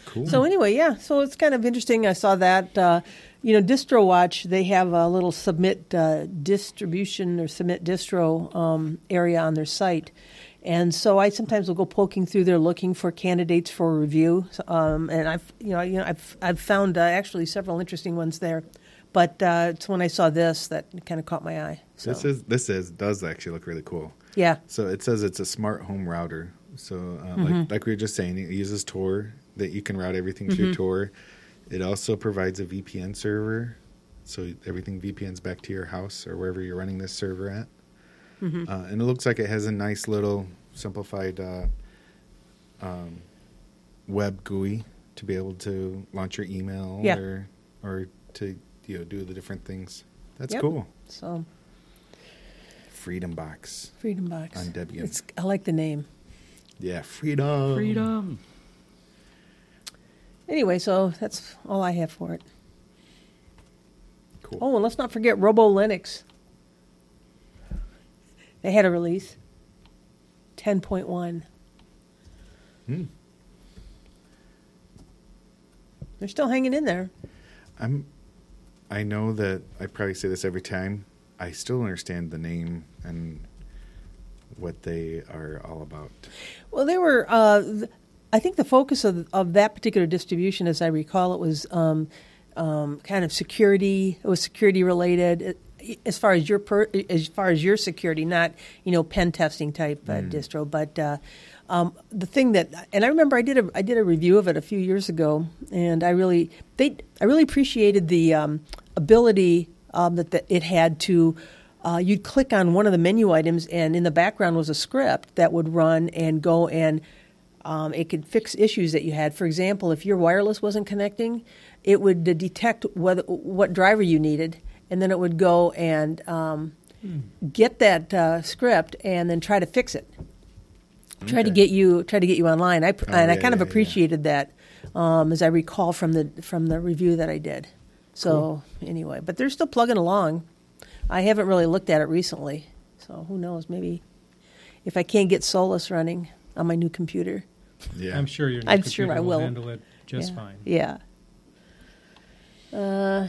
cool. 0.06 0.26
So 0.26 0.44
anyway, 0.44 0.74
yeah. 0.74 0.96
So 0.96 1.20
it's 1.20 1.36
kind 1.36 1.54
of 1.54 1.64
interesting. 1.66 2.06
I 2.06 2.14
saw 2.14 2.36
that. 2.36 2.76
Uh, 2.78 3.00
you 3.42 3.52
know, 3.52 3.66
DistroWatch 3.66 4.44
they 4.44 4.64
have 4.64 4.92
a 4.92 5.08
little 5.08 5.32
submit 5.32 5.92
uh, 5.94 6.26
distribution 6.26 7.40
or 7.40 7.48
submit 7.48 7.82
distro 7.82 8.54
um, 8.54 8.98
area 9.10 9.40
on 9.40 9.54
their 9.54 9.66
site, 9.66 10.12
and 10.62 10.94
so 10.94 11.18
I 11.18 11.28
sometimes 11.28 11.66
will 11.66 11.74
go 11.74 11.84
poking 11.84 12.24
through 12.24 12.44
there 12.44 12.58
looking 12.58 12.94
for 12.94 13.10
candidates 13.10 13.68
for 13.68 13.98
review. 13.98 14.46
Um, 14.68 15.10
and 15.10 15.28
I've 15.28 15.52
you 15.58 15.70
know 15.70 15.80
you 15.80 15.98
know 15.98 16.04
I've 16.04 16.36
I've 16.40 16.60
found 16.60 16.96
uh, 16.96 17.00
actually 17.00 17.46
several 17.46 17.80
interesting 17.80 18.14
ones 18.14 18.38
there, 18.38 18.62
but 19.12 19.42
uh, 19.42 19.68
it's 19.74 19.88
when 19.88 20.00
I 20.02 20.06
saw 20.08 20.30
this 20.30 20.68
that 20.68 20.86
kind 21.06 21.18
of 21.18 21.26
caught 21.26 21.44
my 21.44 21.62
eye. 21.64 21.80
So 21.96 22.10
This 22.10 22.24
is 22.24 22.42
this 22.44 22.68
is 22.68 22.90
does 22.90 23.22
actually 23.22 23.52
look 23.52 23.66
really 23.66 23.82
cool. 23.84 24.12
yeah. 24.34 24.56
So 24.66 24.86
it 24.88 25.02
says 25.02 25.22
it's 25.22 25.40
a 25.40 25.44
smart 25.46 25.82
home 25.82 26.08
router. 26.08 26.52
So 26.76 26.96
uh, 26.96 26.98
Mm-hmm. 27.36 27.44
like 27.44 27.70
like 27.70 27.86
we 27.86 27.92
were 27.92 27.96
just 27.96 28.16
saying, 28.16 28.38
it 28.38 28.50
uses 28.50 28.84
Tor 28.84 29.34
that 29.56 29.70
you 29.70 29.82
can 29.82 29.96
route 29.96 30.14
everything 30.16 30.48
Mm-hmm. 30.48 30.56
through 30.56 30.74
Tor. 30.74 31.12
It 31.70 31.82
also 31.82 32.16
provides 32.16 32.60
a 32.60 32.64
VPN 32.66 33.14
server, 33.16 33.76
so 34.24 34.52
everything 34.66 35.00
VPNs 35.00 35.42
back 35.42 35.60
to 35.62 35.72
your 35.72 35.84
house 35.86 36.26
or 36.26 36.36
wherever 36.36 36.60
you're 36.60 36.76
running 36.76 36.98
this 36.98 37.12
server 37.12 37.48
at. 37.48 37.66
Mm-hmm. 38.42 38.64
Uh, 38.68 38.84
and 38.90 39.00
it 39.00 39.04
looks 39.04 39.24
like 39.26 39.38
it 39.38 39.48
has 39.48 39.66
a 39.66 39.72
nice 39.72 40.08
little 40.08 40.46
simplified 40.72 41.38
uh, 41.40 41.66
um, 42.80 43.20
web 44.08 44.42
GUI 44.44 44.84
to 45.16 45.24
be 45.24 45.36
able 45.36 45.54
to 45.54 46.04
launch 46.12 46.36
your 46.38 46.46
email 46.46 47.00
Yeah. 47.02 47.16
or 47.18 47.48
or 47.82 48.08
to 48.34 48.58
you 48.86 48.98
know 48.98 49.04
do 49.04 49.22
the 49.24 49.34
different 49.34 49.64
things. 49.64 50.04
That's 50.38 50.54
Yep. 50.54 50.62
cool. 50.62 50.86
So 51.08 51.44
Freedom 52.90 53.32
Box. 53.32 53.90
Freedom 53.98 54.26
Box 54.26 54.58
On 54.58 54.72
Debian. 54.72 55.02
It's, 55.04 55.22
I 55.36 55.42
like 55.42 55.64
the 55.64 55.72
name. 55.72 56.04
Yeah, 56.78 57.02
freedom. 57.02 57.74
Freedom. 57.74 58.38
Anyway, 60.48 60.78
so 60.78 61.10
that's 61.20 61.56
all 61.68 61.82
I 61.82 61.92
have 61.92 62.10
for 62.12 62.32
it. 62.34 62.42
Cool. 64.42 64.58
Oh, 64.60 64.74
and 64.74 64.82
let's 64.82 64.98
not 64.98 65.10
forget 65.10 65.38
Robo 65.38 65.68
Linux. 65.72 66.22
They 68.62 68.72
had 68.72 68.84
a 68.84 68.90
release. 68.90 69.36
10.1. 70.56 71.42
Hmm. 72.86 73.04
They're 76.18 76.28
still 76.28 76.48
hanging 76.48 76.72
in 76.74 76.84
there. 76.84 77.10
I'm. 77.80 78.06
I 78.92 79.04
know 79.04 79.32
that 79.32 79.62
I 79.80 79.86
probably 79.86 80.12
say 80.12 80.28
this 80.28 80.44
every 80.44 80.60
time. 80.60 81.06
I 81.40 81.50
still 81.52 81.80
understand 81.80 82.30
the 82.30 82.36
name 82.36 82.84
and 83.02 83.40
what 84.58 84.82
they 84.82 85.22
are 85.32 85.62
all 85.64 85.80
about. 85.80 86.10
Well, 86.70 86.84
they 86.84 86.98
were. 86.98 87.24
Uh, 87.26 87.62
th- 87.62 87.90
I 88.34 88.38
think 88.38 88.56
the 88.56 88.64
focus 88.64 89.04
of 89.04 89.26
of 89.32 89.54
that 89.54 89.74
particular 89.74 90.06
distribution, 90.06 90.66
as 90.66 90.82
I 90.82 90.88
recall, 90.88 91.32
it 91.32 91.40
was 91.40 91.66
um, 91.70 92.08
um, 92.54 93.00
kind 93.00 93.24
of 93.24 93.32
security. 93.32 94.18
It 94.22 94.28
was 94.28 94.42
security 94.42 94.84
related. 94.84 95.40
It, 95.40 95.58
as 96.06 96.18
far 96.18 96.32
as 96.32 96.48
your 96.48 96.58
per, 96.58 96.86
as 97.10 97.26
far 97.28 97.48
as 97.48 97.64
your 97.64 97.78
security, 97.78 98.26
not 98.26 98.52
you 98.84 98.92
know 98.92 99.02
pen 99.02 99.32
testing 99.32 99.72
type 99.72 100.06
uh, 100.08 100.20
distro, 100.20 100.70
but 100.70 100.98
uh, 100.98 101.16
um, 101.68 101.94
the 102.10 102.26
thing 102.26 102.52
that 102.52 102.88
and 102.92 103.04
I 103.04 103.08
remember 103.08 103.36
I 103.36 103.42
did 103.42 103.58
a 103.58 103.70
I 103.74 103.82
did 103.82 103.96
a 103.96 104.04
review 104.04 104.38
of 104.38 104.48
it 104.48 104.56
a 104.56 104.62
few 104.62 104.78
years 104.78 105.08
ago, 105.08 105.46
and 105.72 106.04
I 106.04 106.10
really 106.10 106.50
they 106.76 106.96
I 107.20 107.24
really 107.24 107.42
appreciated 107.42 108.08
the 108.08 108.34
um, 108.34 108.60
ability 108.96 109.68
um, 109.94 110.16
that, 110.16 110.30
that 110.30 110.44
it 110.48 110.62
had 110.62 110.98
to. 111.00 111.36
Uh, 111.84 111.98
you'd 111.98 112.22
click 112.22 112.52
on 112.52 112.74
one 112.74 112.86
of 112.86 112.92
the 112.92 112.98
menu 112.98 113.32
items, 113.32 113.66
and 113.66 113.96
in 113.96 114.04
the 114.04 114.10
background 114.10 114.56
was 114.56 114.68
a 114.68 114.74
script 114.74 115.34
that 115.34 115.52
would 115.52 115.68
run 115.74 116.08
and 116.10 116.40
go 116.40 116.68
and 116.68 117.00
um, 117.64 117.94
it 117.94 118.08
could 118.08 118.26
fix 118.26 118.54
issues 118.56 118.92
that 118.92 119.04
you 119.04 119.12
had. 119.12 119.34
For 119.34 119.46
example, 119.46 119.92
if 119.92 120.04
your 120.04 120.16
wireless 120.16 120.60
wasn't 120.60 120.86
connecting, 120.86 121.44
it 121.84 122.00
would 122.00 122.24
detect 122.24 122.86
whether, 122.94 123.22
what 123.22 123.72
driver 123.72 124.02
you 124.02 124.18
needed, 124.18 124.58
and 124.90 125.00
then 125.00 125.10
it 125.10 125.18
would 125.18 125.38
go 125.38 125.70
and 125.72 126.26
um, 126.28 126.72
get 127.52 127.78
that 127.78 128.12
uh, 128.12 128.42
script 128.42 128.96
and 129.04 129.30
then 129.30 129.40
try 129.40 129.58
to 129.58 129.66
fix 129.66 129.94
it. 129.94 130.12
Try 131.26 131.44
to 131.44 131.50
get 131.50 131.70
you 131.70 132.02
try 132.02 132.18
to 132.18 132.26
get 132.26 132.36
you 132.36 132.48
online. 132.48 132.82
I, 132.82 132.90
Oh, 132.90 132.94
and 133.08 133.30
I 133.30 133.34
yeah, 133.34 133.40
kind 133.40 133.54
of 133.54 133.60
yeah, 133.60 133.64
yeah. 133.64 133.70
appreciated 133.70 134.24
that, 134.24 134.50
um, 134.94 135.30
as 135.30 135.40
I 135.40 135.46
recall 135.46 135.92
from 135.92 136.14
the 136.14 136.42
from 136.42 136.66
the 136.66 136.80
review 136.80 137.14
that 137.14 137.30
I 137.30 137.38
did. 137.38 137.68
So 138.14 138.62
anyway, 138.82 139.20
but 139.24 139.36
they're 139.36 139.50
still 139.50 139.66
plugging 139.66 139.96
along. 139.96 140.46
I 141.08 141.22
haven't 141.22 141.46
really 141.46 141.66
looked 141.66 141.90
at 141.90 142.00
it 142.00 142.04
recently, 142.04 142.66
so 142.98 143.24
who 143.28 143.38
knows? 143.38 143.68
Maybe 143.68 144.02
if 144.84 144.96
I 144.96 145.02
can't 145.02 145.28
get 145.28 145.42
Solus 145.44 145.90
running 145.90 146.28
on 146.56 146.66
my 146.66 146.74
new 146.74 146.88
computer, 146.88 147.44
Yeah. 147.96 148.16
I'm 148.18 148.26
sure 148.26 148.48
your 148.48 148.62
new 148.62 148.70
I'm 148.70 148.82
sure 148.82 149.06
computer 149.06 149.12
I 149.12 149.20
will. 149.20 149.40
handle 149.40 149.68
it 149.70 149.80
just 150.06 150.30
yeah. 150.30 150.36
fine. 150.36 150.56
Yeah. 150.64 150.98
Uh, 152.72 153.28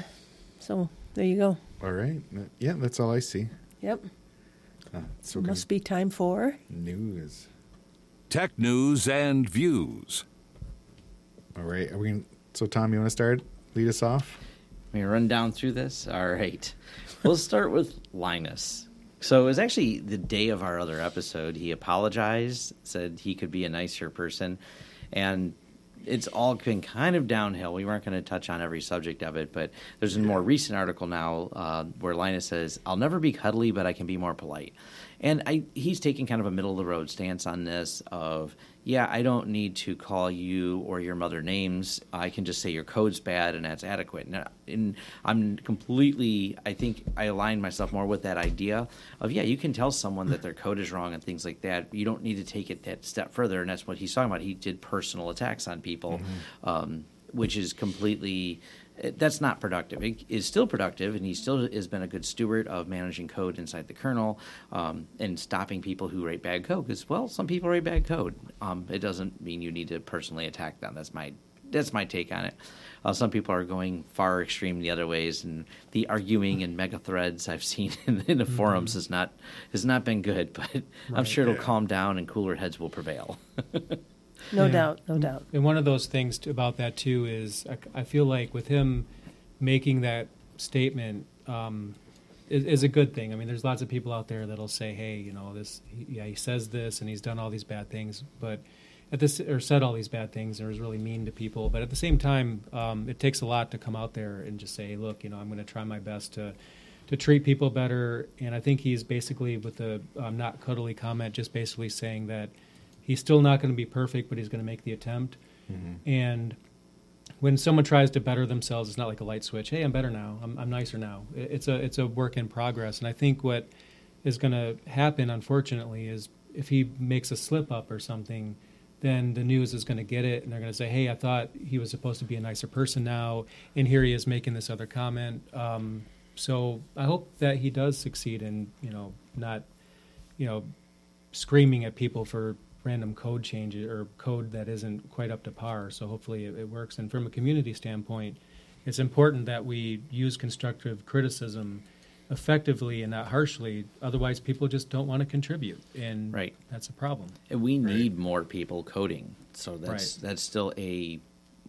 so 0.59 0.89
there 1.13 1.25
you 1.25 1.37
go. 1.37 1.57
All 1.81 1.91
right. 1.91 2.21
Yeah, 2.59 2.73
that's 2.77 2.99
all 2.99 3.11
I 3.11 3.19
see. 3.19 3.47
Yep. 3.81 4.03
Uh, 4.93 4.99
so 5.21 5.41
Must 5.41 5.67
be 5.67 5.79
time 5.79 6.09
for. 6.09 6.57
news. 6.69 7.47
Tech 8.29 8.57
news 8.57 9.07
and 9.07 9.49
views. 9.49 10.23
All 11.57 11.63
right. 11.63 11.91
Are 11.91 11.97
we? 11.97 12.09
Gonna, 12.11 12.23
so 12.53 12.65
Tom, 12.65 12.93
you 12.93 12.99
want 12.99 13.07
to 13.07 13.11
start? 13.11 13.41
Lead 13.75 13.87
us 13.89 14.01
off. 14.01 14.39
Let 14.93 14.99
me 14.99 15.05
run 15.05 15.27
down 15.27 15.51
through 15.51 15.71
this. 15.71 16.07
All 16.07 16.29
right. 16.29 16.71
We'll 17.23 17.35
start 17.35 17.71
with 17.71 17.99
Linus. 18.13 18.87
So 19.21 19.41
it 19.41 19.45
was 19.45 19.57
actually 19.57 19.97
the 19.97 20.19
day 20.19 20.49
of 20.49 20.61
our 20.61 20.79
other 20.79 21.01
episode. 21.01 21.55
He 21.55 21.71
apologized, 21.71 22.75
said 22.83 23.19
he 23.19 23.33
could 23.33 23.49
be 23.49 23.65
a 23.65 23.69
nicer 23.69 24.11
person, 24.11 24.59
and 25.11 25.55
it's 26.05 26.27
all 26.27 26.53
been 26.53 26.81
kind 26.81 27.15
of 27.15 27.25
downhill. 27.25 27.73
We 27.73 27.85
weren't 27.85 28.05
going 28.05 28.13
to 28.13 28.21
touch 28.21 28.51
on 28.51 28.61
every 28.61 28.81
subject 28.81 29.23
of 29.23 29.35
it, 29.35 29.51
but 29.51 29.71
there's 29.99 30.15
a 30.15 30.19
more 30.19 30.43
recent 30.43 30.77
article 30.77 31.07
now 31.07 31.49
uh, 31.53 31.85
where 31.99 32.13
Linus 32.13 32.45
says, 32.45 32.79
"I'll 32.85 32.97
never 32.97 33.19
be 33.19 33.33
cuddly, 33.33 33.71
but 33.71 33.87
I 33.87 33.93
can 33.93 34.05
be 34.05 34.17
more 34.17 34.35
polite." 34.35 34.73
And 35.21 35.41
I, 35.47 35.63
he's 35.73 35.99
taking 36.01 36.27
kind 36.27 36.39
of 36.39 36.45
a 36.45 36.51
middle 36.51 36.69
of 36.69 36.77
the 36.77 36.85
road 36.85 37.09
stance 37.09 37.47
on 37.47 37.63
this. 37.63 38.03
Of 38.11 38.55
yeah, 38.85 39.07
I 39.09 39.21
don't 39.21 39.47
need 39.47 39.77
to 39.77 39.95
call 39.95 40.29
you 40.29 40.79
or 40.79 40.99
your 40.99 41.15
mother 41.15 41.41
names. 41.41 42.01
I 42.11 42.29
can 42.29 42.43
just 42.43 42.61
say 42.61 42.69
your 42.69 42.83
code's 42.83 43.19
bad, 43.19 43.55
and 43.55 43.63
that's 43.63 43.83
adequate. 43.83 44.27
And, 44.27 44.45
and 44.67 44.95
I'm 45.23 45.57
completely. 45.57 46.57
I 46.65 46.73
think 46.73 47.05
I 47.15 47.25
align 47.25 47.61
myself 47.61 47.93
more 47.93 48.05
with 48.05 48.23
that 48.23 48.37
idea 48.37 48.89
of 49.21 49.31
yeah, 49.31 49.43
you 49.43 49.57
can 49.57 49.71
tell 49.71 49.91
someone 49.91 50.27
that 50.31 50.41
their 50.41 50.53
code 50.53 50.79
is 50.79 50.91
wrong 50.91 51.13
and 51.13 51.23
things 51.23 51.45
like 51.45 51.61
that. 51.61 51.93
You 51.93 52.03
don't 52.03 52.23
need 52.23 52.35
to 52.35 52.43
take 52.43 52.69
it 52.69 52.83
that 52.83 53.05
step 53.05 53.31
further, 53.31 53.61
and 53.61 53.69
that's 53.69 53.87
what 53.87 53.97
he's 53.97 54.13
talking 54.13 54.29
about. 54.29 54.41
He 54.41 54.53
did 54.53 54.81
personal 54.81 55.29
attacks 55.29 55.67
on 55.67 55.81
people, 55.81 56.19
um, 56.63 57.05
which 57.31 57.55
is 57.55 57.71
completely. 57.71 58.59
That's 59.01 59.41
not 59.41 59.59
productive. 59.59 60.03
It 60.03 60.23
is 60.29 60.45
still 60.45 60.67
productive, 60.67 61.15
and 61.15 61.25
he 61.25 61.33
still 61.33 61.67
has 61.67 61.87
been 61.87 62.03
a 62.03 62.07
good 62.07 62.25
steward 62.25 62.67
of 62.67 62.87
managing 62.87 63.27
code 63.27 63.57
inside 63.57 63.87
the 63.87 63.93
kernel 63.93 64.39
um, 64.71 65.07
and 65.19 65.39
stopping 65.39 65.81
people 65.81 66.07
who 66.07 66.25
write 66.25 66.43
bad 66.43 66.63
code. 66.63 66.87
Because 66.87 67.09
well, 67.09 67.27
some 67.27 67.47
people 67.47 67.69
write 67.69 67.83
bad 67.83 68.05
code. 68.05 68.35
Um, 68.61 68.85
it 68.89 68.99
doesn't 68.99 69.41
mean 69.41 69.61
you 69.61 69.71
need 69.71 69.87
to 69.87 69.99
personally 69.99 70.45
attack 70.45 70.79
them. 70.79 70.93
That's 70.95 71.13
my 71.13 71.33
that's 71.73 71.91
my 71.91 72.05
take 72.05 72.31
on 72.31 72.45
it. 72.45 72.55
Uh, 73.03 73.11
some 73.11 73.29
people 73.29 73.53
are 73.53 73.65
going 73.65 74.03
far 74.13 74.41
extreme 74.41 74.79
the 74.79 74.91
other 74.91 75.05
ways, 75.05 75.43
and 75.43 75.65
the 75.91 76.07
arguing 76.07 76.63
and 76.63 76.77
mega 76.77 76.99
threads 76.99 77.49
I've 77.49 77.63
seen 77.73 77.91
in, 78.05 78.23
in 78.27 78.37
the 78.37 78.45
forums 78.45 78.93
has 78.93 79.09
not 79.09 79.33
has 79.71 79.83
not 79.85 80.05
been 80.05 80.21
good. 80.21 80.53
But 80.73 80.83
I'm 81.17 81.25
sure 81.25 81.43
it'll 81.43 81.61
calm 81.61 81.87
down, 81.87 82.17
and 82.17 82.27
cooler 82.27 82.55
heads 82.55 82.79
will 82.79 82.89
prevail. 82.89 83.37
No 84.51 84.65
Yeah. 84.65 84.71
doubt. 84.71 84.99
No 85.07 85.17
doubt. 85.17 85.45
And 85.53 85.63
one 85.63 85.77
of 85.77 85.85
those 85.85 86.05
things 86.07 86.37
t- 86.37 86.49
about 86.49 86.77
that 86.77 86.95
too 86.97 87.25
is 87.25 87.65
I, 87.69 88.01
I 88.01 88.03
feel 88.03 88.25
like 88.25 88.53
with 88.53 88.67
him 88.67 89.05
making 89.59 90.01
that 90.01 90.27
statement 90.57 91.25
um, 91.47 91.95
is, 92.49 92.65
is 92.65 92.83
a 92.83 92.87
good 92.87 93.13
thing. 93.13 93.33
I 93.33 93.35
mean, 93.35 93.47
there's 93.47 93.63
lots 93.63 93.81
of 93.81 93.87
people 93.87 94.11
out 94.13 94.27
there 94.27 94.45
that'll 94.45 94.67
say, 94.67 94.93
"Hey, 94.93 95.17
you 95.17 95.31
know, 95.33 95.53
this, 95.53 95.81
he, 95.87 96.05
yeah, 96.17 96.25
he 96.25 96.35
says 96.35 96.69
this 96.69 96.99
and 97.01 97.09
he's 97.09 97.21
done 97.21 97.39
all 97.39 97.49
these 97.49 97.63
bad 97.63 97.89
things," 97.89 98.23
but 98.39 98.59
at 99.11 99.19
this 99.19 99.39
or 99.39 99.59
said 99.59 99.83
all 99.83 99.93
these 99.93 100.07
bad 100.07 100.31
things 100.31 100.59
or 100.59 100.69
is 100.71 100.79
really 100.79 100.97
mean 100.97 101.25
to 101.25 101.31
people. 101.31 101.69
But 101.69 101.81
at 101.81 101.89
the 101.89 101.95
same 101.95 102.17
time, 102.17 102.63
um, 102.73 103.07
it 103.09 103.19
takes 103.19 103.41
a 103.41 103.45
lot 103.45 103.71
to 103.71 103.77
come 103.77 103.95
out 103.95 104.13
there 104.13 104.41
and 104.41 104.59
just 104.59 104.75
say, 104.75 104.95
"Look, 104.95 105.23
you 105.23 105.29
know, 105.29 105.37
I'm 105.37 105.47
going 105.47 105.59
to 105.59 105.63
try 105.63 105.83
my 105.83 105.99
best 105.99 106.33
to." 106.33 106.53
To 107.07 107.17
treat 107.17 107.43
people 107.43 107.69
better, 107.69 108.29
and 108.39 108.55
I 108.55 108.61
think 108.61 108.79
he's 108.79 109.03
basically 109.03 109.57
with 109.57 109.75
the 109.75 110.01
um, 110.17 110.37
not 110.37 110.61
cuddly 110.61 110.93
comment, 110.93 111.35
just 111.35 111.51
basically 111.51 111.89
saying 111.89 112.27
that 112.27 112.49
he's 113.03 113.19
still 113.19 113.41
not 113.41 113.61
going 113.61 113.71
to 113.71 113.75
be 113.75 113.85
perfect, 113.85 114.29
but 114.29 114.37
he's 114.37 114.49
going 114.49 114.61
to 114.61 114.65
make 114.65 114.83
the 114.83 114.93
attempt. 114.93 115.37
And 116.05 116.55
when 117.39 117.57
someone 117.57 117.85
tries 117.85 118.09
to 118.11 118.19
better 118.19 118.45
themselves, 118.45 118.89
it's 118.89 118.97
not 118.97 119.07
like 119.07 119.19
a 119.19 119.23
light 119.23 119.43
switch. 119.43 119.69
Hey, 119.69 119.81
I'm 119.83 119.91
better 119.91 120.09
now. 120.09 120.39
I'm, 120.41 120.57
I'm 120.57 120.69
nicer 120.69 120.97
now. 120.97 121.23
It's 121.35 121.67
a 121.67 121.75
it's 121.75 121.97
a 121.97 122.07
work 122.07 122.37
in 122.37 122.47
progress. 122.47 122.99
And 122.99 123.07
I 123.07 123.13
think 123.13 123.43
what 123.43 123.69
is 124.23 124.37
going 124.37 124.51
to 124.51 124.77
happen, 124.89 125.29
unfortunately, 125.29 126.07
is 126.07 126.29
if 126.53 126.69
he 126.69 126.89
makes 126.99 127.31
a 127.31 127.35
slip 127.35 127.71
up 127.71 127.91
or 127.91 127.99
something, 127.99 128.55
then 129.01 129.33
the 129.33 129.43
news 129.43 129.73
is 129.73 129.83
going 129.83 129.97
to 129.97 130.03
get 130.03 130.23
it, 130.23 130.43
and 130.43 130.51
they're 130.51 130.61
going 130.61 130.71
to 130.71 130.77
say, 130.77 130.87
"Hey, 130.87 131.09
I 131.09 131.15
thought 131.15 131.49
he 131.65 131.77
was 131.77 131.91
supposed 131.91 132.19
to 132.19 132.25
be 132.25 132.35
a 132.35 132.39
nicer 132.39 132.67
person 132.67 133.03
now, 133.03 133.45
and 133.75 133.87
here 133.87 134.03
he 134.03 134.13
is 134.13 134.25
making 134.25 134.53
this 134.53 134.69
other 134.69 134.85
comment." 134.85 135.43
Um, 135.53 136.05
so 136.35 136.81
I 136.95 137.03
hope 137.03 137.37
that 137.39 137.57
he 137.57 137.69
does 137.69 137.97
succeed 137.97 138.41
in 138.41 138.71
you 138.81 138.91
know 138.91 139.13
not 139.35 139.63
you 140.37 140.45
know 140.45 140.63
screaming 141.31 141.83
at 141.83 141.95
people 141.95 142.23
for 142.25 142.55
random 142.83 143.13
code 143.15 143.43
changes 143.43 143.89
or 143.89 144.05
code 144.17 144.51
that 144.51 144.67
isn't 144.67 145.09
quite 145.09 145.31
up 145.31 145.43
to 145.43 145.51
par. 145.51 145.89
So 145.89 146.07
hopefully 146.07 146.45
it, 146.45 146.57
it 146.57 146.69
works. 146.69 146.97
And 146.99 147.09
from 147.09 147.25
a 147.25 147.29
community 147.29 147.73
standpoint, 147.73 148.37
it's 148.85 148.99
important 148.99 149.45
that 149.45 149.65
we 149.65 150.01
use 150.11 150.35
constructive 150.35 151.05
criticism 151.05 151.83
effectively 152.29 153.03
and 153.03 153.11
not 153.11 153.27
harshly. 153.27 153.85
Otherwise, 154.01 154.39
people 154.39 154.67
just 154.67 154.89
don't 154.89 155.07
want 155.07 155.21
to 155.21 155.25
contribute, 155.25 155.81
and 155.95 156.33
Right. 156.33 156.55
that's 156.71 156.87
a 156.89 156.93
problem. 156.93 157.29
And 157.49 157.61
we 157.61 157.77
need 157.77 158.17
more 158.17 158.43
people 158.43 158.83
coding. 158.83 159.35
So 159.53 159.77
that's 159.77 159.89
Right. 160.17 160.17
that's 160.21 160.41
still 160.41 160.73
a 160.77 161.19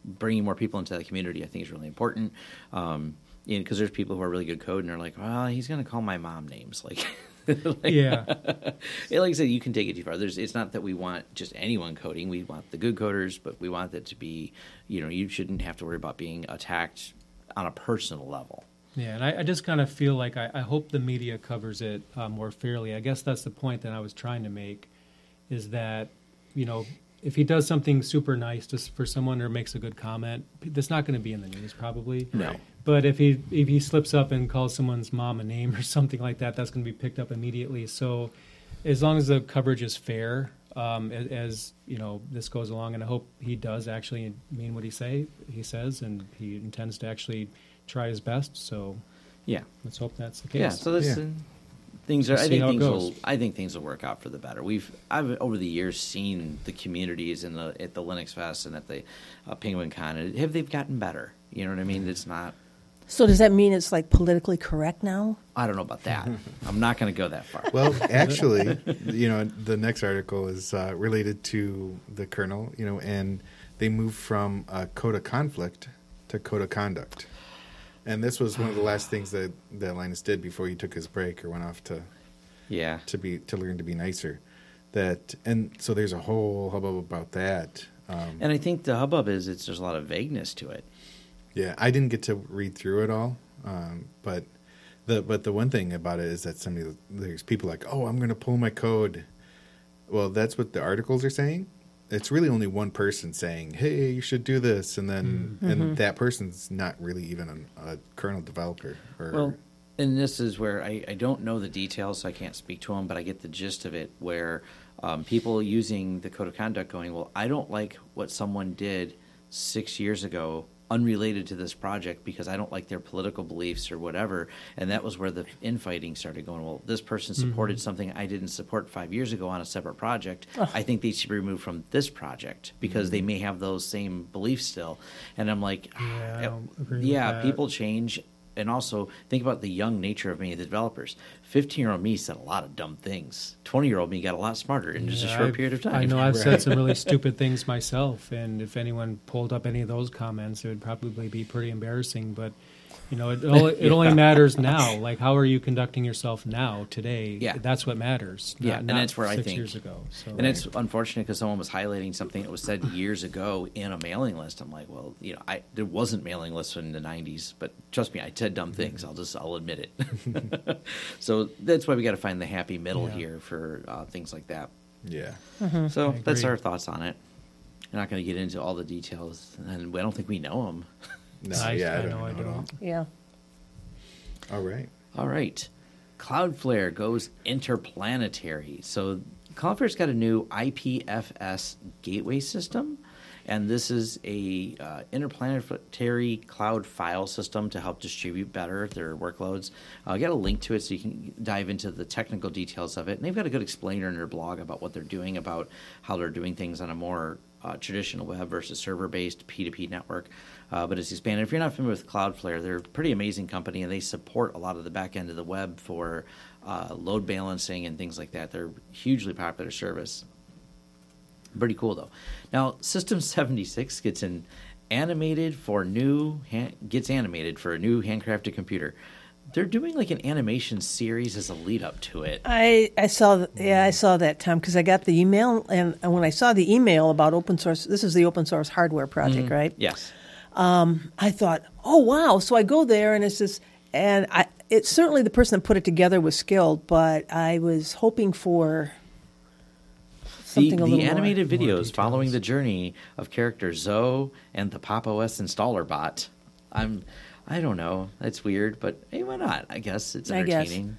bringing 0.05 0.45
more 0.45 0.55
people 0.55 0.79
into 0.81 0.97
the 0.97 1.05
community. 1.05 1.43
I 1.45 1.47
think 1.47 1.65
is 1.65 1.71
really 1.73 1.87
important. 1.87 2.33
Um, 2.73 3.17
because 3.47 3.79
there's 3.79 3.91
people 3.91 4.17
who 4.17 4.23
are 4.23 4.31
really 4.31 4.47
good 4.47 4.61
code 4.61 4.81
and 4.85 4.89
they're 4.89 4.99
like, 4.99 5.19
well, 5.19 5.47
he's 5.49 5.69
going 5.69 5.83
to 5.85 5.89
call 5.89 6.01
my 6.01 6.17
mom 6.17 6.49
names, 6.49 6.83
like. 6.85 7.07
like- 7.65 7.79
Yeah, 7.93 8.25
like 9.11 9.31
I 9.31 9.33
said, 9.33 9.49
you 9.49 9.61
can 9.61 9.73
take 9.73 9.89
it 9.89 9.97
too 9.97 10.03
far. 10.03 10.17
There's, 10.17 10.39
it's 10.39 10.55
not 10.55 10.73
that 10.73 10.83
we 10.83 10.95
want 10.95 11.33
just 11.35 11.53
anyone 11.57 11.95
coding. 11.95 12.29
We 12.29 12.45
want 12.45 12.71
the 12.71 12.77
good 12.77 12.95
coders, 12.97 13.39
but 13.43 13.61
we 13.61 13.69
want 13.69 13.95
it 13.95 14.07
to 14.07 14.17
be, 14.17 14.53
you 14.89 15.01
know, 15.01 15.09
you 15.09 15.29
shouldn't 15.29 15.63
have 15.63 15.77
to 15.79 15.85
worry 15.85 15.97
about 15.97 16.17
being 16.17 16.45
attacked 16.49 17.15
on 17.57 17.67
a 17.67 17.71
personal 17.71 18.27
level. 18.29 18.65
yeah. 18.97 19.15
And 19.15 19.25
I, 19.25 19.41
I 19.41 19.43
just 19.43 19.65
kind 19.65 19.81
of 19.81 19.91
feel 19.91 20.15
like 20.17 20.37
I, 20.37 20.51
I 20.55 20.61
hope 20.61 20.91
the 20.93 20.99
media 20.99 21.39
covers 21.39 21.81
it 21.83 22.03
uh, 22.17 22.29
more 22.29 22.51
fairly. 22.51 22.95
I 22.95 23.01
guess 23.01 23.23
that's 23.23 23.43
the 23.43 23.51
point 23.51 23.83
that 23.83 23.93
I 23.93 24.01
was 24.01 24.13
trying 24.13 24.43
to 24.45 24.51
make, 24.51 24.89
is 25.51 25.71
that 25.71 26.09
you 26.55 26.65
know 26.65 26.87
if 27.25 27.35
he 27.35 27.43
does 27.43 27.67
something 27.67 28.03
super 28.03 28.37
nice 28.37 28.67
just 28.67 28.95
for 28.95 29.07
someone 29.07 29.41
or 29.41 29.49
makes 29.49 29.75
a 29.75 29.79
good 29.79 29.97
comment, 29.97 30.45
that's 30.63 30.91
not 30.91 31.07
going 31.07 31.15
to 31.19 31.21
be 31.23 31.33
in 31.33 31.41
the 31.41 31.49
news 31.49 31.73
probably. 31.73 32.29
No. 32.35 32.55
But 32.85 33.07
if 33.07 33.17
he 33.19 33.41
if 33.51 33.67
he 33.67 33.81
slips 33.81 34.13
up 34.13 34.31
and 34.31 34.49
calls 34.49 34.75
someone's 34.75 35.13
mom 35.13 35.41
a 35.41 35.45
name 35.45 35.75
or 35.79 35.83
something 35.83 36.21
like 36.21 36.39
that, 36.39 36.55
that's 36.55 36.71
going 36.71 36.85
to 36.85 36.91
be 36.93 36.97
picked 36.97 37.19
up 37.19 37.33
immediately. 37.33 37.87
So, 37.87 38.31
as 38.85 39.03
long 39.03 39.17
as 39.17 39.29
the 39.29 39.41
coverage 39.41 39.83
is 39.83 39.97
fair, 39.97 40.51
um, 40.77 41.11
as, 41.13 41.27
as 41.29 41.73
you 41.87 41.97
know, 41.97 42.21
this 42.31 42.51
goes 42.51 42.69
along, 42.69 42.93
and 42.95 43.03
I 43.03 43.07
hope 43.07 43.27
he 43.41 43.57
does 43.57 43.89
actually 43.89 44.35
mean 44.51 44.75
what 44.75 44.85
he 44.85 44.91
say 44.91 45.27
he 45.51 45.63
says, 45.63 46.03
and 46.03 46.27
he 46.39 46.57
intends 46.57 46.99
to 46.99 47.07
actually 47.07 47.49
try 47.87 48.09
his 48.09 48.21
best. 48.21 48.55
So 48.55 48.97
Yeah. 49.47 49.63
let's 49.85 49.97
hope 49.97 50.15
that's 50.17 50.41
the 50.43 50.49
case. 50.49 50.61
Yeah, 50.61 50.69
so 50.69 50.93
this 50.93 51.17
Yeah. 51.17 51.25
Things 52.07 52.31
are. 52.31 52.35
We'll 52.35 52.45
I 52.45 52.49
think 52.49 52.65
things 52.65 52.83
will. 52.83 53.15
I 53.25 53.37
think 53.37 53.55
things 53.55 53.75
will 53.77 53.85
work 53.85 54.05
out 54.05 54.23
for 54.23 54.29
the 54.29 54.39
better. 54.39 54.63
We've 54.63 54.91
I've 55.11 55.37
over 55.41 55.57
the 55.57 55.67
years 55.67 55.99
seen 55.99 56.59
the 56.65 56.73
communities 56.73 57.45
in 57.45 57.55
the 57.55 57.75
at 57.81 57.95
the 57.95 58.03
Linux 58.03 58.35
Fest 58.35 58.67
and 58.67 58.77
at 58.77 58.89
the 58.89 59.03
uh, 59.49 59.55
Penguicon. 59.55 60.37
Have 60.37 60.53
they've 60.53 60.71
gotten 60.71 60.99
better? 60.99 61.33
You 61.53 61.65
know 61.65 61.71
what 61.71 61.81
I 61.81 61.85
mean? 61.85 62.09
It's 62.09 62.27
not. 62.27 62.55
So 63.07 63.27
does 63.27 63.39
that 63.39 63.53
mean 63.53 63.73
it's 63.73 63.93
like 63.93 64.11
politically 64.11 64.57
correct 64.57 65.03
now? 65.03 65.37
I 65.55 65.67
don't 65.67 65.77
know 65.77 65.83
about 65.83 66.05
that. 66.05 66.29
I'm 66.67 66.81
not 66.81 66.99
going 66.99 67.13
to 67.13 67.17
go 67.17 67.29
that 67.29 67.45
far. 67.47 67.65
Well, 67.73 67.95
actually, 68.11 68.79
you 69.05 69.29
know, 69.29 69.45
the 69.45 69.77
next 69.77 70.03
article 70.03 70.49
is 70.49 70.73
uh, 70.73 70.95
related 70.97 71.45
to 71.45 71.99
the 72.09 72.27
kernel, 72.27 72.73
you 72.79 72.87
know, 72.87 73.01
and 73.01 73.43
they 73.79 73.91
moved 73.91 74.17
from 74.17 74.65
uh, 74.69 74.87
code 74.95 75.15
of 75.15 75.25
conflict 75.25 75.89
to 76.29 76.39
code 76.39 76.63
of 76.63 76.71
conduct. 76.71 77.27
And 78.07 78.23
this 78.23 78.39
was 78.41 78.59
one 78.59 78.69
of 78.69 78.75
the 78.75 78.83
last 78.83 79.09
things 79.09 79.31
that, 79.31 79.53
that 79.73 79.97
Linus 79.97 80.21
did 80.23 80.43
before 80.43 80.69
he 80.69 80.75
took 80.75 80.93
his 80.95 81.07
break 81.07 81.45
or 81.45 81.51
went 81.51 81.65
off 81.65 81.83
to 81.85 82.03
Yeah. 82.69 82.99
to 83.07 83.19
be 83.19 83.39
to 83.39 83.57
learn 83.57 83.79
to 83.79 83.85
be 83.85 83.95
nicer. 83.95 84.41
That 84.93 85.35
and 85.45 85.71
so 85.79 85.95
there's 85.95 86.13
a 86.13 86.19
whole 86.19 86.71
hubbub 86.71 86.97
about 86.97 87.33
that. 87.33 87.87
Um, 88.09 88.37
And 88.41 88.53
I 88.53 88.59
think 88.59 88.85
the 88.85 88.97
hubbub 88.97 89.29
is 89.29 89.49
it's 89.49 89.67
there's 89.67 89.79
a 89.79 89.83
lot 89.83 89.97
of 89.97 90.05
vagueness 90.07 90.55
to 90.55 90.69
it. 90.71 90.85
Yeah, 91.55 91.75
I 91.79 91.91
didn't 91.91 92.09
get 92.11 92.23
to 92.25 92.35
read 92.35 92.75
through 92.75 93.05
it 93.05 93.11
all, 93.11 93.37
um, 93.65 94.07
but 94.23 94.45
the 95.07 95.23
but 95.23 95.45
the 95.45 95.53
one 95.53 95.71
thing 95.71 95.93
about 95.93 96.19
it 96.19 96.27
is 96.27 96.43
that 96.43 96.59
somebody 96.59 96.95
there's 97.11 97.43
people 97.43 97.69
like, 97.69 97.85
oh, 97.91 98.07
I'm 98.07 98.17
going 98.17 98.29
to 98.29 98.35
pull 98.35 98.57
my 98.57 98.71
code. 98.71 99.25
Well, 100.09 100.29
that's 100.31 100.59
what 100.59 100.73
the 100.75 100.83
articles 100.83 101.25
are 101.25 101.31
saying. 101.31 101.67
It's 102.15 102.31
really 102.31 102.49
only 102.49 102.67
one 102.67 102.91
person 102.91 103.33
saying, 103.33 103.75
"Hey, 103.75 104.11
you 104.11 104.21
should 104.21 104.45
do 104.45 104.61
this," 104.61 104.99
and 104.99 105.09
then 105.11 105.59
and 105.61 105.97
that 105.97 106.17
person's 106.17 106.71
not 106.71 106.97
really 107.01 107.25
even 107.25 107.49
an, 107.49 107.67
a 107.77 107.99
kernel 108.17 108.41
developer. 108.41 108.97
Or 109.19 109.33
Well, 109.33 109.55
and 109.99 110.19
this 110.19 110.41
is 110.41 110.59
where 110.59 110.83
I, 110.83 111.05
I 111.07 111.15
don't 111.15 111.43
know 111.43 111.59
the 111.59 111.69
details, 111.69 112.21
so 112.21 112.29
I 112.29 112.33
can't 112.33 112.57
speak 112.57 112.81
to 112.83 112.95
them, 112.95 113.07
but 113.07 113.17
I 113.17 113.23
get 113.23 113.41
the 113.43 113.49
gist 113.49 113.85
of 113.85 113.95
it. 113.95 114.11
Where 114.19 114.63
um, 115.03 115.25
people 115.25 115.63
using 115.63 116.21
the 116.21 116.31
code 116.31 116.49
of 116.49 116.57
conduct 116.57 116.91
going, 116.91 117.13
well, 117.13 117.31
I 117.35 117.49
don't 117.49 117.71
like 117.71 117.99
what 118.15 118.31
someone 118.31 118.73
did 118.75 119.15
six 119.51 120.01
years 120.01 120.25
ago, 120.25 120.67
unrelated 120.91 121.47
to 121.49 121.55
this 121.55 121.75
project, 121.75 122.25
because 122.25 122.49
I 122.49 122.57
don't 122.57 122.71
like 122.71 122.89
their 122.89 123.01
political 123.01 123.45
beliefs 123.45 123.91
or 123.91 123.99
whatever. 123.99 124.49
And 124.77 124.91
that 124.91 125.03
was 125.03 125.19
where 125.19 125.31
the 125.31 125.47
infighting 125.61 126.15
started 126.17 126.47
going. 126.47 126.65
Well, 126.65 126.83
this 126.85 127.01
person 127.01 127.35
mm-hmm. 127.35 127.49
supported 127.49 127.81
something 127.81 128.13
I 128.13 128.27
didn't 128.27 128.49
support 128.49 128.89
five 128.89 129.13
years 129.13 129.33
ago 129.33 129.49
on 129.49 129.61
a 129.61 129.65
separate 129.65 129.95
project. 129.95 130.47
I 130.59 130.83
think 130.83 131.03
they 131.03 131.13
should 131.13 131.31
be 131.31 131.37
removed 131.37 131.63
from 131.63 131.85
this 131.91 132.11
project 132.11 132.73
because 132.81 133.11
they 133.11 133.19
mm-hmm. 133.19 133.27
may 133.27 133.39
have 133.41 133.61
those 133.61 133.87
same 133.87 134.25
beliefs 134.25 134.67
still. 134.67 134.99
And 135.37 135.51
I'm 135.51 135.61
like, 135.61 135.89
Yeah, 135.99 136.37
I 136.37 136.47
ah, 136.47 136.51
don't 136.51 136.71
agree 136.79 136.99
with 136.99 137.07
yeah, 137.07 137.43
people 137.43 137.69
change 137.69 138.23
and 138.57 138.71
also 138.71 139.09
think 139.29 139.43
about 139.43 139.61
the 139.61 139.69
young 139.71 140.01
nature 140.01 140.31
of 140.31 140.39
many 140.41 140.53
of 140.53 140.59
the 140.59 140.65
developers. 140.65 141.17
15 141.43 141.83
year 141.83 141.91
old 141.91 142.03
me 142.03 142.17
said 142.17 142.37
a 142.37 142.41
lot 142.41 142.65
of 142.65 142.77
dumb 142.77 142.97
things. 142.97 143.57
20 143.65 143.89
year 143.89 143.99
old 143.99 144.11
me 144.11 144.21
got 144.21 144.35
a 144.35 144.39
lot 144.39 144.57
smarter 144.57 144.91
in 144.91 145.09
just 145.09 145.25
a 145.25 145.29
short 145.29 145.41
I've- 145.43 145.53
period 145.57 145.73
of 145.75 145.83
time. 145.83 145.95
I 145.95 146.05
know 146.05 146.19
I've 146.19 146.37
said 146.47 146.63
some 146.63 146.75
really 146.75 146.95
stupid 146.95 147.37
things 147.39 147.67
myself, 147.67 148.33
and 148.33 148.61
if 148.63 148.77
anyone 148.77 149.21
pulled 149.27 149.53
up 149.53 149.67
any 149.67 149.81
of 149.81 149.89
those 149.89 150.11
comments, 150.11 150.65
it 150.65 150.69
would 150.69 150.81
probably 150.81 151.29
be 151.29 151.45
pretty 151.45 151.71
embarrassing. 151.71 152.35
But 152.35 152.53
you 153.11 153.19
know, 153.19 153.31
it, 153.31 153.45
only, 153.45 153.75
it 153.75 153.93
only 153.93 154.13
matters 154.15 154.59
now. 154.59 154.97
Like, 154.97 155.19
how 155.19 155.37
are 155.37 155.45
you 155.45 155.61
conducting 155.61 156.05
yourself 156.05 156.45
now, 156.47 156.87
today? 156.91 157.39
Yeah. 157.41 157.57
that's 157.59 157.87
what 157.87 157.97
matters. 157.97 158.57
Yeah, 158.59 158.79
and 158.79 158.87
not 158.87 158.95
that's 158.95 159.17
where 159.17 159.27
I 159.29 159.35
six 159.37 159.45
think- 159.47 159.57
years 159.57 159.75
ago. 159.75 160.01
So 160.11 160.33
and 160.33 160.47
it's 160.47 160.67
unfortunate 160.75 161.23
because 161.27 161.39
someone 161.39 161.59
was 161.59 161.69
highlighting 161.71 162.15
something 162.15 162.43
that 162.43 162.51
was 162.51 162.63
said 162.63 162.83
years 162.87 163.23
ago 163.25 163.69
in 163.75 163.93
a 163.93 163.99
mailing 164.03 164.37
list. 164.37 164.61
I'm 164.61 164.71
like, 164.73 164.89
well, 164.89 165.15
you 165.21 165.35
know, 165.35 165.43
I 165.47 165.63
there 165.75 165.85
wasn't 165.85 166.25
mailing 166.25 166.55
lists 166.55 166.77
in 166.77 166.93
the 166.93 167.01
'90s, 167.01 167.55
but 167.59 167.73
trust 167.93 168.15
me, 168.15 168.21
I 168.21 168.33
said 168.35 168.55
dumb 168.55 168.73
things. 168.73 169.05
I'll 169.05 169.15
just 169.15 169.37
I'll 169.37 169.55
admit 169.55 169.79
it. 169.81 170.81
so 171.21 171.51
that's 171.61 171.87
why 171.87 171.95
we 171.95 172.03
got 172.03 172.13
to 172.13 172.17
find 172.17 172.41
the 172.41 172.47
happy 172.47 172.79
middle 172.79 173.09
Yeah. 173.09 173.15
here 173.15 173.39
for 173.41 173.85
uh, 173.87 174.05
things 174.07 174.33
like 174.33 174.47
that. 174.49 174.71
yeah, 175.05 175.33
So 175.89 176.13
that's 176.25 176.45
our 176.45 176.57
thoughts 176.57 176.89
on 176.89 177.03
it. 177.03 177.17
We're 177.93 178.01
not 178.01 178.09
going 178.11 178.25
to 178.25 178.27
get 178.27 178.41
into 178.41 178.61
all 178.61 178.75
the 178.75 178.83
details, 178.85 179.57
and 179.59 179.97
I 179.97 180.01
don't 180.03 180.13
think 180.15 180.29
we 180.29 180.39
know 180.41 180.67
them. 180.67 180.85
No, 181.49 181.57
I, 181.63 181.73
yeah, 181.73 181.93
I, 181.93 181.99
I 181.99 182.03
don't 182.03 182.11
know 182.11 182.19
know 182.19 182.25
I 182.27 182.33
don't. 182.33 182.73
Yeah. 182.81 183.05
All 184.53 184.63
right, 184.63 184.89
All 185.17 185.29
right. 185.29 185.69
Cloudflare 186.19 186.95
goes 186.95 187.31
interplanetary. 187.45 188.81
So 188.83 189.21
Cloudflare's 189.55 189.95
got 189.95 190.09
a 190.09 190.15
new 190.15 190.47
IPFS 190.47 191.77
gateway 192.03 192.41
system, 192.41 192.99
and 193.47 193.69
this 193.69 193.91
is 193.91 194.19
a 194.25 194.75
uh, 194.81 195.03
interplanetary 195.13 196.39
cloud 196.47 196.87
file 196.87 197.27
system 197.27 197.69
to 197.71 197.81
help 197.81 198.01
distribute 198.01 198.53
better 198.53 198.89
their 198.89 199.17
workloads. 199.17 199.71
I'll 200.07 200.19
get 200.19 200.31
a 200.31 200.35
link 200.35 200.61
to 200.63 200.75
it 200.75 200.81
so 200.83 200.95
you 200.95 201.01
can 201.01 201.35
dive 201.43 201.69
into 201.69 201.91
the 201.91 202.05
technical 202.05 202.51
details 202.51 202.97
of 202.97 203.09
it. 203.09 203.19
And 203.19 203.25
they've 203.25 203.35
got 203.35 203.47
a 203.47 203.51
good 203.51 203.63
explainer 203.63 204.09
in 204.09 204.17
their 204.17 204.27
blog 204.27 204.61
about 204.61 204.81
what 204.83 204.93
they're 204.93 205.03
doing, 205.03 205.37
about 205.37 205.69
how 206.03 206.17
they're 206.17 206.31
doing 206.31 206.55
things 206.55 206.81
on 206.81 206.91
a 206.91 206.95
more 206.95 207.39
uh, 207.63 207.77
traditional 207.77 208.27
web 208.27 208.49
versus 208.49 208.79
server-based 208.79 209.47
P2P 209.47 209.91
network. 209.91 210.29
Uh, 210.73 210.87
but 210.87 210.99
it's 210.99 211.13
expanded. 211.13 211.47
If 211.47 211.53
you're 211.53 211.61
not 211.61 211.75
familiar 211.75 211.93
with 211.93 212.07
Cloudflare, 212.07 212.63
they're 212.63 212.77
a 212.77 212.81
pretty 212.81 213.13
amazing 213.13 213.47
company, 213.47 213.83
and 213.83 213.93
they 213.93 214.01
support 214.01 214.55
a 214.55 214.59
lot 214.59 214.77
of 214.77 214.85
the 214.85 214.91
back 214.91 215.15
end 215.17 215.31
of 215.31 215.37
the 215.37 215.45
web 215.45 215.79
for 215.79 216.25
uh, 216.67 216.95
load 216.95 217.27
balancing 217.27 217.87
and 217.87 217.99
things 217.99 218.19
like 218.19 218.33
that. 218.33 218.51
They're 218.51 218.67
a 218.67 218.73
hugely 218.93 219.35
popular 219.35 219.71
service. 219.71 220.25
Pretty 221.59 221.75
cool 221.75 221.95
though. 221.95 222.11
Now, 222.53 222.77
System 222.81 223.21
76 223.21 224.01
gets 224.01 224.23
an 224.23 224.45
animated 224.91 225.55
for 225.55 225.85
new 225.85 226.41
hand, 226.51 226.75
gets 226.89 227.11
animated 227.11 227.59
for 227.59 227.75
a 227.75 227.79
new 227.79 228.03
handcrafted 228.03 228.55
computer. 228.55 228.95
They're 229.53 229.67
doing 229.67 229.95
like 229.95 230.11
an 230.11 230.25
animation 230.27 230.81
series 230.81 231.37
as 231.37 231.51
a 231.51 231.55
lead 231.55 231.83
up 231.83 232.01
to 232.01 232.23
it. 232.23 232.41
I, 232.45 232.91
I 232.99 233.07
saw 233.07 233.47
yeah 233.57 233.85
I 233.85 233.91
saw 233.91 234.17
that 234.17 234.41
Tom 234.41 234.59
because 234.59 234.75
I 234.75 234.83
got 234.83 235.05
the 235.05 235.21
email 235.21 235.65
and, 235.69 235.97
and 236.03 236.13
when 236.13 236.25
I 236.25 236.31
saw 236.31 236.53
the 236.53 236.73
email 236.75 237.11
about 237.11 237.35
open 237.35 237.59
source 237.59 237.85
this 237.85 238.03
is 238.03 238.15
the 238.15 238.25
open 238.25 238.47
source 238.47 238.71
hardware 238.71 239.07
project 239.07 239.51
right 239.51 239.73
Yes. 239.77 240.13
I 240.57 241.31
thought 241.31 241.63
oh 241.85 241.99
wow 241.99 242.39
so 242.39 242.57
I 242.57 242.63
go 242.63 242.85
there 242.85 243.15
and 243.15 243.25
it's 243.25 243.39
just 243.39 243.61
and 243.93 244.27
I 244.31 244.47
it's 244.71 244.89
certainly 244.89 245.23
the 245.23 245.31
person 245.31 245.59
that 245.61 245.67
put 245.67 245.77
it 245.77 245.85
together 245.85 246.21
was 246.21 246.37
skilled 246.37 246.87
but 246.87 247.31
I 247.33 247.59
was 247.59 247.95
hoping 247.95 248.33
for 248.33 248.93
The, 250.23 250.71
something 250.71 250.81
a 250.81 250.85
the 250.85 251.03
animated 251.03 251.51
More 251.51 251.59
videos 251.59 251.59
details. 251.59 251.91
following 251.91 252.31
the 252.33 252.41
journey 252.41 252.95
of 253.19 253.31
character 253.31 253.73
Zoe 253.73 254.31
and 254.55 254.71
the 254.71 254.79
Pop 254.79 255.07
OS 255.07 255.41
installer 255.41 255.87
bot. 255.87 256.29
I'm, 256.73 257.05
I 257.47 257.61
don't 257.61 257.77
know. 257.77 258.11
That's 258.21 258.43
weird, 258.45 258.81
but 258.81 259.03
hey, 259.11 259.23
why 259.23 259.37
not? 259.37 259.67
I 259.71 259.79
guess 259.81 260.15
it's 260.15 260.31
I 260.31 260.43
guess. 260.43 260.67
entertaining. 260.67 260.97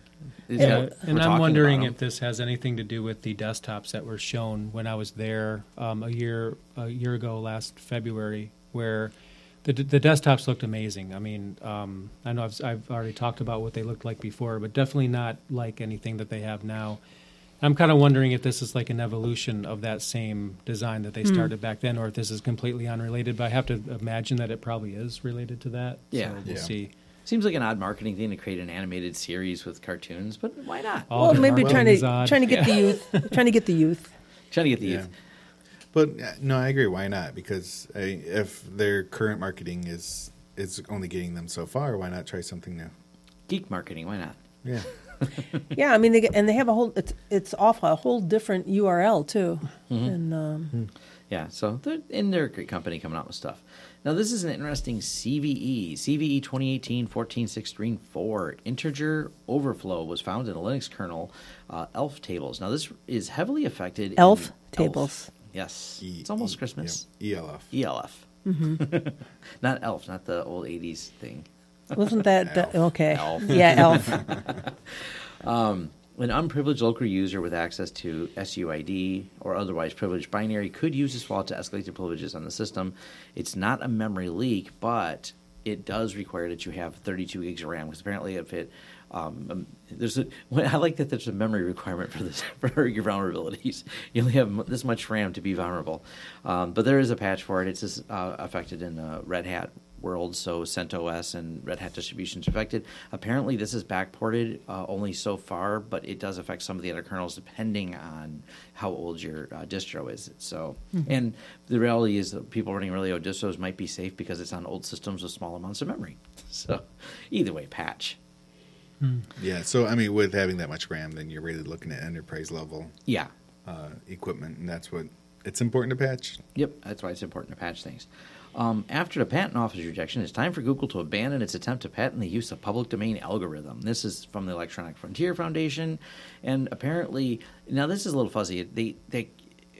Yeah, 0.47 0.68
Yeah, 0.84 0.89
and 1.01 1.22
I'm 1.22 1.39
wondering 1.39 1.84
if 1.84 1.97
this 1.97 2.20
has 2.20 2.39
anything 2.39 2.78
to 2.78 2.84
do 2.84 3.01
with 3.01 3.24
the 3.24 3.34
desktops 3.34 3.91
that 3.91 4.06
were 4.06 4.18
shown 4.18 4.70
when 4.72 4.88
I 4.88 4.95
was 4.95 5.12
there 5.12 5.64
um, 5.78 6.03
a 6.03 6.10
year 6.10 6.58
a 6.78 6.88
year 6.88 7.14
ago 7.16 7.39
last 7.39 7.80
February, 7.80 8.51
where 8.72 9.12
the 9.66 9.74
the 9.74 9.99
desktops 9.99 10.47
looked 10.47 10.63
amazing. 10.63 11.13
I 11.13 11.20
mean, 11.20 11.57
um, 11.61 12.09
I 12.24 12.34
know 12.34 12.43
I've, 12.45 12.59
I've 12.63 12.89
already 12.89 13.13
talked 13.13 13.41
about 13.41 13.61
what 13.61 13.74
they 13.74 13.84
looked 13.84 14.05
like 14.05 14.20
before, 14.20 14.57
but 14.59 14.74
definitely 14.74 15.09
not 15.09 15.38
like 15.49 15.82
anything 15.82 16.18
that 16.18 16.30
they 16.30 16.39
have 16.41 16.63
now. 16.63 16.99
I'm 17.61 17.74
kind 17.74 17.89
of 17.91 17.97
wondering 17.97 18.32
if 18.34 18.41
this 18.41 18.61
is 18.61 18.76
like 18.76 18.89
an 18.89 18.99
evolution 18.99 19.66
of 19.66 19.82
that 19.82 20.01
same 20.01 20.57
design 20.66 21.01
that 21.03 21.13
they 21.13 21.24
Hmm. 21.24 21.34
started 21.34 21.61
back 21.61 21.80
then, 21.82 21.97
or 21.97 22.07
if 22.07 22.13
this 22.13 22.30
is 22.32 22.41
completely 22.41 22.88
unrelated. 22.88 23.38
But 23.38 23.45
I 23.45 23.49
have 23.49 23.66
to 23.68 23.82
imagine 23.99 24.38
that 24.38 24.51
it 24.51 24.61
probably 24.61 24.93
is 24.93 25.24
related 25.24 25.61
to 25.61 25.70
that. 25.70 25.99
Yeah. 26.11 26.30
so 26.30 26.34
we'll 26.45 26.55
Yeah. 26.55 26.61
see. 26.61 26.89
Seems 27.24 27.43
like 27.43 27.55
an 27.55 27.63
odd 27.63 27.80
marketing 27.80 28.18
thing 28.18 28.30
to 28.30 28.36
create 28.36 28.59
an 28.59 28.70
animated 28.70 29.16
series 29.16 29.66
with 29.66 29.82
cartoons, 29.82 30.38
but 30.38 30.55
why 30.66 30.82
not? 30.82 31.05
All 31.09 31.32
well 31.32 31.41
maybe 31.41 31.63
trying 31.63 31.86
marketing 31.88 31.93
is 31.95 32.01
to 32.01 32.26
trying 32.28 32.41
to 32.41 32.47
get 32.47 32.66
the 32.68 32.76
youth 32.76 33.07
trying 33.34 33.45
to 33.47 33.51
get 33.51 33.66
the 33.66 33.74
youth 33.74 34.11
Trying 34.51 34.66
to 34.66 34.70
get 34.70 34.80
the 34.80 34.86
yeah. 34.88 34.97
youth. 34.97 35.09
But 35.96 36.10
uh, 36.22 36.34
no, 36.41 36.58
I 36.58 36.68
agree. 36.68 36.86
Why 36.88 37.08
not? 37.08 37.34
Because 37.34 37.88
uh, 37.96 38.00
if 38.00 38.64
their 38.78 39.04
current 39.06 39.39
marketing 39.39 39.88
is 39.88 40.30
is 40.58 40.82
only 40.89 41.08
getting 41.08 41.34
them 41.34 41.48
so 41.48 41.66
far, 41.66 41.98
why 41.98 42.10
not 42.10 42.28
try 42.28 42.41
something 42.41 42.78
new? 42.78 42.89
geek 43.48 43.72
marketing. 43.72 44.06
Why 44.06 44.18
not? 44.18 44.36
Yeah, 44.64 44.82
yeah 45.70 45.93
I 45.93 45.98
mean 45.98 46.12
they 46.12 46.22
get, 46.22 46.36
and 46.36 46.48
they 46.50 46.54
have 46.54 46.68
a 46.68 46.74
whole 46.74 46.91
it's 46.96 47.14
it's 47.30 47.54
off 47.54 47.84
a 47.84 47.96
whole 47.96 48.20
different 48.20 48.68
URL 48.68 49.26
too 49.26 49.60
Mm-hmm. 49.89 50.06
and 50.06 50.34
um, 50.34 50.88
Yeah, 51.30 51.48
so 51.50 51.80
they're 51.84 52.00
and 52.12 52.34
they're 52.34 52.46
a 52.46 52.52
great 52.52 52.68
company 52.68 53.00
coming 53.00 53.18
out 53.18 53.28
with 53.28 53.36
stuff. 53.36 53.62
Now 54.04 54.14
this 54.14 54.32
is 54.32 54.43
an 54.43 54.52
interesting 54.52 54.98
E. 54.98 55.00
CVE, 55.00 55.93
CVE 55.93 56.41
2018-14.16.4 56.41 58.58
integer 58.66 59.32
overflow 59.48 60.04
was 60.04 60.22
found 60.22 60.48
in 60.48 60.56
a 60.56 60.60
Linux 60.60 60.89
kernel 60.91 61.32
uh, 61.70 61.86
ELF 61.96 62.22
tables. 62.22 62.60
Now 62.62 62.70
this 62.70 62.89
is 63.08 63.30
heavily 63.30 63.66
affected. 63.66 64.12
in 64.14 64.20
ELF 64.20 64.52
tables. 64.72 65.32
Yes, 65.56 65.99
E- 66.03 66.18
it's 66.20 66.30
almost 66.30 66.56
E- 66.56 66.58
Christmas. 66.58 67.08
yeah, 67.20 67.38
ELF. 67.38 67.68
ELF, 67.74 68.26
not 69.62 69.82
ELF, 69.84 70.08
not 70.08 70.26
the 70.26 70.43
old 70.43 70.66
'80s 70.66 71.08
thing. 71.22 71.45
wasn't 71.95 72.24
that 72.26 72.53
the, 72.56 72.78
okay 72.82 73.14
Elf. 73.16 73.43
yeah 73.47 73.76
elf 73.78 74.12
um, 75.47 75.89
An 76.18 76.32
unprivileged 76.32 76.82
local 76.82 77.06
user 77.06 77.41
with 77.41 77.53
access 77.53 77.91
to 77.91 78.28
SUID 78.38 79.26
or 79.41 79.56
otherwise 79.56 79.93
privileged 79.93 80.32
binary 80.32 80.70
could 80.70 80.95
use 80.95 81.14
this 81.14 81.30
wallet 81.30 81.47
to 81.47 81.56
escalate 81.56 81.86
the 81.86 81.91
privileges 81.91 82.34
on 82.36 82.43
the 82.43 82.51
system. 82.51 82.93
It's 83.36 83.56
not 83.56 83.84
a 83.84 83.88
memory 83.88 84.30
leak, 84.30 84.72
but 84.80 85.32
it 85.64 85.86
does 85.86 86.16
require 86.16 86.49
that 86.49 86.66
you 86.66 86.72
have 86.72 86.95
32 86.95 87.43
gigs 87.43 87.62
of 87.64 87.70
RAM 87.70 87.88
because 87.88 88.01
apparently 88.01 88.36
if 88.36 88.53
it 88.53 88.72
um, 89.16 89.47
um, 89.49 89.68
there's 89.89 90.18
a 90.18 90.28
I 90.55 90.78
like 90.78 90.97
that 90.97 91.09
there's 91.09 91.28
a 91.28 91.32
memory 91.32 91.63
requirement 91.63 92.11
for 92.11 92.24
this 92.24 92.43
for 92.59 92.86
your 92.86 93.03
vulnerabilities. 93.03 93.84
You 94.13 94.22
only 94.22 94.34
have 94.34 94.68
this 94.68 94.84
much 94.84 95.09
RAM 95.09 95.34
to 95.34 95.41
be 95.41 95.53
vulnerable, 95.53 96.03
um, 96.43 96.74
but 96.74 96.86
there 96.86 96.99
is 96.99 97.09
a 97.09 97.16
patch 97.16 97.43
for 97.43 97.61
it. 97.61 97.68
It's 97.68 97.82
just, 97.82 98.09
uh, 98.11 98.36
affected 98.38 98.82
in 98.82 98.99
uh, 98.99 99.22
Red 99.26 99.45
Hat 99.45 99.72
world, 100.01 100.36
so 100.36 100.61
CentOS 100.61 101.34
and 101.34 101.66
Red 101.66 101.80
Hat 101.80 101.93
distributions 101.93 102.47
affected. 102.47 102.86
Apparently, 103.11 103.55
this 103.55 103.74
is 103.74 103.84
backported 103.84 104.59
uh, 104.68 104.86
only 104.88 105.13
so 105.13 105.36
far, 105.36 105.80
but 105.80 106.05
it 106.07 106.20
does 106.20 106.38
affect 106.38 106.61
some 106.61 106.78
of 106.78 106.84
the 106.84 106.91
other 106.91 107.01
kernels 107.01 107.34
depending 107.34 107.95
on 107.95 108.43
how 108.74 108.89
old 108.89 109.20
your 109.20 109.47
uh, 109.51 109.66
distro 109.66 110.11
is. 110.11 110.30
So, 110.38 110.76
and 111.07 111.34
the 111.68 111.80
reality 111.80 112.18
is 112.18 112.32
that 112.32 112.51
people 112.51 112.74
running 112.74 112.91
really 112.91 113.11
old 113.11 113.24
distros 113.24 113.57
might 113.57 113.78
be 113.78 113.88
safe 113.88 114.16
because 114.16 114.39
it's 114.41 114.53
on 114.53 114.66
old 114.68 114.86
systems 114.86 115.24
with 115.24 115.32
small 115.32 115.55
amounts 115.55 115.82
of 115.82 115.88
memory. 115.88 116.18
So, 116.51 116.84
either 117.32 117.51
way, 117.51 117.66
patch. 117.66 118.18
Yeah. 119.41 119.62
So 119.62 119.86
I 119.88 119.96
mean, 119.96 120.14
with 120.14 120.34
having 120.34 120.58
that 120.58 120.70
much 120.70 120.89
RAM, 120.89 121.12
then 121.12 121.30
you're 121.30 121.41
really 121.41 121.64
looking 121.64 121.91
at 121.91 122.04
enterprise 122.04 122.52
level 122.52 122.89
Yeah, 123.06 123.28
uh, 123.68 123.89
equipment, 124.08 124.58
and 124.58 124.68
that's 124.68 124.91
what 124.91 125.06
it's 125.43 125.62
important 125.62 125.98
to 125.98 126.06
patch. 126.06 126.39
Yep, 126.56 126.72
that's 126.84 127.04
why 127.04 127.12
it's 127.12 127.24
important 127.24 127.56
to 127.56 127.60
patch 127.60 127.84
things. 127.84 128.08
Um, 128.56 128.86
after 128.89 129.20
the 129.20 129.26
patent 129.26 129.58
office 129.58 129.84
rejection, 129.84 130.22
it's 130.22 130.32
time 130.32 130.54
for 130.54 130.62
Google 130.62 130.88
to 130.89 131.02
abandon 131.02 131.41
its 131.41 131.56
attempt 131.56 131.82
to 131.82 131.89
patent 131.89 132.22
the 132.22 132.28
use 132.28 132.54
of 132.54 132.62
public 132.62 132.88
domain 132.88 133.18
algorithm. 133.18 133.82
This 133.82 134.06
is 134.06 134.26
from 134.26 134.46
the 134.46 134.54
Electronic 134.54 134.98
Frontier 134.98 135.36
Foundation, 135.36 136.00
and 136.41 136.70
apparently, 136.72 137.41
now 137.70 137.86
this 137.86 138.06
is 138.06 138.14
a 138.14 138.18
little 138.18 138.32
fuzzy. 138.32 138.64
They 138.64 138.96
they 139.10 139.30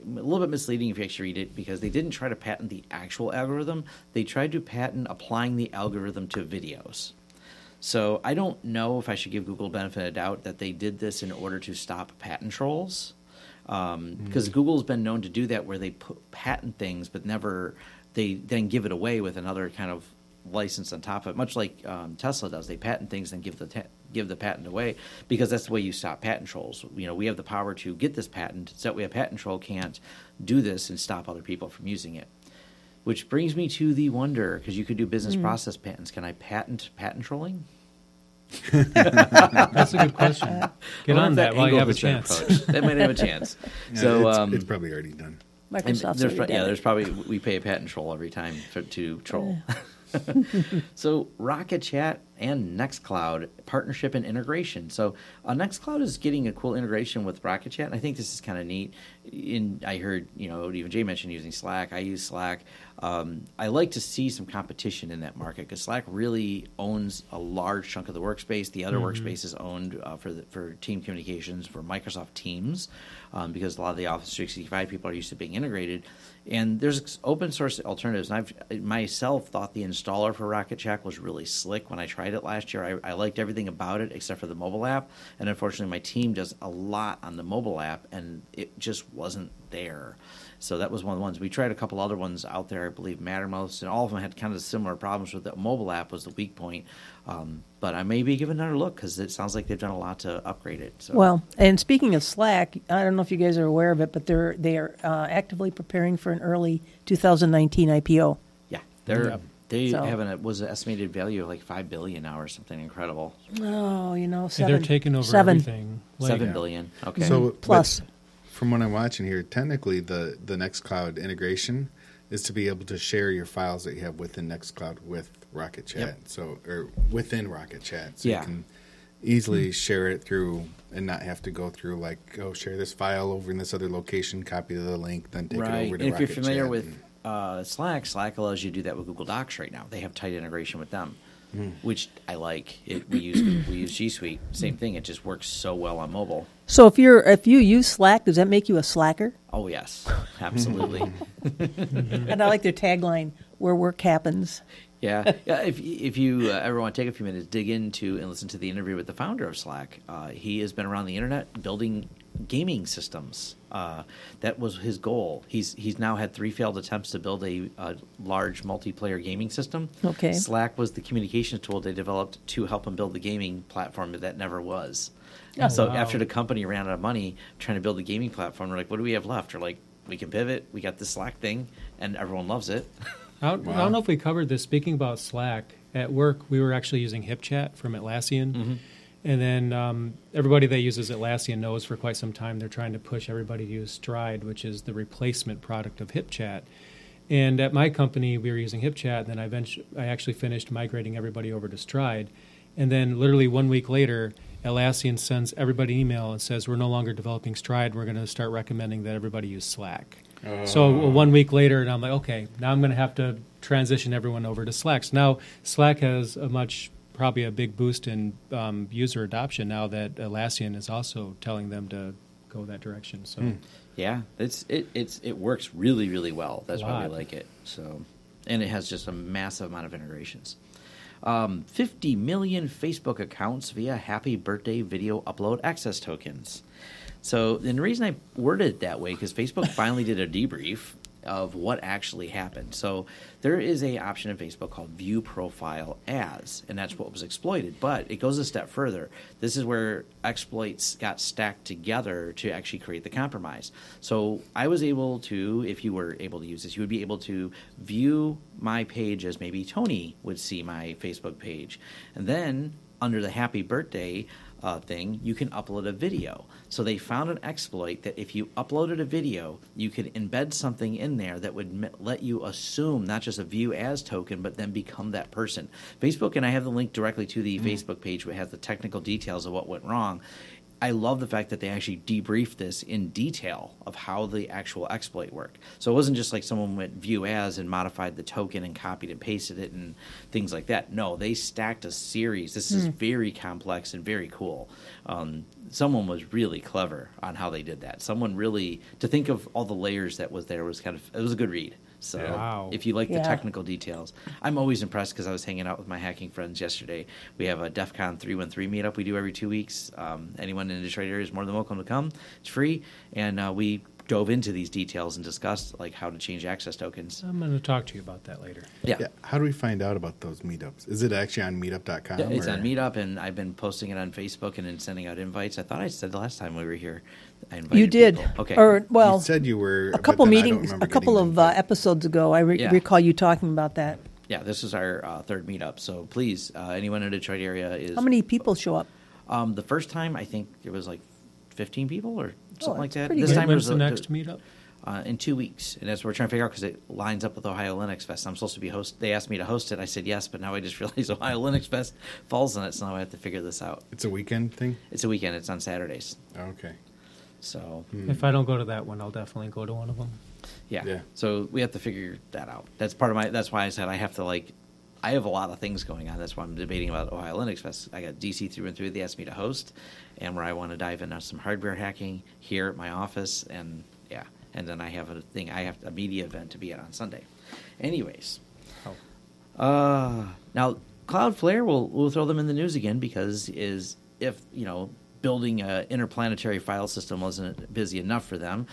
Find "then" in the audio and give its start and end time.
18.33-18.69, 135.31-135.47, 189.41-189.73, 199.28-199.39, 202.91-203.19, 262.28-262.73, 274.57-274.72, 324.68-324.78, 330.25-330.33, 374.67-374.81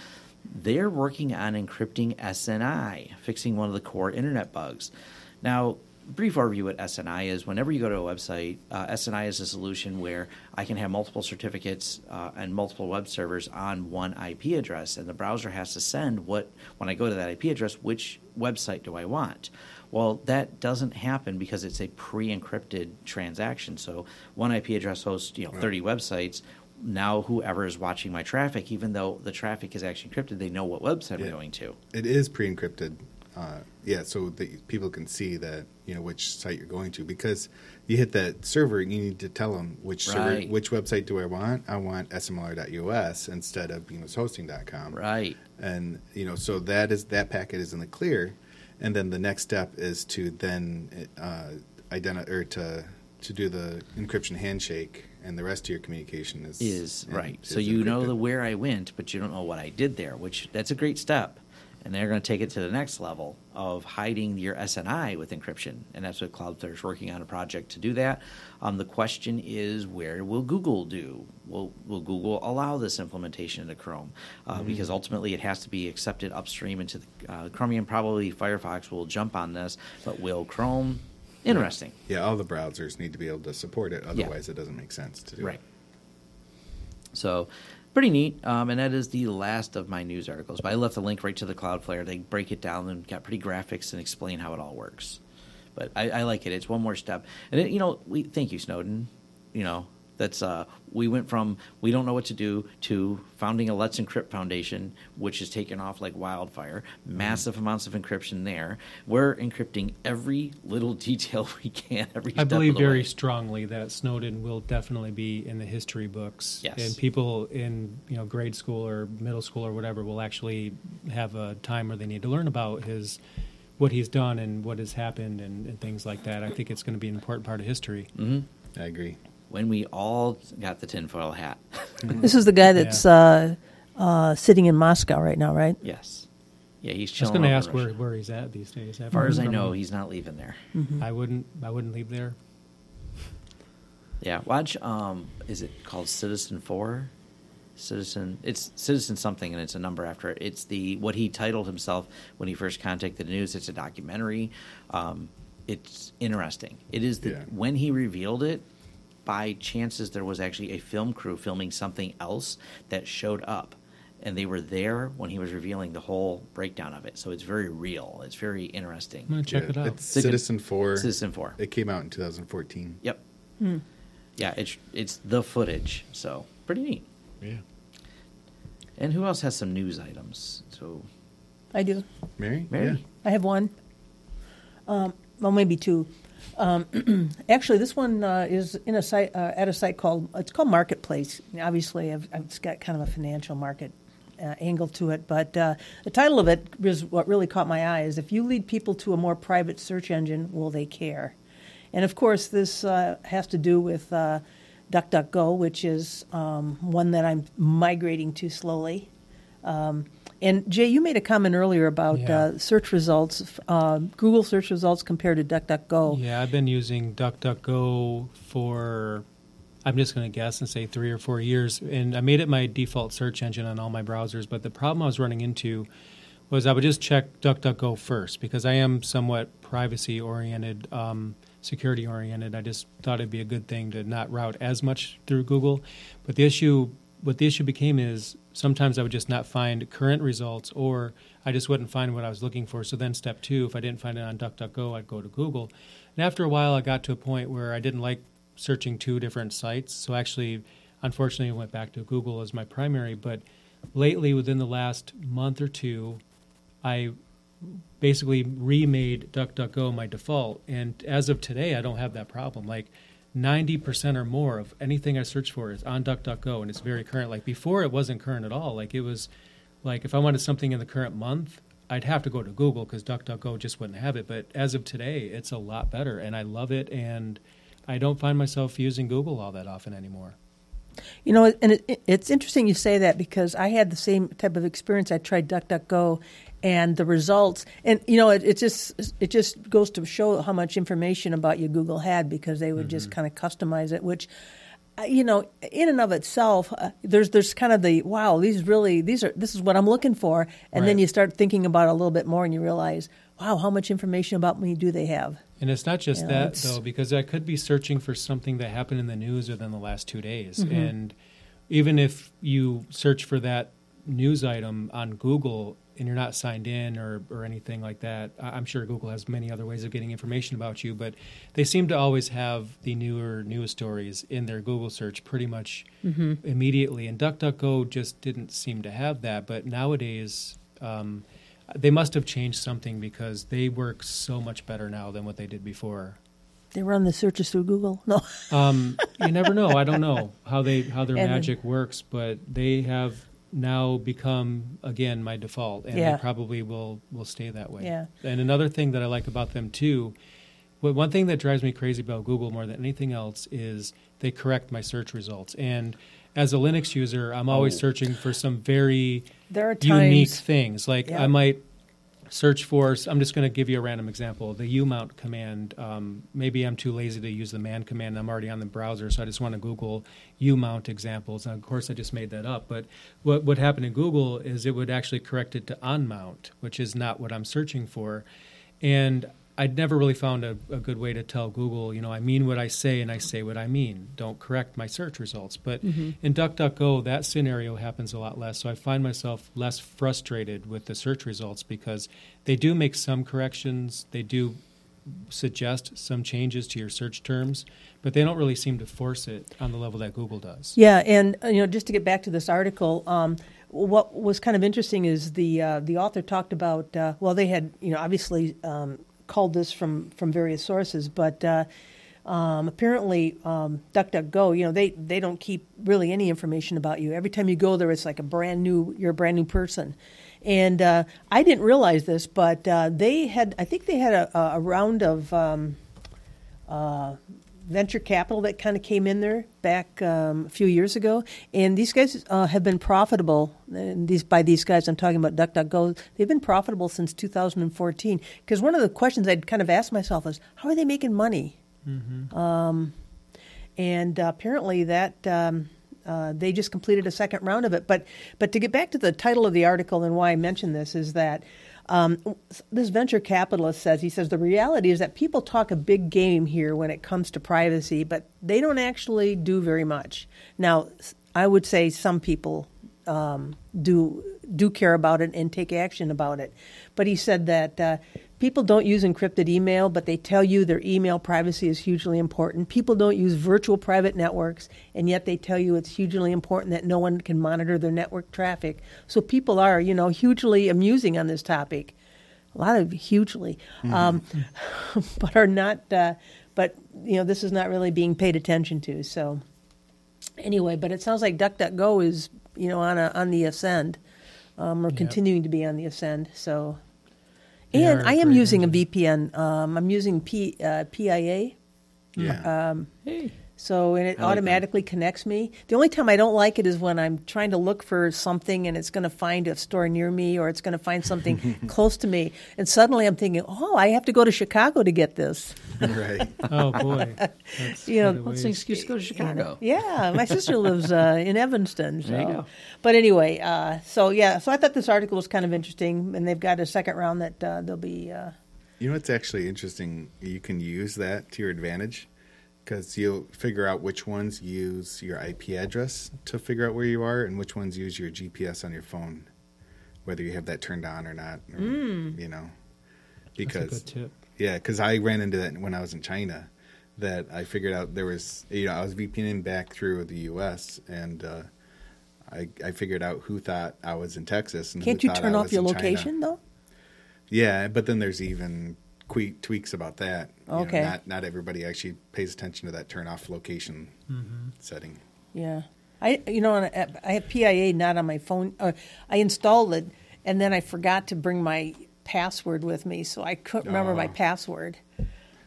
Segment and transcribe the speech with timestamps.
[0.45, 4.93] they're working on encrypting SNI, fixing one of the core internet bugs.
[5.41, 7.47] Now, brief overview what SNI is.
[7.47, 10.91] Whenever you go to a website, uh, SNI is a solution where I can have
[10.91, 15.73] multiple certificates uh, and multiple web servers on one IP address, and the browser has
[15.73, 19.49] to send what when I go to that IP address, which website do I want?
[19.93, 23.77] Well, that doesn't happen because it's a pre-encrypted transaction.
[23.77, 26.41] So one IP address hosts, you know, 30 websites.
[26.83, 30.65] Now, whoever is watching my traffic, even though the traffic is actually encrypted, they know
[30.65, 31.23] what website.
[31.23, 31.77] I'm going to.
[31.93, 32.97] It is pre-encrypted.
[33.37, 37.03] Uh, yeah, so that people can see that you know which site you're going to
[37.03, 37.49] because
[37.87, 41.25] you hit that server, you need to tell them which server, which website do I
[41.25, 41.65] want?
[41.67, 44.95] I want smlr.us instead of beamishosting.com.
[44.95, 45.37] Right.
[45.59, 48.35] and you know so that is that packet is in the clear
[48.81, 51.51] and then the next step is to then uh,
[51.93, 52.85] identify or to
[53.21, 57.39] to do the encryption handshake and the rest of your communication is Is right.
[57.43, 59.97] So is you know the where I went, but you don't know what I did
[59.97, 61.39] there, which that's a great step.
[61.85, 65.31] And they're going to take it to the next level of hiding your SNI with
[65.31, 68.23] encryption, and that's what Cloudflare is working on a project to do that.
[68.61, 71.27] Um, the question is, where will Google do?
[71.47, 74.13] Will Will Google allow this implementation into Chrome?
[74.47, 74.67] Uh, Mm-hmm.
[74.69, 77.85] Because ultimately, it has to be accepted upstream into the, uh, Chromium.
[77.85, 81.01] Probably Firefox will jump on this, but will Chrome?
[81.45, 81.91] Interesting.
[82.07, 84.93] yeah all the browsers need to be able to support it otherwise it doesn't make
[84.93, 85.57] sense to do Right.
[85.57, 85.61] it.
[87.15, 87.49] So,
[87.93, 88.45] pretty neat.
[88.45, 90.61] Um, and that is the last of my news articles.
[90.61, 92.05] But I left a link right to the Cloudflare.
[92.05, 95.21] They break it down and got pretty graphics and explain how it all works.
[95.75, 96.53] But I, I like it.
[96.53, 97.27] It's one more step.
[97.51, 99.09] And it, you know, we thank you, Snowden.
[99.53, 99.87] You know,
[100.17, 103.99] that's uh, we went from we don't know what to do to founding a Let's
[103.99, 106.83] Encrypt Foundation, which has taken off like wildfire.
[107.05, 108.79] Massive amounts of encryption there.
[109.07, 112.09] We're encrypting every little detail we can.
[112.15, 113.05] Every I step believe of the very way.
[113.05, 116.61] strongly that Snowden will definitely be in the history books.
[116.63, 116.79] Yes.
[116.79, 120.73] And people in you know grade school or middle school or whatever will actually
[121.11, 123.19] have a time where they need to learn about his
[123.79, 126.45] what he's done and what has happened and, and things like that.
[126.45, 128.07] I think it's going to be an important part of history.
[128.17, 128.81] Mm-hmm.
[128.81, 129.17] i agree
[129.53, 131.59] when we all got the tinfoil hat.
[132.05, 133.55] This is the guy that's uh,
[133.97, 135.77] uh, sitting in Moscow right now, right?
[135.83, 136.27] Yes.
[136.81, 137.29] Yeah, he's chilling.
[137.29, 139.01] I was going to ask where, where he's at these days.
[139.01, 140.57] As far as I know, he's not leaving there.
[141.01, 141.47] I wouldn't.
[141.63, 142.35] I wouldn't leave there.
[144.21, 144.77] Yeah, watch.
[144.79, 147.07] Um, is it called Citizenfour?
[147.77, 148.39] Citizen.
[148.43, 150.39] It's Citizen something, and it's a number after it.
[150.41, 153.55] It's the what he titled himself when he first contacted the news.
[153.55, 154.51] It's a documentary.
[154.91, 155.29] Um,
[155.69, 156.77] it's interesting.
[156.91, 157.45] It is the Yeah.
[157.51, 158.61] when he revealed it.
[159.25, 162.59] By chances, there was actually a film crew filming something else
[162.89, 163.75] that showed up,
[164.23, 167.17] and they were there when he was revealing the whole breakdown of it.
[167.19, 168.23] So it's very real.
[168.25, 169.23] It's very interesting.
[169.29, 169.87] I'm gonna check Yeah, it out.
[169.89, 170.97] It's It's a good- Citizenfour.
[170.99, 171.55] Citizen Four.
[171.59, 172.99] It came out in 2014.
[173.03, 173.19] Yep.
[174.37, 176.05] Yeah, it's it's the footage.
[176.13, 177.07] So pretty neat.
[177.41, 177.59] Yeah.
[178.99, 180.63] And who else has some news items?
[180.71, 181.03] So
[181.75, 182.03] I do.
[182.39, 182.67] Mary?
[182.71, 182.87] Mary.
[182.87, 182.97] Yeah.
[183.25, 183.71] I have one.
[184.89, 186.07] Um, well, maybe two.
[186.57, 190.53] Um, actually, this one uh, is in a site uh, at a site called it's
[190.53, 191.41] called Marketplace.
[191.61, 193.93] Obviously, I've, I've, it's got kind of a financial market
[194.41, 195.75] uh, angle to it, but uh,
[196.05, 198.95] the title of it is what really caught my eye: is if you lead people
[198.97, 201.35] to a more private search engine, will they care?
[201.93, 204.41] And of course, this uh, has to do with uh,
[204.91, 209.09] DuckDuckGo, which is um, one that I'm migrating to slowly.
[209.65, 210.07] Um,
[210.43, 212.37] and Jay, you made a comment earlier about Yeah.
[212.39, 216.19] uh, search results, uh, Google search results compared to DuckDuckGo.
[216.21, 219.25] Yeah, I've been using DuckDuckGo for,
[219.87, 221.81] I'm just going to guess and say three or four years.
[221.81, 224.49] And I made it my default search engine on all my browsers.
[224.49, 225.87] But the problem I was running into
[226.51, 232.07] was I would just check DuckDuckGo first because I am somewhat privacy oriented, um, security
[232.07, 232.55] oriented.
[232.55, 235.81] I just thought it'd be a good thing to not route as much through Google.
[236.25, 236.91] But the issue,
[237.23, 241.15] what the issue became is sometimes I would just not find current results or
[241.47, 242.83] I just wouldn't find what I was looking for.
[242.85, 245.71] So then step two, if I didn't find it on DuckDuckGo, I'd go to Google.
[246.17, 248.23] And after a while, I got to a point where I didn't like
[248.57, 249.95] searching two different sites.
[249.95, 250.63] So actually,
[251.01, 253.15] unfortunately, I went back to Google as my primary.
[253.15, 253.43] But
[253.95, 256.19] lately, within the last month or two,
[256.85, 257.13] I
[258.01, 260.61] basically remade DuckDuckGo my default.
[260.67, 262.67] And as of today, I don't have that problem.
[262.67, 262.87] Like
[263.37, 267.31] 90% or more of anything I search for is on DuckDuckGo and it's very current.
[267.31, 268.75] Like before, it wasn't current at all.
[268.75, 269.29] Like it was
[269.83, 272.85] like if I wanted something in the current month, I'd have to go to Google
[272.85, 274.27] because DuckDuckGo just wouldn't have it.
[274.27, 276.91] But as of today, it's a lot better and I love it.
[276.91, 277.41] And
[277.89, 280.35] I don't find myself using Google all that often anymore.
[281.25, 284.29] You know, and it, it- it's interesting you say that because I had the same
[284.29, 285.11] type of experience.
[285.11, 286.21] I tried DuckDuckGo,
[286.63, 290.53] and the results, and you know, it, it just it just goes to show how
[290.53, 294.29] much information about you Google had because they would just kind of customize it, which.
[294.99, 298.39] uh, You know, in and of itself, uh, there's there's kind of the wow.
[298.39, 301.65] These really these are this is what I'm looking for, and then you start thinking
[301.67, 303.09] about it a little bit more, and you realize,
[303.41, 305.39] wow, how much information about me do they have?
[305.63, 308.59] And it's not just Yeah, that it's- though, because I could be searching for something
[308.59, 310.75] that happened in the news within the last two days, Mm-hmm.
[310.75, 311.15] and
[311.71, 313.73] even if you search for that
[314.07, 318.65] news item on Google and you're not signed in or, or anything like that, I'm
[318.65, 321.15] sure Google has many other ways of getting information about you, but
[321.55, 325.85] they seem to always have the newer news stories in their Google search pretty much
[326.03, 327.07] immediately.
[327.07, 330.59] And DuckDuckGo just didn't seem to have that, but nowadays.
[330.81, 331.25] Um,
[331.77, 335.47] they must have changed something because they work so much better now than what they
[335.47, 336.19] did before.
[336.75, 338.03] They run the searches through Google.
[338.07, 339.69] No, Um, you never know.
[339.69, 343.15] I don't know how they how their magic works, but they have
[343.53, 346.13] now become again my default, and Yeah.
[346.17, 347.85] they probably will will stay that way.
[347.85, 348.07] Yeah.
[348.23, 350.15] And another thing that I like about them too,
[350.81, 354.31] well, one thing that drives me crazy about Google more than anything else is they
[354.31, 355.55] correct my search results.
[355.57, 355.97] And
[356.35, 357.79] as a Linux user, I'm always Oh.
[357.79, 360.41] searching for some very there are unique times.
[360.41, 360.89] things.
[360.89, 361.23] Like Yeah.
[361.23, 361.63] I might
[362.33, 362.97] search for.
[363.07, 364.55] I'm just going to give you a random example.
[364.55, 365.75] The umount command.
[365.77, 368.19] Um, maybe I'm too lazy to use the man command.
[368.19, 370.07] I'm already on the browser, so I just want to Google
[370.41, 371.45] umount examples.
[371.45, 372.69] And of course, I just made that up.
[372.69, 372.87] But
[373.23, 376.95] what what happened in Google is it would actually correct it to unmount, which is
[376.95, 378.25] not what I'm searching for.
[378.81, 379.27] And
[379.59, 382.47] I'd never really found a, a good way to tell Google, you know, I mean
[382.47, 384.09] what I say and I say what I mean.
[384.17, 385.57] Don't correct my search results.
[385.57, 388.61] But in DuckDuckGo, that scenario happens a lot less.
[388.61, 392.09] So I find myself less frustrated with the search results because
[392.45, 394.07] they do make some corrections.
[394.11, 394.57] They do
[395.29, 397.67] suggest some changes to your search terms,
[398.03, 400.75] but they don't really seem to force it on the level that Google does.
[400.77, 403.37] Yeah, and uh, you know, just to get back to this article, um,
[403.69, 406.95] what was kind of interesting is the uh, the author talked about.
[406.97, 408.99] Uh, well, they had you know obviously um,
[409.33, 411.45] called this from from various sources, but.
[411.45, 411.65] Uh,
[412.25, 417.13] um, apparently, um, DuckDuckGo, you know, they, they don't keep really any information about you.
[417.13, 419.97] Every time you go there, it's like a brand new, you're a brand new person.
[420.45, 421.03] And uh,
[421.33, 425.03] I didn't realize this, but uh, they had, I think they had a, a round
[425.03, 425.75] of um,
[426.69, 427.17] uh,
[427.73, 431.77] venture capital that kind of came in there back um, a few years ago, and
[431.77, 433.57] these guys uh, have been profitable.
[433.73, 435.99] And these by these guys, I'm talking about DuckDuckGo.
[436.17, 438.21] They've been profitable since 2014.
[438.45, 441.15] Because one of the questions I'd kind of asked myself is, how are they making
[441.15, 441.59] money?
[442.37, 442.93] Um,
[443.79, 445.71] and uh, apparently that um,
[446.07, 447.87] uh, they just completed a second round of it.
[447.87, 448.07] But
[448.39, 450.95] but to get back to the title of the article and why I mentioned this
[450.95, 451.43] is that.
[451.93, 452.17] Um,
[452.73, 456.47] this venture capitalist says he says the reality is that people talk a big game
[456.47, 460.27] here when it comes to privacy, but they don't actually do very much.
[460.57, 460.89] Now,
[461.35, 462.67] I would say some people
[463.07, 464.25] um, do
[464.55, 466.53] do care about it and take action about it,
[466.95, 467.97] but he said that uh,
[468.39, 472.69] people don't use encrypted email, but they tell you their email privacy is hugely important.
[472.69, 476.85] People don't use virtual private networks, and yet they tell you it's hugely important that
[476.85, 478.79] no one can monitor their network traffic.
[479.07, 481.95] So people are, you know, hugely amusing on this topic.
[482.55, 484.23] A lot of hugely, um,
[485.19, 485.91] but are not.
[485.91, 486.15] Uh,
[486.55, 486.75] but
[487.05, 489.03] you know, this is not really being paid attention to.
[489.03, 489.41] So
[490.39, 493.99] anyway, but it sounds like DuckDuckGo is, you know, on a, on the ascend,
[494.59, 494.99] um, or Yep.
[494.99, 496.29] continuing to be on the ascend.
[496.35, 496.79] So.
[497.73, 498.83] They And I am using engine.
[498.83, 499.39] a VPN.
[499.39, 501.53] Um, I'm using P, uh, PIA,
[502.15, 502.75] Yeah.
[503.07, 503.33] Hey.
[503.57, 504.27] so and it like them.
[504.27, 505.53] automatically connects me.
[505.69, 508.67] The only time I don't like it is when I'm trying to look for something
[508.67, 511.39] and it's going to find a store near me or it's going to find something
[511.67, 514.93] close to me, and suddenly I'm thinking, oh, I have to go to Chicago to
[514.93, 515.55] get this.
[515.97, 516.29] right.
[516.51, 517.15] Oh boy,
[517.59, 518.43] That's You know, quite a What's ways.
[518.45, 519.59] the excuse to go to Chicago?
[519.61, 522.03] Yeah, my sister lives uh, in Evanston.
[522.03, 522.09] So.
[522.09, 522.47] There you go.
[522.83, 526.27] But anyway, uh, so yeah, so I thought this article was kind of interesting, and
[526.27, 528.11] they've got a second round that uh, they'll be.
[528.13, 528.31] Uh,
[528.79, 530.11] You know it's actually interesting?
[530.21, 532.09] You can use that to your advantage
[532.65, 537.03] because you'll figure out which ones use your IP address to figure out where you
[537.03, 539.29] are and which ones use your GPS on your phone,
[540.05, 541.41] whether you have that turned on or not.
[541.53, 542.49] Or, You know,
[543.25, 544.13] That's a because good tip.
[544.45, 546.49] Yeah, because I ran into that when I was in China.
[546.99, 550.79] That I figured out there was, you know, I was VPNing back through the U.S.
[550.89, 551.43] and uh,
[552.31, 555.35] I I figured out who thought I was in Texas and can't you thought turn
[555.35, 555.79] I off your in China.
[555.79, 556.39] location though?
[557.29, 558.77] Yeah, but then there's even
[559.09, 560.31] que- tweaks about that.
[560.47, 560.83] You know, Okay.
[560.83, 564.49] not not everybody actually pays attention to that turn off location Mm-hmm.
[564.59, 564.99] setting.
[565.33, 565.63] Yeah,
[566.01, 568.55] I you know on a- I have PIA not on my phone.
[568.61, 568.73] Uh,
[569.09, 569.87] I installed it
[570.27, 571.75] and then I forgot to bring my
[572.05, 574.09] password with me, so I couldn't remember my Oh.
[574.09, 574.79] password.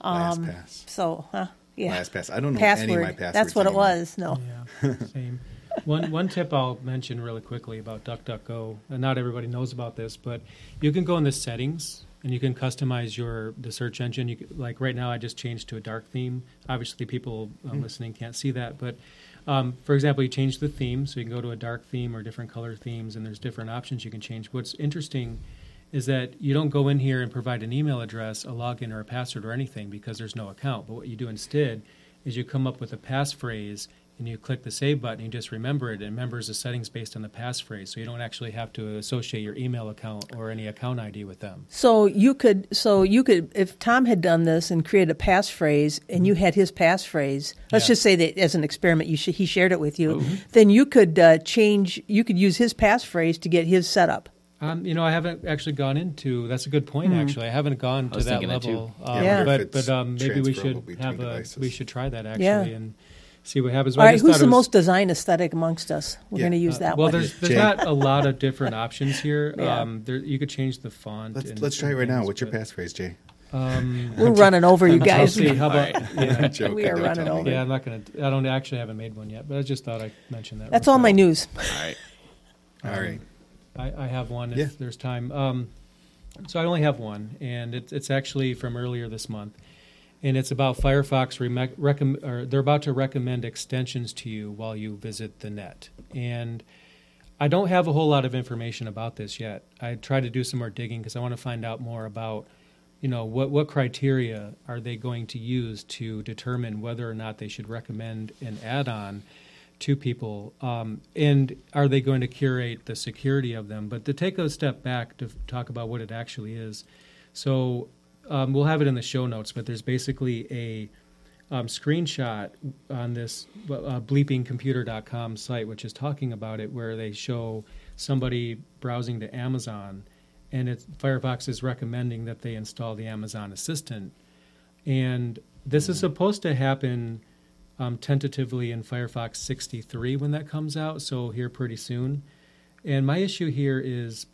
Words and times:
LastPass. 0.03 0.90
So, 0.90 1.26
huh? 1.32 1.48
Yeah, 1.76 1.98
LastPass. 1.98 2.32
I 2.34 2.40
don't 2.40 2.53
know 2.53 2.60
password. 2.60 2.90
any 2.90 2.95
of 2.95 3.02
my 3.02 3.11
passwords. 3.11 3.34
That's 3.34 3.56
what 3.56 3.65
anymore. 3.68 3.84
it 3.84 3.99
was. 3.99 4.18
No. 4.18 4.38
Yeah, 4.82 4.95
same. 5.07 5.40
One 5.84 6.10
one 6.10 6.30
tip 6.30 6.53
I'll 6.53 6.80
mention 6.84 7.19
really 7.19 7.41
quickly 7.41 7.80
about 7.80 8.06
DuckDuckGo, 8.06 8.77
and 8.90 9.02
not 9.02 9.18
everybody 9.18 9.48
knows 9.48 9.73
about 9.73 9.95
this, 9.98 10.15
but 10.15 10.41
you 10.80 10.91
can 10.94 11.03
go 11.03 11.18
in 11.18 11.26
the 11.26 11.34
settings 11.34 12.06
and 12.23 12.32
you 12.34 12.40
can 12.40 12.56
customize 12.56 13.18
your 13.18 13.53
the 13.57 13.72
search 13.73 13.99
engine. 13.99 14.30
You 14.30 14.38
could, 14.38 14.57
like 14.57 14.80
right 14.80 14.95
now, 14.95 15.11
I 15.11 15.18
just 15.18 15.36
changed 15.38 15.68
to 15.69 15.76
a 15.76 15.82
dark 15.82 16.10
theme. 16.10 16.44
Obviously, 16.69 17.06
people 17.06 17.49
uh, 17.69 17.73
listening 17.76 18.14
can't 18.14 18.36
see 18.36 18.52
that, 18.52 18.77
but 18.77 18.95
um, 19.48 19.73
for 19.84 19.95
example, 19.95 20.23
you 20.23 20.30
change 20.30 20.60
the 20.60 20.69
theme, 20.69 21.06
so 21.06 21.19
you 21.19 21.26
can 21.26 21.36
go 21.36 21.41
to 21.41 21.52
a 21.52 21.56
dark 21.57 21.86
theme 21.90 22.15
or 22.15 22.23
different 22.23 22.49
color 22.49 22.76
themes, 22.77 23.18
and 23.18 23.26
there's 23.26 23.38
different 23.38 23.69
options 23.69 24.06
you 24.06 24.11
can 24.11 24.22
change. 24.22 24.48
What's 24.53 24.76
interesting 24.76 25.41
is 25.95 26.05
that 26.07 26.34
you 26.41 26.53
don't 26.53 26.69
go 26.69 26.89
in 26.89 26.99
here 26.99 27.22
and 27.22 27.31
provide 27.31 27.63
an 27.63 27.72
email 27.72 28.01
address, 28.01 28.43
a 28.43 28.49
login, 28.49 28.91
or 28.91 28.99
a 28.99 29.05
password 29.05 29.45
or 29.45 29.53
anything 29.53 29.89
because 29.89 30.17
there's 30.17 30.35
no 30.35 30.49
account. 30.49 30.85
But 30.88 30.93
what 30.95 31.07
you 31.07 31.15
do 31.15 31.30
instead 31.30 31.84
is 32.26 32.35
you 32.35 32.43
come 32.43 32.67
up 32.67 32.81
with 32.81 32.91
a 32.91 32.97
passphrase 32.97 33.88
and 34.19 34.27
you 34.27 34.38
click 34.38 34.63
the 34.63 34.72
save 34.72 35.01
button. 35.01 35.23
You 35.23 35.31
just 35.31 35.53
remember 35.53 35.93
it. 35.93 36.01
It 36.01 36.05
remembers 36.05 36.47
the 36.47 36.53
settings 36.53 36.89
based 36.89 37.15
on 37.15 37.22
the 37.22 37.30
passphrase, 37.30 37.89
so 37.93 38.01
you 38.01 38.05
don't 38.05 38.19
actually 38.19 38.51
have 38.51 38.73
to 38.73 38.97
associate 38.97 39.39
your 39.41 39.55
email 39.55 39.88
account 39.89 40.26
or 40.35 40.49
any 40.49 40.67
account 40.67 40.99
ID 40.99 41.23
with 41.23 41.39
them. 41.39 41.65
So 41.69 42.07
you 42.07 42.34
could, 42.34 42.67
so 42.76 43.03
you 43.03 43.23
could, 43.23 43.49
if 43.55 43.80
Tom 43.80 44.03
had 44.03 44.19
done 44.19 44.43
this 44.43 44.69
and 44.72 44.84
created 44.84 45.11
a 45.11 45.15
passphrase, 45.19 46.01
and 46.09 46.27
you 46.27 46.34
had 46.35 46.55
his 46.55 46.73
passphrase, 46.73 47.53
let's 47.72 47.85
Yeah. 47.85 47.88
just 47.93 48.01
say 48.01 48.15
that 48.17 48.38
as 48.38 48.53
an 48.55 48.65
experiment, 48.65 49.09
you 49.09 49.15
sh- 49.15 49.27
he 49.27 49.45
shared 49.45 49.72
it 49.72 49.80
with 49.80 49.97
you, 49.97 50.22
then 50.51 50.69
you 50.69 50.85
could 50.85 51.17
uh, 51.19 51.38
change, 51.39 52.01
you 52.07 52.26
could 52.26 52.38
use 52.38 52.57
his 52.57 52.73
passphrase 52.73 53.39
to 53.41 53.47
get 53.49 53.65
his 53.65 53.88
set 53.88 54.09
up. 54.09 54.27
Um, 54.72 54.86
you 54.86 54.94
know, 54.94 55.04
I 55.04 55.12
haven't 55.12 55.46
actually 55.46 55.74
gone 55.74 55.98
into. 55.98 56.48
That's 56.48 56.66
a 56.66 56.70
good 56.70 56.86
point. 56.88 57.14
Actually, 57.14 57.48
I 57.48 57.50
haven't 57.50 57.78
gone 57.80 58.10
to 58.10 58.20
that 58.20 58.24
thinking 58.26 58.50
that 58.50 58.66
level. 58.66 58.94
Yeah, 59.00 59.06
Um, 59.12 59.24
Yeah. 59.24 59.44
but 59.44 59.72
but 59.72 59.90
um, 59.90 60.16
maybe 60.16 60.42
we 60.42 60.54
should 60.54 60.76
have 61.00 61.16
a. 61.16 61.18
devices. 61.18 61.58
We 61.58 61.70
should 61.70 61.88
try 61.88 62.10
that 62.10 62.26
actually 62.26 62.46
Yeah. 62.46 62.62
and 62.64 62.94
see 63.44 63.62
what 63.62 63.72
happens. 63.74 63.98
All 63.98 64.04
I 64.04 64.08
right, 64.08 64.20
who's 64.22 64.40
the 64.40 64.46
was- 64.46 64.50
most 64.52 64.72
design 64.72 65.10
aesthetic 65.10 65.54
amongst 65.54 65.92
us? 65.92 66.18
We're 66.30 66.40
Yeah. 66.40 66.44
going 66.44 66.52
to 66.54 66.58
use 66.58 66.76
Uh, 66.78 66.80
that 66.80 66.98
well, 66.98 67.06
one. 67.08 67.12
there's 67.14 67.34
there's 67.40 67.50
Jay. 67.54 67.58
not 67.58 67.86
a 67.86 67.92
lot 67.92 68.26
of 68.26 68.40
different 68.40 68.74
options 68.86 69.20
here. 69.20 69.54
Yeah. 69.58 69.82
Um, 69.82 70.02
there, 70.06 70.18
you 70.18 70.40
could 70.40 70.50
change 70.50 70.80
the 70.80 70.90
font. 70.90 71.36
Let's 71.36 71.50
and- 71.52 71.62
let's 71.62 71.78
try 71.78 71.92
it 71.92 71.94
right 71.96 72.08
now. 72.08 72.24
What's 72.26 72.42
your 72.42 72.50
passphrase, 72.50 72.94
Jay? 72.96 73.16
Um, 73.54 74.14
We're 74.18 74.32
running 74.32 74.64
over 74.64 74.88
you 74.88 75.00
guys. 75.00 75.36
see. 75.36 75.48
How 75.50 75.68
about? 75.70 75.90
Yeah, 76.16 76.48
Joking, 76.50 76.76
We 76.76 76.88
are 76.90 76.96
running 76.98 77.28
over. 77.30 77.50
yeah, 77.50 77.62
I'm 77.62 77.68
not 77.70 77.86
gonna. 77.86 78.02
I 78.18 78.30
don't 78.32 78.46
actually 78.48 78.80
haven't 78.80 78.98
made 78.98 79.16
one 79.16 79.30
yet, 79.30 79.48
but 79.48 79.58
I 79.58 79.62
just 79.62 79.86
thought 79.86 80.02
I'd 80.02 80.12
mention 80.32 80.60
that. 80.60 80.72
That's 80.72 80.88
all 80.88 80.98
my 80.98 81.12
news. 81.12 81.48
All 81.56 81.64
right. 81.84 81.96
All 82.84 82.92
right. 83.00 83.22
I, 83.77 83.91
I 83.97 84.07
have 84.07 84.30
one 84.30 84.52
if 84.53 84.57
Yeah. 84.57 84.68
there's 84.80 84.97
time. 84.97 85.31
Um, 85.31 85.68
so 86.47 86.60
I 86.60 86.65
only 86.65 86.81
have 86.81 86.99
one, 86.99 87.38
and 87.39 87.73
it's 87.73 87.93
it's 87.93 88.10
actually 88.10 88.53
from 88.53 88.76
earlier 88.76 89.07
this 89.07 89.30
month, 89.30 89.57
and 90.22 90.35
it's 90.35 90.52
about 90.52 90.77
Firefox. 90.77 91.39
Or 92.23 92.45
they're 92.45 92.60
about 92.60 92.81
to 92.84 92.93
recommend 92.93 93.45
extensions 93.45 94.11
to 94.14 94.30
you 94.30 94.52
while 94.52 94.76
you 94.76 94.97
visit 94.97 95.39
the 95.39 95.49
net, 95.49 95.89
and 96.14 96.61
I 97.39 97.47
don't 97.47 97.68
have 97.69 97.88
a 97.88 97.93
whole 97.93 98.10
lot 98.10 98.26
of 98.26 98.35
information 98.35 98.88
about 98.88 99.15
this 99.15 99.39
yet. 99.39 99.64
I 99.81 99.95
tried 99.95 100.23
to 100.23 100.30
do 100.30 100.43
some 100.43 100.60
more 100.60 100.69
digging 100.69 100.99
because 101.02 101.15
I 101.15 101.19
want 101.19 101.34
to 101.34 101.41
find 101.41 101.65
out 101.65 101.80
more 101.81 102.06
about, 102.06 102.47
you 103.02 103.07
know, 103.10 103.23
what 103.26 103.49
what 103.49 103.68
criteria 103.68 104.56
are 104.68 104.80
they 104.81 104.97
going 104.97 105.27
to 105.27 105.39
use 105.39 105.84
to 105.84 106.22
determine 106.23 106.81
whether 106.81 107.10
or 107.10 107.14
not 107.14 107.38
they 107.38 107.47
should 107.47 107.69
recommend 107.69 108.34
an 108.41 108.57
add-on 108.64 109.23
to 109.80 109.95
people, 109.95 110.53
um, 110.61 111.02
and 111.15 111.56
are 111.73 111.88
they 111.88 112.02
going 112.02 112.22
to 112.22 112.27
curate 112.27 112.85
the 112.85 112.95
security 112.95 113.53
of 113.53 113.68
them? 113.68 113.88
But 113.89 114.06
to 114.06 114.14
take 114.14 114.38
a 114.38 114.49
step 114.49 114.84
back 114.84 115.18
to 115.18 115.30
talk 115.47 115.69
about 115.69 115.89
what 115.89 116.02
it 116.02 116.11
actually 116.11 116.56
is, 116.56 116.85
so 117.34 117.89
um, 118.30 118.53
we'll 118.53 118.64
have 118.65 118.81
it 118.81 118.88
in 118.88 118.95
the 118.95 119.02
show 119.02 119.27
notes. 119.27 119.52
But 119.52 119.65
there's 119.65 119.81
basically 119.81 120.47
a 120.52 120.89
um, 121.52 121.68
screenshot 121.68 122.52
on 122.89 123.14
this 123.14 123.47
uh, 123.65 123.99
bleepingcomputer.com 123.99 125.38
site, 125.38 125.68
which 125.68 125.85
is 125.85 125.93
talking 125.93 126.34
about 126.34 126.60
it, 126.60 126.72
where 126.72 126.95
they 126.95 127.11
show 127.11 127.64
somebody 127.95 128.56
browsing 128.80 129.19
to 129.19 129.35
Amazon, 129.35 130.03
and 130.52 130.69
it's, 130.69 130.85
Firefox 130.85 131.47
is 131.47 131.61
recommending 131.61 132.26
that 132.26 132.41
they 132.41 132.56
install 132.56 132.95
the 132.95 133.07
Amazon 133.07 133.52
Assistant, 133.52 134.11
and 134.85 135.39
this 135.65 135.89
is 135.89 135.99
supposed 135.99 136.41
to 136.43 136.56
happen 136.56 137.22
um, 137.80 137.97
tentatively 137.97 138.72
in 138.72 138.84
Firefox 138.84 139.38
63 139.38 140.15
when 140.15 140.31
that 140.31 140.47
comes 140.47 140.77
out, 140.77 141.02
so 141.02 141.30
here 141.30 141.49
pretty 141.49 141.76
soon. 141.76 142.23
And 142.84 143.06
my 143.06 143.18
issue 143.18 143.49
here 143.49 143.80
is, 143.80 144.27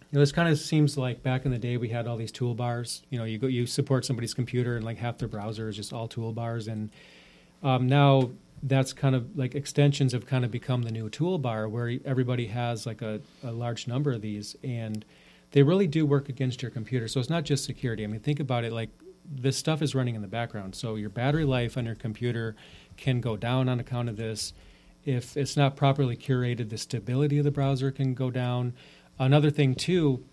you 0.00 0.06
know, 0.12 0.20
this 0.20 0.32
kind 0.32 0.48
of 0.48 0.58
seems 0.58 0.98
like 0.98 1.22
back 1.22 1.44
in 1.44 1.52
the 1.52 1.58
day 1.58 1.76
we 1.76 1.88
had 1.88 2.06
all 2.06 2.16
these 2.16 2.32
toolbars. 2.32 3.02
You 3.10 3.18
know, 3.18 3.24
you 3.24 3.38
go, 3.38 3.46
you 3.46 3.66
support 3.66 4.04
somebody's 4.04 4.34
computer 4.34 4.76
and 4.76 4.84
like 4.84 4.98
half 4.98 5.18
their 5.18 5.28
browser 5.28 5.68
is 5.68 5.76
just 5.76 5.92
all 5.92 6.08
toolbars, 6.08 6.68
and 6.68 6.90
um, 7.62 7.86
now 7.86 8.30
that's 8.62 8.92
kind 8.92 9.14
of 9.14 9.36
like 9.36 9.54
extensions 9.54 10.12
have 10.12 10.26
kind 10.26 10.44
of 10.44 10.50
become 10.50 10.82
the 10.82 10.90
new 10.90 11.08
toolbar 11.08 11.70
where 11.70 11.98
everybody 12.04 12.46
has 12.46 12.86
like 12.86 13.02
a, 13.02 13.20
a 13.44 13.52
large 13.52 13.86
number 13.86 14.12
of 14.12 14.20
these, 14.20 14.56
and 14.62 15.04
they 15.52 15.62
really 15.62 15.86
do 15.86 16.04
work 16.04 16.28
against 16.28 16.62
your 16.62 16.70
computer. 16.70 17.08
So 17.08 17.20
it's 17.20 17.30
not 17.30 17.44
just 17.44 17.64
security. 17.64 18.04
I 18.04 18.06
mean, 18.06 18.20
think 18.20 18.40
about 18.40 18.64
it 18.64 18.72
like 18.72 18.90
this 19.30 19.56
stuff 19.56 19.82
is 19.82 19.94
running 19.94 20.14
in 20.14 20.22
the 20.22 20.28
background. 20.28 20.74
So 20.74 20.94
your 20.96 21.10
battery 21.10 21.44
life 21.44 21.76
on 21.76 21.86
your 21.86 21.94
computer 21.94 22.54
can 22.96 23.20
go 23.20 23.36
down 23.36 23.68
on 23.68 23.80
account 23.80 24.08
of 24.08 24.16
this. 24.16 24.52
if 25.04 25.36
it's 25.36 25.56
not 25.56 25.76
properly 25.76 26.16
curated, 26.16 26.68
the 26.70 26.78
stability 26.78 27.38
of 27.38 27.44
the 27.44 27.50
browser 27.50 27.90
can 27.90 28.14
go 28.14 28.30
down. 28.30 28.72
Another 29.18 29.50
thing 29.50 29.74
too 29.74 30.24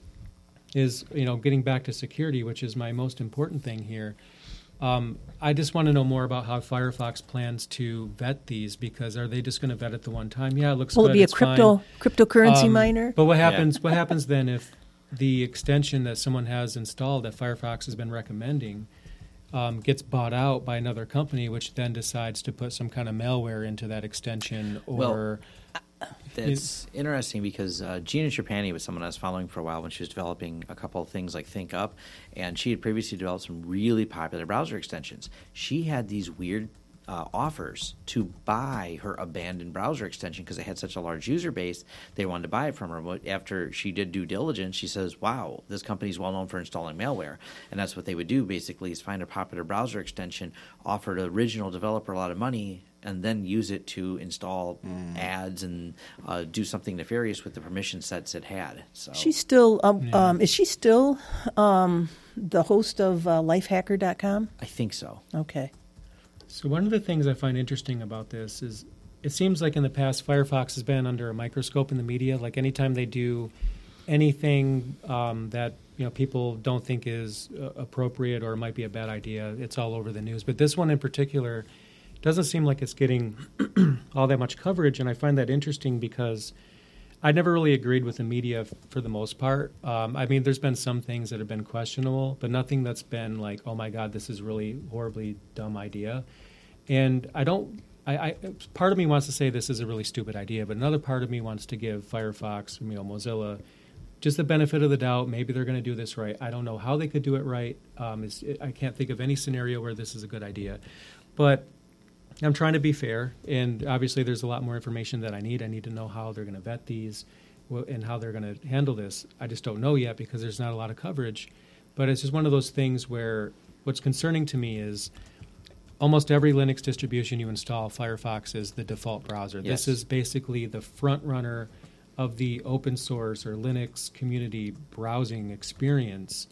is 0.75 1.05
you 1.13 1.25
know 1.25 1.35
getting 1.37 1.61
back 1.61 1.83
to 1.83 1.93
security, 1.93 2.43
which 2.43 2.63
is 2.63 2.75
my 2.75 2.91
most 2.91 3.21
important 3.21 3.63
thing 3.63 3.79
here. 3.83 4.15
Um, 4.81 5.17
I 5.39 5.53
just 5.53 5.73
want 5.75 5.85
to 5.85 5.93
know 5.93 6.03
more 6.03 6.23
about 6.25 6.45
how 6.45 6.59
Firefox 6.59 7.25
plans 7.25 7.67
to 7.67 8.07
vet 8.17 8.47
these 8.47 8.75
because 8.75 9.15
are 9.15 9.27
they 9.27 9.41
just 9.41 9.61
going 9.61 9.69
to 9.69 9.75
vet 9.75 9.93
it 9.93 10.01
the 10.01 10.09
one 10.09 10.29
time? 10.29 10.57
Yeah, 10.57 10.73
it 10.73 10.75
looks 10.75 10.95
Will 10.97 11.03
good. 11.03 11.11
it 11.11 11.13
be 11.13 11.21
a 11.21 11.23
it's 11.23 11.33
fine. 11.37 11.55
crypto 11.55 11.81
cryptocurrency 12.25 12.65
Um, 12.65 12.73
miner? 12.73 13.13
But 13.15 13.25
what 13.25 13.37
happens? 13.37 13.79
What 13.81 13.93
happens 13.93 14.25
then 14.27 14.49
if 14.49 14.71
the 15.17 15.43
extension 15.43 16.03
that 16.03 16.17
someone 16.17 16.45
has 16.47 16.75
installed 16.75 17.23
that 17.23 17.35
Firefox 17.35 17.85
has 17.85 17.95
been 17.95 18.11
recommending 18.11 18.87
um, 19.53 19.79
gets 19.79 20.01
bought 20.01 20.33
out 20.33 20.65
by 20.65 20.77
another 20.77 21.05
company, 21.05 21.47
which 21.47 21.75
then 21.75 21.93
decides 21.93 22.41
to 22.41 22.51
put 22.51 22.73
some 22.73 22.89
kind 22.89 23.07
of 23.07 23.15
malware 23.15 23.65
into 23.65 23.87
that 23.87 24.03
extension, 24.03 24.81
Well, 24.85 25.11
or 25.11 25.39
It's 26.35 26.87
interesting 26.93 27.43
because 27.43 27.81
uh, 27.81 27.99
Gina 27.99 28.29
Trapani 28.29 28.73
was 28.73 28.83
someone 28.83 29.03
I 29.03 29.05
was 29.05 29.17
following 29.17 29.47
for 29.47 29.59
a 29.59 29.63
while 29.63 29.81
when 29.81 29.91
she 29.91 30.01
was 30.01 30.09
developing 30.09 30.63
a 30.69 30.75
couple 30.75 31.01
of 31.01 31.09
things 31.09 31.35
like 31.35 31.47
ThinkUp, 31.47 31.91
and 32.35 32.57
she 32.57 32.71
had 32.71 32.81
previously 32.81 33.17
developed 33.17 33.45
some 33.45 33.61
really 33.63 34.05
popular 34.05 34.45
browser 34.45 34.77
extensions. 34.77 35.29
She 35.53 35.83
had 35.83 36.07
these 36.07 36.31
weird 36.31 36.69
uh, 37.07 37.25
offers 37.33 37.95
to 38.07 38.25
buy 38.45 38.99
her 39.01 39.13
abandoned 39.15 39.73
browser 39.73 40.05
extension 40.05 40.43
because 40.43 40.57
it 40.57 40.65
had 40.65 40.77
such 40.77 40.95
a 40.95 41.01
large 41.01 41.27
user 41.27 41.51
base. 41.51 41.83
They 42.15 42.25
wanted 42.25 42.43
to 42.43 42.47
buy 42.49 42.67
it 42.67 42.75
from 42.75 42.89
her. 42.91 43.01
But 43.01 43.27
after 43.27 43.71
she 43.71 43.91
did 43.91 44.11
due 44.11 44.25
diligence, 44.25 44.75
she 44.75 44.87
says, 44.87 45.19
"Wow, 45.21 45.63
this 45.67 45.81
company 45.81 46.09
is 46.09 46.19
well 46.19 46.31
known 46.31 46.47
for 46.47 46.59
installing 46.59 46.97
malware." 46.97 47.37
And 47.71 47.79
that's 47.79 47.95
what 47.95 48.05
they 48.05 48.15
would 48.15 48.27
do 48.27 48.45
basically 48.45 48.91
is 48.91 49.01
find 49.01 49.21
a 49.21 49.25
popular 49.25 49.63
browser 49.63 49.99
extension, 49.99 50.53
offer 50.85 51.15
the 51.17 51.25
original 51.25 51.71
developer 51.71 52.13
a 52.13 52.17
lot 52.17 52.31
of 52.31 52.37
money, 52.37 52.83
and 53.03 53.21
then 53.23 53.45
use 53.45 53.69
it 53.71 53.85
to 53.87 54.17
install 54.17 54.79
ads 55.17 55.63
and 55.63 55.93
uh, 56.25 56.43
do 56.43 56.63
something 56.63 56.95
nefarious 56.95 57.43
with 57.43 57.53
the 57.53 57.61
permission 57.61 58.01
sets 58.01 58.33
it 58.35 58.45
had. 58.45 58.83
So 58.93 59.11
She's 59.13 59.37
still 59.37 59.79
um, 59.83 60.13
um, 60.13 60.41
is 60.41 60.49
she 60.49 60.65
still 60.65 61.19
um, 61.57 62.09
the 62.37 62.63
host 62.63 63.01
of 63.01 63.27
uh, 63.27 63.41
lifehacker.com? 63.41 64.49
I 64.61 64.65
think 64.65 64.93
so. 64.93 65.21
Okay. 65.35 65.71
So 66.53 66.69
one 66.69 66.83
of 66.83 66.91
the 66.91 66.99
things 66.99 67.25
I 67.25 67.33
find 67.33 67.57
interesting 67.57 68.03
about 68.03 68.29
this 68.29 68.61
is 68.61 68.85
it 69.23 69.31
seems 69.31 69.59
like 69.59 69.75
in 69.75 69.81
the 69.81 69.89
past 69.89 70.23
Firefox 70.27 70.75
has 70.75 70.83
been 70.83 71.07
under 71.07 71.31
a 71.31 71.33
microscope 71.33 71.89
in 71.89 71.97
the 71.97 72.03
media. 72.03 72.37
Like 72.37 72.59
anytime 72.59 72.93
they 72.93 73.07
do 73.07 73.49
anything 74.07 74.95
um, 75.05 75.49
that 75.49 75.73
you 75.97 76.05
know 76.05 76.11
people 76.11 76.53
don't 76.57 76.85
think 76.85 77.07
is 77.07 77.49
uh, 77.59 77.69
appropriate 77.75 78.43
or 78.43 78.55
might 78.55 78.75
be 78.75 78.83
a 78.83 78.89
bad 78.89 79.09
idea, 79.09 79.55
it's 79.57 79.79
all 79.79 79.95
over 79.95 80.11
the 80.11 80.21
news. 80.21 80.43
But 80.43 80.59
this 80.59 80.77
one 80.77 80.91
in 80.91 80.99
particular 80.99 81.65
doesn't 82.21 82.43
seem 82.43 82.65
like 82.65 82.83
it's 82.83 82.93
getting 82.93 83.35
all 84.15 84.27
that 84.27 84.37
much 84.37 84.55
coverage, 84.55 84.99
and 84.99 85.09
I 85.09 85.15
find 85.15 85.39
that 85.39 85.49
interesting 85.49 85.97
because. 85.97 86.53
I 87.25 87.31
never 87.31 87.53
really 87.53 87.73
agreed 87.73 88.03
with 88.03 88.17
the 88.17 88.25
media 88.25 88.61
f- 88.61 88.73
for 88.89 88.99
the 88.99 89.07
most 89.07 89.37
part. 89.39 89.71
Um, 89.81 90.17
I 90.17 90.25
mean, 90.25 90.43
there's 90.43 90.59
been 90.59 90.75
some 90.75 91.01
things 91.01 91.29
that 91.29 91.39
have 91.39 91.47
been 91.47 91.63
questionable, 91.63 92.35
but 92.41 92.51
nothing 92.51 92.83
that's 92.83 93.01
been 93.01 93.39
like, 93.39 93.61
oh 93.65 93.75
my 93.75 93.89
God, 93.89 94.11
this 94.11 94.29
is 94.29 94.41
really 94.41 94.81
horribly 94.91 95.37
dumb 95.55 95.77
idea. 95.77 96.25
And 96.89 97.29
I 97.33 97.43
don't. 97.43 97.81
I, 98.05 98.17
I 98.17 98.35
part 98.73 98.91
of 98.91 98.97
me 98.97 99.05
wants 99.05 99.27
to 99.27 99.31
say 99.31 99.49
this 99.49 99.69
is 99.69 99.79
a 99.79 99.85
really 99.85 100.03
stupid 100.03 100.35
idea, 100.35 100.65
but 100.65 100.75
another 100.75 100.99
part 100.99 101.23
of 101.23 101.29
me 101.29 101.39
wants 101.39 101.65
to 101.67 101.77
give 101.77 102.03
Firefox, 102.03 102.81
you 102.81 102.95
know, 102.95 103.03
Mozilla, 103.03 103.61
just 104.19 104.35
the 104.35 104.43
benefit 104.43 104.83
of 104.83 104.89
the 104.89 104.97
doubt. 104.97 105.29
Maybe 105.29 105.53
they're 105.53 105.63
going 105.63 105.77
to 105.77 105.81
do 105.81 105.95
this 105.95 106.17
right. 106.17 106.35
I 106.41 106.49
don't 106.49 106.65
know 106.65 106.77
how 106.77 106.97
they 106.97 107.07
could 107.07 107.23
do 107.23 107.35
it 107.35 107.43
right. 107.45 107.77
Um, 107.97 108.25
it's, 108.25 108.43
I 108.59 108.71
can't 108.71 108.95
think 108.95 109.09
of 109.09 109.21
any 109.21 109.37
scenario 109.37 109.79
where 109.79 109.93
this 109.93 110.15
is 110.15 110.23
a 110.23 110.27
good 110.27 110.43
idea, 110.43 110.79
but 111.37 111.65
I'm 112.41 112.53
trying 112.53 112.73
to 112.73 112.79
be 112.79 112.91
fair, 112.91 113.33
and 113.47 113.85
obviously 113.85 114.23
there's 114.23 114.43
a 114.43 114.47
lot 114.47 114.63
more 114.63 114.75
information 114.75 115.21
that 115.21 115.33
I 115.33 115.39
need. 115.39 115.61
I 115.61 115.67
need 115.67 115.85
to 115.85 115.89
know 115.89 116.09
how 116.09 116.33
they're 116.33 116.43
going 116.43 116.55
to 116.55 116.61
vet 116.61 116.85
these 116.85 117.25
and 117.69 118.03
how 118.03 118.17
they're 118.17 118.31
going 118.31 118.55
to 118.55 118.67
handle 118.67 118.95
this. 118.95 119.25
I 119.39 119.47
just 119.47 119.63
don't 119.63 119.79
know 119.79 119.95
yet 119.95 120.17
because 120.17 120.41
there's 120.41 120.59
not 120.59 120.73
a 120.73 120.75
lot 120.75 120.89
of 120.89 120.97
coverage. 120.97 121.49
But 121.95 122.09
it's 122.09 122.21
just 122.21 122.33
one 122.33 122.45
of 122.45 122.51
those 122.51 122.69
things 122.69 123.09
where 123.09 123.51
what's 123.83 123.99
concerning 123.99 124.45
to 124.47 124.57
me 124.57 124.79
is 124.79 125.11
almost 125.99 126.31
every 126.31 126.53
Linux 126.53 126.81
distribution 126.81 127.39
you 127.39 127.49
install, 127.49 127.89
Firefox 127.89 128.55
is 128.55 128.71
the 128.71 128.83
default 128.83 129.27
browser. 129.27 129.59
Yes. 129.59 129.85
This 129.85 129.87
is 129.87 130.03
basically 130.03 130.65
the 130.65 130.81
front 130.81 131.23
runner 131.23 131.69
of 132.17 132.37
the 132.37 132.61
open 132.63 132.97
source 132.97 133.45
or 133.45 133.55
Linux 133.55 134.13
community 134.13 134.71
browsing 134.91 135.49
experience. 135.49 136.47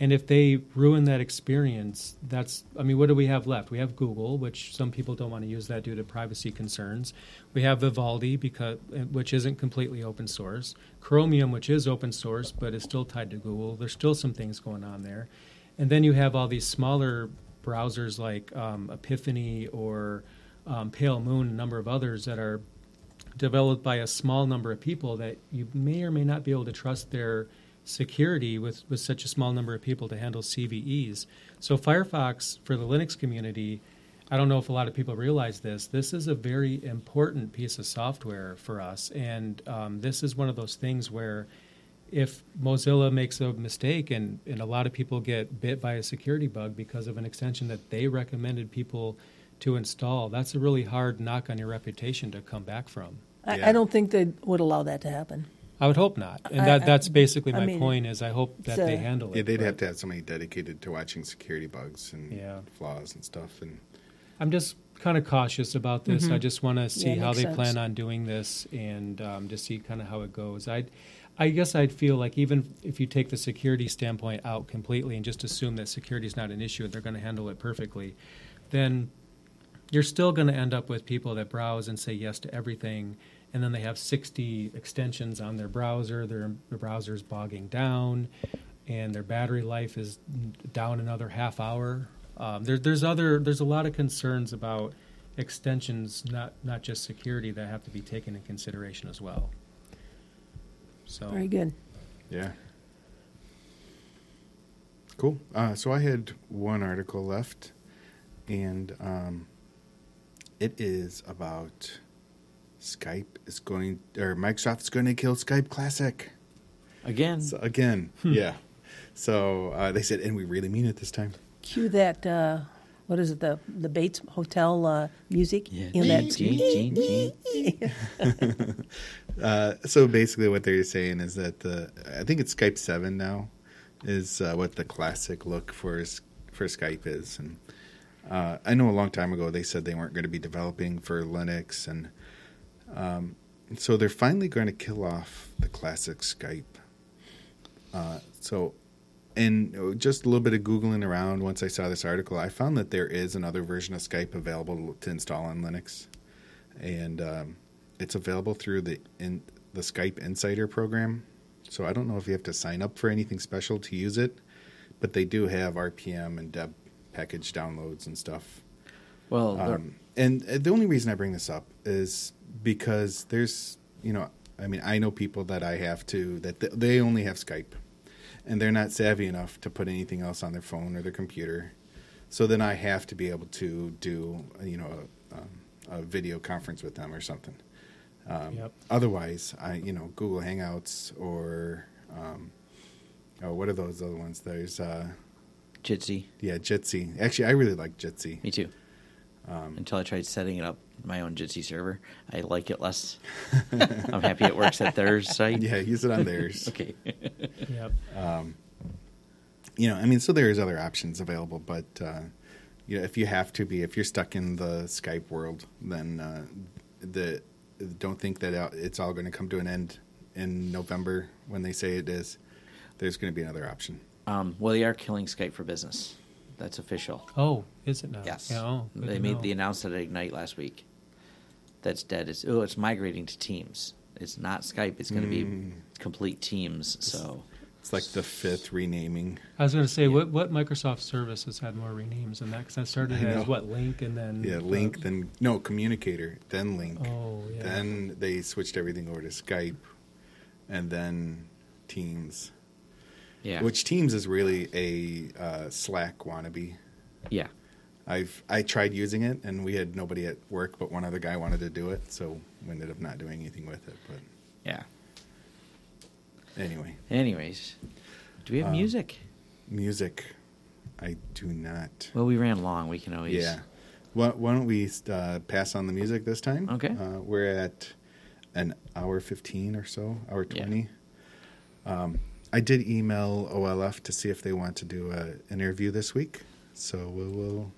And 0.00 0.12
if 0.12 0.26
they 0.26 0.60
ruin 0.74 1.04
that 1.04 1.20
experience, 1.20 2.16
that's, 2.22 2.64
I 2.78 2.82
mean, 2.82 2.98
what 2.98 3.08
do 3.08 3.14
we 3.14 3.26
have 3.26 3.46
left? 3.46 3.70
We 3.70 3.78
have 3.78 3.94
Google, 3.94 4.38
which 4.38 4.74
some 4.74 4.90
people 4.90 5.14
don't 5.14 5.30
want 5.30 5.44
to 5.44 5.50
use 5.50 5.68
that 5.68 5.84
due 5.84 5.94
to 5.94 6.02
privacy 6.02 6.50
concerns. 6.50 7.12
We 7.52 7.62
have 7.62 7.80
Vivaldi, 7.80 8.36
because, 8.36 8.78
which 9.12 9.32
isn't 9.32 9.58
completely 9.58 10.02
open 10.02 10.26
source. 10.26 10.74
Chromium, 11.00 11.52
which 11.52 11.70
is 11.70 11.86
open 11.86 12.10
source, 12.10 12.50
but 12.50 12.74
is 12.74 12.82
still 12.82 13.04
tied 13.04 13.30
to 13.30 13.36
Google. 13.36 13.76
There's 13.76 13.92
still 13.92 14.14
some 14.14 14.32
things 14.32 14.58
going 14.58 14.82
on 14.82 15.02
there. 15.02 15.28
And 15.78 15.88
then 15.88 16.02
you 16.02 16.14
have 16.14 16.34
all 16.34 16.48
these 16.48 16.66
smaller 16.66 17.28
browsers 17.62 18.18
like 18.18 18.54
um, 18.56 18.90
Epiphany 18.92 19.66
or 19.68 20.24
um, 20.66 20.90
Pale 20.90 21.20
Moon, 21.20 21.48
a 21.48 21.52
number 21.52 21.78
of 21.78 21.88
others 21.88 22.24
that 22.24 22.38
are 22.38 22.60
developed 23.36 23.82
by 23.82 23.96
a 23.96 24.06
small 24.06 24.46
number 24.46 24.72
of 24.72 24.80
people 24.80 25.16
that 25.16 25.38
you 25.50 25.66
may 25.72 26.02
or 26.02 26.10
may 26.10 26.24
not 26.24 26.44
be 26.44 26.50
able 26.50 26.64
to 26.64 26.72
trust 26.72 27.10
their 27.10 27.46
security 27.84 28.58
with, 28.58 28.84
with 28.88 29.00
such 29.00 29.24
a 29.24 29.28
small 29.28 29.52
number 29.52 29.74
of 29.74 29.82
people 29.82 30.08
to 30.08 30.16
handle 30.16 30.42
CVEs. 30.42 31.26
So 31.60 31.76
Firefox 31.76 32.58
for 32.64 32.76
the 32.76 32.84
Linux 32.84 33.18
community, 33.18 33.80
I 34.30 34.36
don't 34.36 34.48
know 34.48 34.58
if 34.58 34.68
a 34.68 34.72
lot 34.72 34.88
of 34.88 34.94
people 34.94 35.16
realize 35.16 35.60
this. 35.60 35.86
This 35.86 36.12
is 36.12 36.28
a 36.28 36.34
very 36.34 36.84
important 36.84 37.52
piece 37.52 37.78
of 37.78 37.86
software 37.86 38.56
for 38.56 38.80
us, 38.80 39.10
and 39.10 39.60
um, 39.66 40.00
this 40.00 40.22
is 40.22 40.36
one 40.36 40.48
of 40.48 40.56
those 40.56 40.76
things 40.76 41.10
where 41.10 41.46
if 42.12 42.42
Mozilla 42.62 43.10
makes 43.10 43.40
a 43.40 43.52
mistake 43.54 44.10
and, 44.10 44.38
and 44.46 44.60
a 44.60 44.66
lot 44.66 44.86
of 44.86 44.92
people 44.92 45.18
get 45.20 45.60
bit 45.60 45.80
by 45.80 45.94
a 45.94 46.02
security 46.02 46.46
bug 46.46 46.76
because 46.76 47.06
of 47.08 47.16
an 47.16 47.24
extension 47.24 47.68
that 47.68 47.90
they 47.90 48.06
recommended 48.06 48.70
people 48.70 49.16
to 49.60 49.76
install, 49.76 50.28
that's 50.28 50.54
a 50.54 50.58
really 50.58 50.84
hard 50.84 51.18
knock 51.20 51.48
on 51.50 51.56
your 51.58 51.68
reputation 51.68 52.30
to 52.32 52.40
come 52.40 52.62
back 52.64 52.88
from. 52.88 53.16
I, 53.44 53.56
Yeah. 53.56 53.68
I 53.70 53.72
don't 53.72 53.90
think 53.90 54.10
they 54.10 54.26
would 54.44 54.60
allow 54.60 54.82
that 54.84 55.00
to 55.02 55.10
happen. 55.10 55.46
I 55.80 55.88
would 55.88 55.96
hope 55.96 56.16
not, 56.16 56.40
and 56.52 56.60
that 56.64 56.82
I- 56.82 56.86
that's 56.86 57.08
basically 57.08 57.52
I 57.54 57.58
my 57.60 57.66
mean, 57.66 57.78
point. 57.80 58.06
Is 58.06 58.22
I 58.22 58.28
hope 58.28 58.56
that 58.64 58.78
it's 58.78 58.86
they 58.86 58.96
handle 58.98 59.32
it. 59.32 59.36
Yeah, 59.38 59.42
they'd 59.42 59.56
but 59.56 59.66
have 59.66 59.76
to 59.78 59.86
have 59.86 59.96
somebody 59.98 60.20
dedicated 60.20 60.80
to 60.82 60.92
watching 60.92 61.24
security 61.24 61.66
bugs 61.66 62.12
and 62.12 62.30
Yeah. 62.32 62.60
flaws 62.74 63.16
and 63.16 63.24
stuff. 63.24 63.60
And 63.62 63.78
I'm 64.38 64.52
just 64.52 64.76
kind 65.00 65.18
of 65.18 65.26
cautious 65.26 65.74
about 65.74 66.04
this. 66.04 66.30
I 66.30 66.38
just 66.38 66.62
want 66.62 66.78
to 66.78 66.88
see 66.88 67.06
Mm-hmm. 67.08 67.18
Yeah, 67.20 67.26
how 67.26 67.32
they 67.32 67.42
sense. 67.42 67.56
plan 67.56 67.78
on 67.78 67.94
doing 67.94 68.26
this 68.26 68.68
and 68.72 69.20
um, 69.20 69.48
just 69.48 69.64
see 69.64 69.78
kind 69.80 70.00
of 70.00 70.06
how 70.06 70.20
it 70.20 70.32
goes. 70.32 70.68
I, 70.68 70.84
I 71.38 71.48
guess 71.48 71.74
I'd 71.74 71.92
feel 71.92 72.16
like 72.16 72.36
even 72.36 72.74
if 72.82 73.00
you 73.00 73.06
take 73.06 73.30
the 73.30 73.36
security 73.36 73.88
standpoint 73.88 74.42
out 74.44 74.66
completely 74.66 75.16
and 75.16 75.24
just 75.24 75.44
assume 75.44 75.76
that 75.76 75.88
security 75.88 76.26
is 76.26 76.36
not 76.36 76.50
an 76.50 76.60
issue 76.60 76.84
and 76.84 76.92
they're 76.92 77.00
going 77.00 77.14
to 77.14 77.20
handle 77.20 77.48
it 77.48 77.58
perfectly, 77.58 78.14
then 78.70 79.10
you're 79.90 80.02
still 80.02 80.32
going 80.32 80.48
to 80.48 80.54
end 80.54 80.74
up 80.74 80.88
with 80.88 81.04
people 81.04 81.34
that 81.34 81.48
browse 81.48 81.88
and 81.88 81.98
say 81.98 82.12
yes 82.12 82.38
to 82.40 82.54
everything, 82.54 83.16
and 83.52 83.62
then 83.62 83.72
they 83.72 83.80
have 83.80 83.98
60 83.98 84.72
extensions 84.74 85.40
on 85.40 85.56
their 85.56 85.68
browser. 85.68 86.26
Their, 86.26 86.52
their 86.70 86.78
browser's 86.78 87.22
bogging 87.22 87.68
down, 87.68 88.28
and 88.88 89.14
their 89.14 89.22
battery 89.22 89.62
life 89.62 89.98
is 89.98 90.18
down 90.72 91.00
another 91.00 91.28
half 91.28 91.60
hour. 91.60 92.08
Um, 92.38 92.64
there, 92.64 92.78
there's 92.78 93.04
other 93.04 93.38
there's 93.38 93.60
a 93.60 93.66
lot 93.66 93.84
of 93.84 93.92
concerns 93.92 94.54
about 94.54 94.94
extensions, 95.36 96.24
not 96.30 96.54
not 96.64 96.82
just 96.82 97.04
security, 97.04 97.50
that 97.50 97.68
have 97.68 97.82
to 97.84 97.90
be 97.90 98.00
taken 98.00 98.34
in 98.34 98.42
consideration 98.42 99.10
as 99.10 99.20
well. 99.20 99.50
So 101.12 101.28
Very 101.28 101.46
good. 101.46 101.74
yeah. 102.30 102.52
Cool. 105.18 105.38
Uh, 105.54 105.74
so 105.74 105.92
I 105.92 105.98
had 105.98 106.32
one 106.48 106.82
article 106.82 107.22
left, 107.26 107.72
and 108.48 108.96
um, 108.98 109.46
it 110.58 110.80
is 110.80 111.22
about 111.28 112.00
Skype 112.80 113.26
is 113.46 113.60
going, 113.60 114.00
or 114.16 114.34
Microsoft 114.34 114.80
is 114.80 114.88
going 114.88 115.04
to 115.04 115.12
kill 115.12 115.36
Skype 115.36 115.68
Classic. 115.68 116.30
Again, 117.04 117.42
So 117.42 117.58
again, 117.58 118.10
yeah. 118.24 118.54
So 119.12 119.72
uh, 119.72 119.92
they 119.92 120.00
said, 120.02 120.20
and 120.20 120.34
we 120.34 120.46
really 120.46 120.70
mean 120.70 120.86
it 120.86 120.96
this 120.96 121.10
time. 121.10 121.32
Cue 121.60 121.90
that. 121.90 122.24
Uh, 122.24 122.60
what 123.12 123.20
is 123.20 123.30
it? 123.30 123.40
The 123.40 123.58
the 123.68 123.90
Bates 123.90 124.22
Hotel 124.30 124.86
uh, 124.86 125.08
music. 125.28 125.68
yeah. 125.70 125.90
You 125.92 126.00
know, 126.02 126.08
that- 126.08 126.34
Gene, 126.34 126.94
Gene, 126.94 127.36
Gene. 127.52 128.86
Uh, 129.42 129.74
so 129.86 130.06
basically, 130.06 130.48
what 130.48 130.62
they're 130.62 130.82
saying 130.84 131.20
is 131.20 131.34
that 131.34 131.60
the 131.60 131.90
I 132.18 132.22
think 132.24 132.40
it's 132.40 132.54
Skype 132.54 132.76
Seven 132.78 133.16
now 133.16 133.48
is 134.04 134.40
uh, 134.40 134.54
what 134.54 134.76
the 134.76 134.84
classic 134.84 135.46
look 135.46 135.72
for 135.72 136.02
for 136.52 136.66
Skype 136.66 137.06
is, 137.06 137.38
and 137.38 137.56
uh, 138.30 138.58
I 138.64 138.74
know 138.74 138.88
a 138.90 138.96
long 139.00 139.10
time 139.10 139.32
ago 139.32 139.50
they 139.50 139.62
said 139.62 139.84
they 139.84 139.94
weren't 139.94 140.12
going 140.14 140.24
to 140.24 140.28
be 140.30 140.38
developing 140.38 140.98
for 140.98 141.22
Linux, 141.22 141.88
and 141.88 142.08
um, 142.94 143.36
so 143.76 143.96
they're 143.96 144.08
finally 144.10 144.48
going 144.48 144.66
to 144.66 144.72
kill 144.72 145.02
off 145.04 145.48
the 145.58 145.68
classic 145.68 146.18
Skype. 146.18 146.64
Uh, 147.94 148.18
so, 148.40 148.74
and 149.36 149.98
just 150.00 150.24
a 150.24 150.28
little 150.28 150.40
bit 150.40 150.54
of 150.54 150.60
googling 150.60 151.04
around 151.04 151.42
once 151.42 151.62
I 151.62 151.68
saw 151.68 151.88
this 151.88 152.04
article, 152.04 152.38
I 152.38 152.48
found 152.48 152.76
that 152.76 152.90
there 152.90 153.06
is 153.06 153.34
another 153.34 153.62
version 153.62 153.94
of 153.94 154.00
Skype 154.00 154.34
available 154.34 154.96
to 155.00 155.10
install 155.10 155.44
on 155.44 155.62
Linux, 155.62 156.06
and 156.80 157.20
um, 157.20 157.56
it's 157.98 158.14
available 158.14 158.54
through 158.54 158.82
the 158.82 159.00
in 159.18 159.42
the 159.74 159.80
Skype 159.80 160.18
Insider 160.18 160.66
program. 160.66 161.24
So 161.68 161.86
I 161.86 161.92
don't 161.92 162.06
know 162.06 162.16
if 162.16 162.26
you 162.26 162.32
have 162.34 162.42
to 162.44 162.52
sign 162.52 162.82
up 162.82 162.98
for 162.98 163.08
anything 163.08 163.38
special 163.38 163.78
to 163.78 163.96
use 163.96 164.18
it, 164.18 164.38
but 165.00 165.12
they 165.14 165.24
do 165.24 165.46
have 165.46 165.74
RPM 165.74 166.38
and 166.38 166.52
Deb 166.52 166.74
package 167.12 167.52
downloads 167.52 168.06
and 168.06 168.16
stuff. 168.16 168.62
Well, 169.30 169.58
Um, 169.58 169.94
and 170.16 170.46
uh, 170.48 170.58
the 170.58 170.70
only 170.70 170.86
reason 170.86 171.10
I 171.10 171.14
bring 171.14 171.32
this 171.32 171.48
up 171.48 171.64
is 171.86 172.34
because 172.62 173.24
there's, 173.24 173.78
you 174.02 174.12
know, 174.12 174.28
I 174.58 174.66
mean, 174.66 174.82
I 174.84 174.98
know 174.98 175.10
people 175.10 175.44
that 175.44 175.62
I 175.62 175.76
have 175.76 176.04
to 176.06 176.38
that 176.40 176.78
they 176.78 177.00
only 177.00 177.22
have 177.24 177.36
Skype, 177.36 177.72
and 178.46 178.60
they're 178.60 178.72
not 178.72 178.90
savvy 178.92 179.26
enough 179.26 179.60
to 179.60 179.70
put 179.70 179.88
anything 179.88 180.20
else 180.20 180.42
on 180.42 180.52
their 180.52 180.62
phone 180.62 180.96
or 180.96 181.02
their 181.02 181.12
computer. 181.12 181.72
So 182.28 182.46
then 182.46 182.60
I 182.60 182.74
have 182.74 183.06
to 183.08 183.14
be 183.14 183.28
able 183.30 183.46
to 183.46 183.90
do, 184.00 184.44
you 184.62 184.76
know, 184.78 185.06
a, 185.32 185.34
um, 185.36 185.48
a 185.90 186.02
video 186.02 186.38
conference 186.38 186.82
with 186.82 186.94
them 186.94 187.12
or 187.14 187.20
something. 187.20 187.54
Um, 188.28 188.54
Yep. 188.54 188.72
Otherwise, 188.90 189.54
I, 189.60 189.74
you 189.74 189.92
know, 189.92 190.12
Google 190.16 190.40
Hangouts 190.40 191.12
or, 191.20 191.86
um, 192.16 192.50
oh, 193.42 193.52
what 193.54 193.68
are 193.68 193.72
those 193.74 194.00
other 194.00 194.16
ones? 194.16 194.40
There's, 194.40 194.80
uh, 194.80 195.08
Jitsi. 195.84 196.26
yeah, 196.40 196.58
Jitsi. 196.58 197.20
Actually, 197.20 197.46
I 197.46 197.50
really 197.50 197.74
like 197.74 197.96
Jitsi. 197.98 198.42
Me 198.44 198.50
too. 198.50 198.68
Um, 199.48 199.74
Until 199.76 199.98
I 199.98 200.02
tried 200.04 200.24
setting 200.26 200.58
it 200.58 200.64
up 200.64 200.78
my 201.04 201.20
own 201.20 201.34
Jitsi 201.34 201.64
server, 201.64 201.98
I 202.32 202.40
like 202.42 202.70
it 202.70 202.80
less. 202.80 203.18
I'm 203.72 204.22
happy 204.22 204.44
it 204.44 204.56
works 204.56 204.80
at 204.80 204.94
their 204.94 205.20
site. 205.20 205.60
Yeah, 205.60 205.76
use 205.76 206.04
it 206.04 206.10
on 206.12 206.24
theirs. 206.24 206.68
Okay. 206.72 206.94
Yep. 207.68 207.92
you 209.76 209.88
know, 209.88 209.96
I 209.96 210.04
mean, 210.06 210.20
so 210.20 210.32
there's 210.32 210.58
other 210.58 210.78
options 210.78 211.20
available, 211.20 211.58
but 211.58 211.84
uh, 212.00 212.20
you 212.86 212.98
know, 212.98 213.04
if 213.04 213.16
you 213.16 213.26
have 213.26 213.52
to 213.54 213.64
be, 213.64 213.82
if 213.82 213.96
you're 213.96 214.04
stuck 214.04 214.36
in 214.36 214.56
the 214.56 214.84
Skype 214.84 215.28
world, 215.30 215.66
then 215.80 216.20
uh, 216.20 216.44
the 217.00 217.42
don't 217.98 218.20
think 218.20 218.38
that 218.40 218.54
uh, 218.54 218.70
it's 218.72 219.00
all 219.00 219.12
going 219.12 219.24
to 219.24 219.30
come 219.30 219.48
to 219.48 219.58
an 219.58 219.66
end 219.66 219.98
in 220.36 220.70
November 220.70 221.28
when 221.48 221.62
they 221.62 221.72
say 221.72 221.96
it 221.96 222.08
is. 222.08 222.38
There's 222.98 223.16
going 223.16 223.32
to 223.32 223.34
be 223.34 223.42
another 223.42 223.68
option. 223.68 224.00
um, 224.28 224.54
well, 224.60 224.72
they 224.72 224.84
are 224.84 224.94
killing 224.94 225.26
Skype 225.26 225.52
for 225.52 225.64
Business. 225.64 226.14
That's 226.62 226.78
official. 226.78 227.28
Oh, 227.36 227.64
is 227.84 228.04
it 228.04 228.12
now? 228.12 228.22
Yes. 228.24 228.48
Yeah, 228.52 228.62
oh, 228.62 228.90
they 228.94 229.18
made 229.18 229.34
know. 229.38 229.42
the 229.42 229.50
announcement 229.50 229.96
at 229.96 230.02
Ignite 230.02 230.32
last 230.32 230.56
week. 230.56 230.84
That's 231.82 232.04
dead. 232.04 232.28
It's 232.28 232.44
oh, 232.46 232.60
it's 232.60 232.76
migrating 232.76 233.26
to 233.26 233.36
Teams. 233.36 233.94
It's 234.20 234.38
not 234.38 234.60
Skype. 234.60 235.00
It's 235.00 235.10
going 235.10 235.28
to 235.28 235.36
Mm. 235.36 235.70
be 235.70 235.74
complete 235.98 236.40
Teams. 236.40 237.04
So 237.04 237.42
It's 237.80 237.92
like 237.92 238.04
the 238.12 238.22
fifth 238.22 238.72
renaming. 238.72 239.40
I 239.58 239.64
was 239.64 239.74
going 239.74 239.84
to 239.84 239.92
say, 239.92 240.06
what 240.06 240.28
what 240.28 240.52
Microsoft 240.52 241.00
service 241.00 241.42
has 241.46 241.58
had 241.58 241.74
more 241.74 241.90
renames 241.90 242.38
than 242.38 242.52
that? 242.52 242.58
Because 242.60 242.76
that 242.76 242.86
started 242.86 243.18
I 243.26 243.30
as 243.30 243.46
what 243.48 243.68
Lync 243.68 244.00
and 244.00 244.16
then 244.16 244.44
Yeah, 244.44 244.58
Lync, 244.60 245.02
then 245.02 245.30
no 245.40 245.58
Communicator, 245.58 246.38
then 246.50 246.78
Lync, 246.78 247.04
Oh 247.08 247.42
yeah. 247.52 247.64
then 247.64 248.14
they 248.20 248.40
switched 248.42 248.76
everything 248.76 249.08
over 249.08 249.20
to 249.20 249.28
Skype, 249.30 249.74
and 250.68 250.90
then 250.90 251.46
Teams. 251.88 252.52
Yeah, 253.42 253.62
Which 253.62 253.84
Teams 253.84 254.14
is 254.14 254.26
really 254.26 254.68
a 254.72 255.40
uh, 255.42 255.70
Slack 255.70 256.18
wannabe. 256.18 256.74
yeah, 257.30 257.48
I've 258.06 258.42
I 258.48 258.62
tried 258.62 258.92
using 258.92 259.22
it, 259.22 259.42
and 259.44 259.64
we 259.64 259.74
had 259.74 259.94
nobody 259.96 260.26
at 260.26 260.36
work, 260.50 260.78
but 260.78 260.90
one 260.92 261.04
other 261.04 261.18
guy 261.18 261.36
wanted 261.36 261.60
to 261.60 261.70
do 261.70 261.90
it, 261.90 262.10
so 262.12 262.40
we 262.64 262.72
ended 262.72 262.90
up 262.90 263.00
not 263.00 263.18
doing 263.18 263.40
anything 263.40 263.66
with 263.66 263.86
it. 263.88 263.96
But 264.08 264.18
yeah. 264.64 264.82
anyway, 266.56 266.96
Anyways, 267.10 267.76
do 268.44 268.52
we 268.52 268.58
have 268.60 268.68
Um, 268.68 268.72
music? 268.72 269.18
music, 269.68 270.24
I 271.00 271.16
do 271.34 271.46
not. 271.46 272.10
Well, 272.14 272.26
we 272.26 272.36
ran 272.36 272.62
long. 272.62 272.88
We 272.88 272.98
can 272.98 273.14
always. 273.14 273.34
Yeah, 273.34 273.60
why, 274.14 274.28
why 274.28 274.52
don't 274.52 274.66
we 274.66 274.90
uh, 275.10 275.40
pass 275.48 275.74
on 275.74 275.86
the 275.86 275.92
music 275.92 276.24
this 276.24 276.40
time? 276.40 276.68
Okay. 276.70 276.90
uh, 276.90 277.20
we're 277.20 277.46
at 277.46 277.92
an 278.54 278.74
hour 278.94 279.18
fifteen 279.20 279.74
or 279.76 279.84
so, 279.84 280.16
hour 280.30 280.46
Yeah. 280.50 280.64
twenty. 280.64 280.88
Um, 281.86 282.18
I 282.52 282.60
did 282.60 282.86
email 282.86 283.48
OLF 283.52 284.00
to 284.02 284.12
see 284.12 284.28
if 284.28 284.42
they 284.42 284.52
want 284.52 284.76
to 284.76 284.84
do 284.84 285.10
an 285.10 285.42
interview 285.50 285.90
this 285.90 286.14
week, 286.14 286.42
so 286.74 287.08
we 287.08 287.26
will 287.26 287.72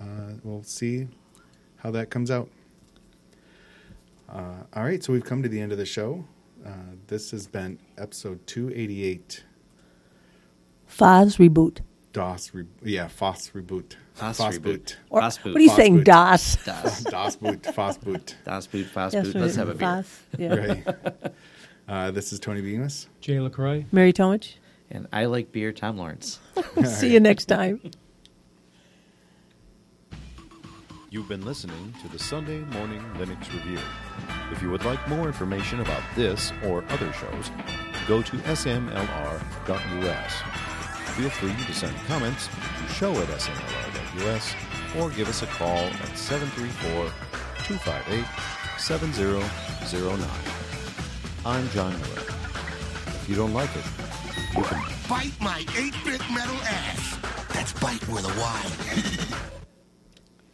uh, 0.00 0.34
we'll 0.44 0.62
see 0.62 1.08
how 1.78 1.90
that 1.90 2.10
comes 2.10 2.30
out. 2.30 2.48
Uh, 4.28 4.62
all 4.74 4.84
right, 4.84 5.02
so 5.02 5.12
we've 5.12 5.24
come 5.24 5.42
to 5.42 5.48
the 5.48 5.60
end 5.60 5.72
of 5.72 5.78
the 5.78 5.84
show. 5.86 6.24
Uh, 6.64 6.70
this 7.08 7.32
has 7.32 7.46
been 7.48 7.78
episode 7.98 8.46
288. 8.46 9.42
Foz 10.88 11.38
reboot. 11.38 11.80
DOS, 12.12 12.54
re- 12.54 12.66
yeah, 12.82 13.08
FOSS 13.08 13.50
reboot. 13.50 13.96
Foss 14.14 14.36
FOSS 14.36 14.58
reboot. 14.58 14.62
boot. 14.62 14.98
Or, 15.10 15.20
Foss 15.22 15.38
boot. 15.38 15.52
What 15.54 15.56
are 15.56 15.62
you 15.62 15.68
Foss 15.68 15.76
saying, 15.76 15.96
boot. 15.96 16.04
DOS? 16.04 16.56
Das, 16.64 17.04
DOS 17.04 17.36
boot, 17.36 17.66
FOSS 17.74 17.98
boot. 17.98 18.36
das 18.44 18.66
boot, 18.66 18.86
fast 18.86 19.14
Yes, 19.14 19.26
boot. 19.26 19.36
Let's 19.36 19.56
have 19.56 19.68
a 19.70 19.74
beer. 19.74 19.88
Foz, 19.88 20.20
yeah. 20.38 20.54
Right. 20.54 21.32
Uh, 21.88 22.10
this 22.10 22.32
is 22.32 22.40
Tony 22.40 22.60
Bemis. 22.60 23.08
Jay 23.20 23.40
LaCroix. 23.40 23.84
Mary 23.92 24.12
Tomich. 24.12 24.54
And 24.90 25.06
I 25.12 25.24
like 25.26 25.52
beer. 25.52 25.72
Tom 25.72 25.96
Lawrence. 25.98 26.38
See 26.84 27.12
you 27.12 27.20
next 27.20 27.46
time. 27.46 27.80
You've 31.10 31.28
been 31.28 31.44
listening 31.44 31.94
to 32.02 32.08
the 32.08 32.18
Sunday 32.18 32.60
Morning 32.60 33.02
Linux 33.18 33.52
Review. 33.52 33.78
If 34.50 34.62
you 34.62 34.70
would 34.70 34.84
like 34.84 35.06
more 35.08 35.26
information 35.26 35.80
about 35.80 36.02
this 36.16 36.52
or 36.64 36.84
other 36.88 37.12
shows, 37.12 37.50
go 38.08 38.22
to 38.22 38.36
smlr.us. 38.38 40.32
Feel 41.16 41.28
free 41.28 41.54
to 41.66 41.74
send 41.74 41.94
comments 42.06 42.48
to 42.48 42.92
show 42.94 43.12
at 43.12 43.28
smlr.us 43.28 44.54
or 44.96 45.10
give 45.10 45.28
us 45.28 45.42
a 45.42 45.46
call 45.46 45.76
at 45.76 46.16
734 46.16 47.12
258 47.64 48.24
7009. 48.78 50.61
I'm 51.44 51.68
John 51.70 51.90
Miller. 51.90 52.22
If 53.06 53.26
you 53.28 53.34
don't 53.34 53.52
like 53.52 53.70
it, 53.74 53.84
you 54.56 54.62
can 54.62 54.80
Bite 55.08 55.40
my 55.40 55.64
8-bit 55.70 56.20
metal 56.32 56.54
ass. 56.62 57.18
That's 57.52 57.72
bite 57.72 58.06
with 58.08 58.24
a 58.24 58.40
Y. 58.40 59.52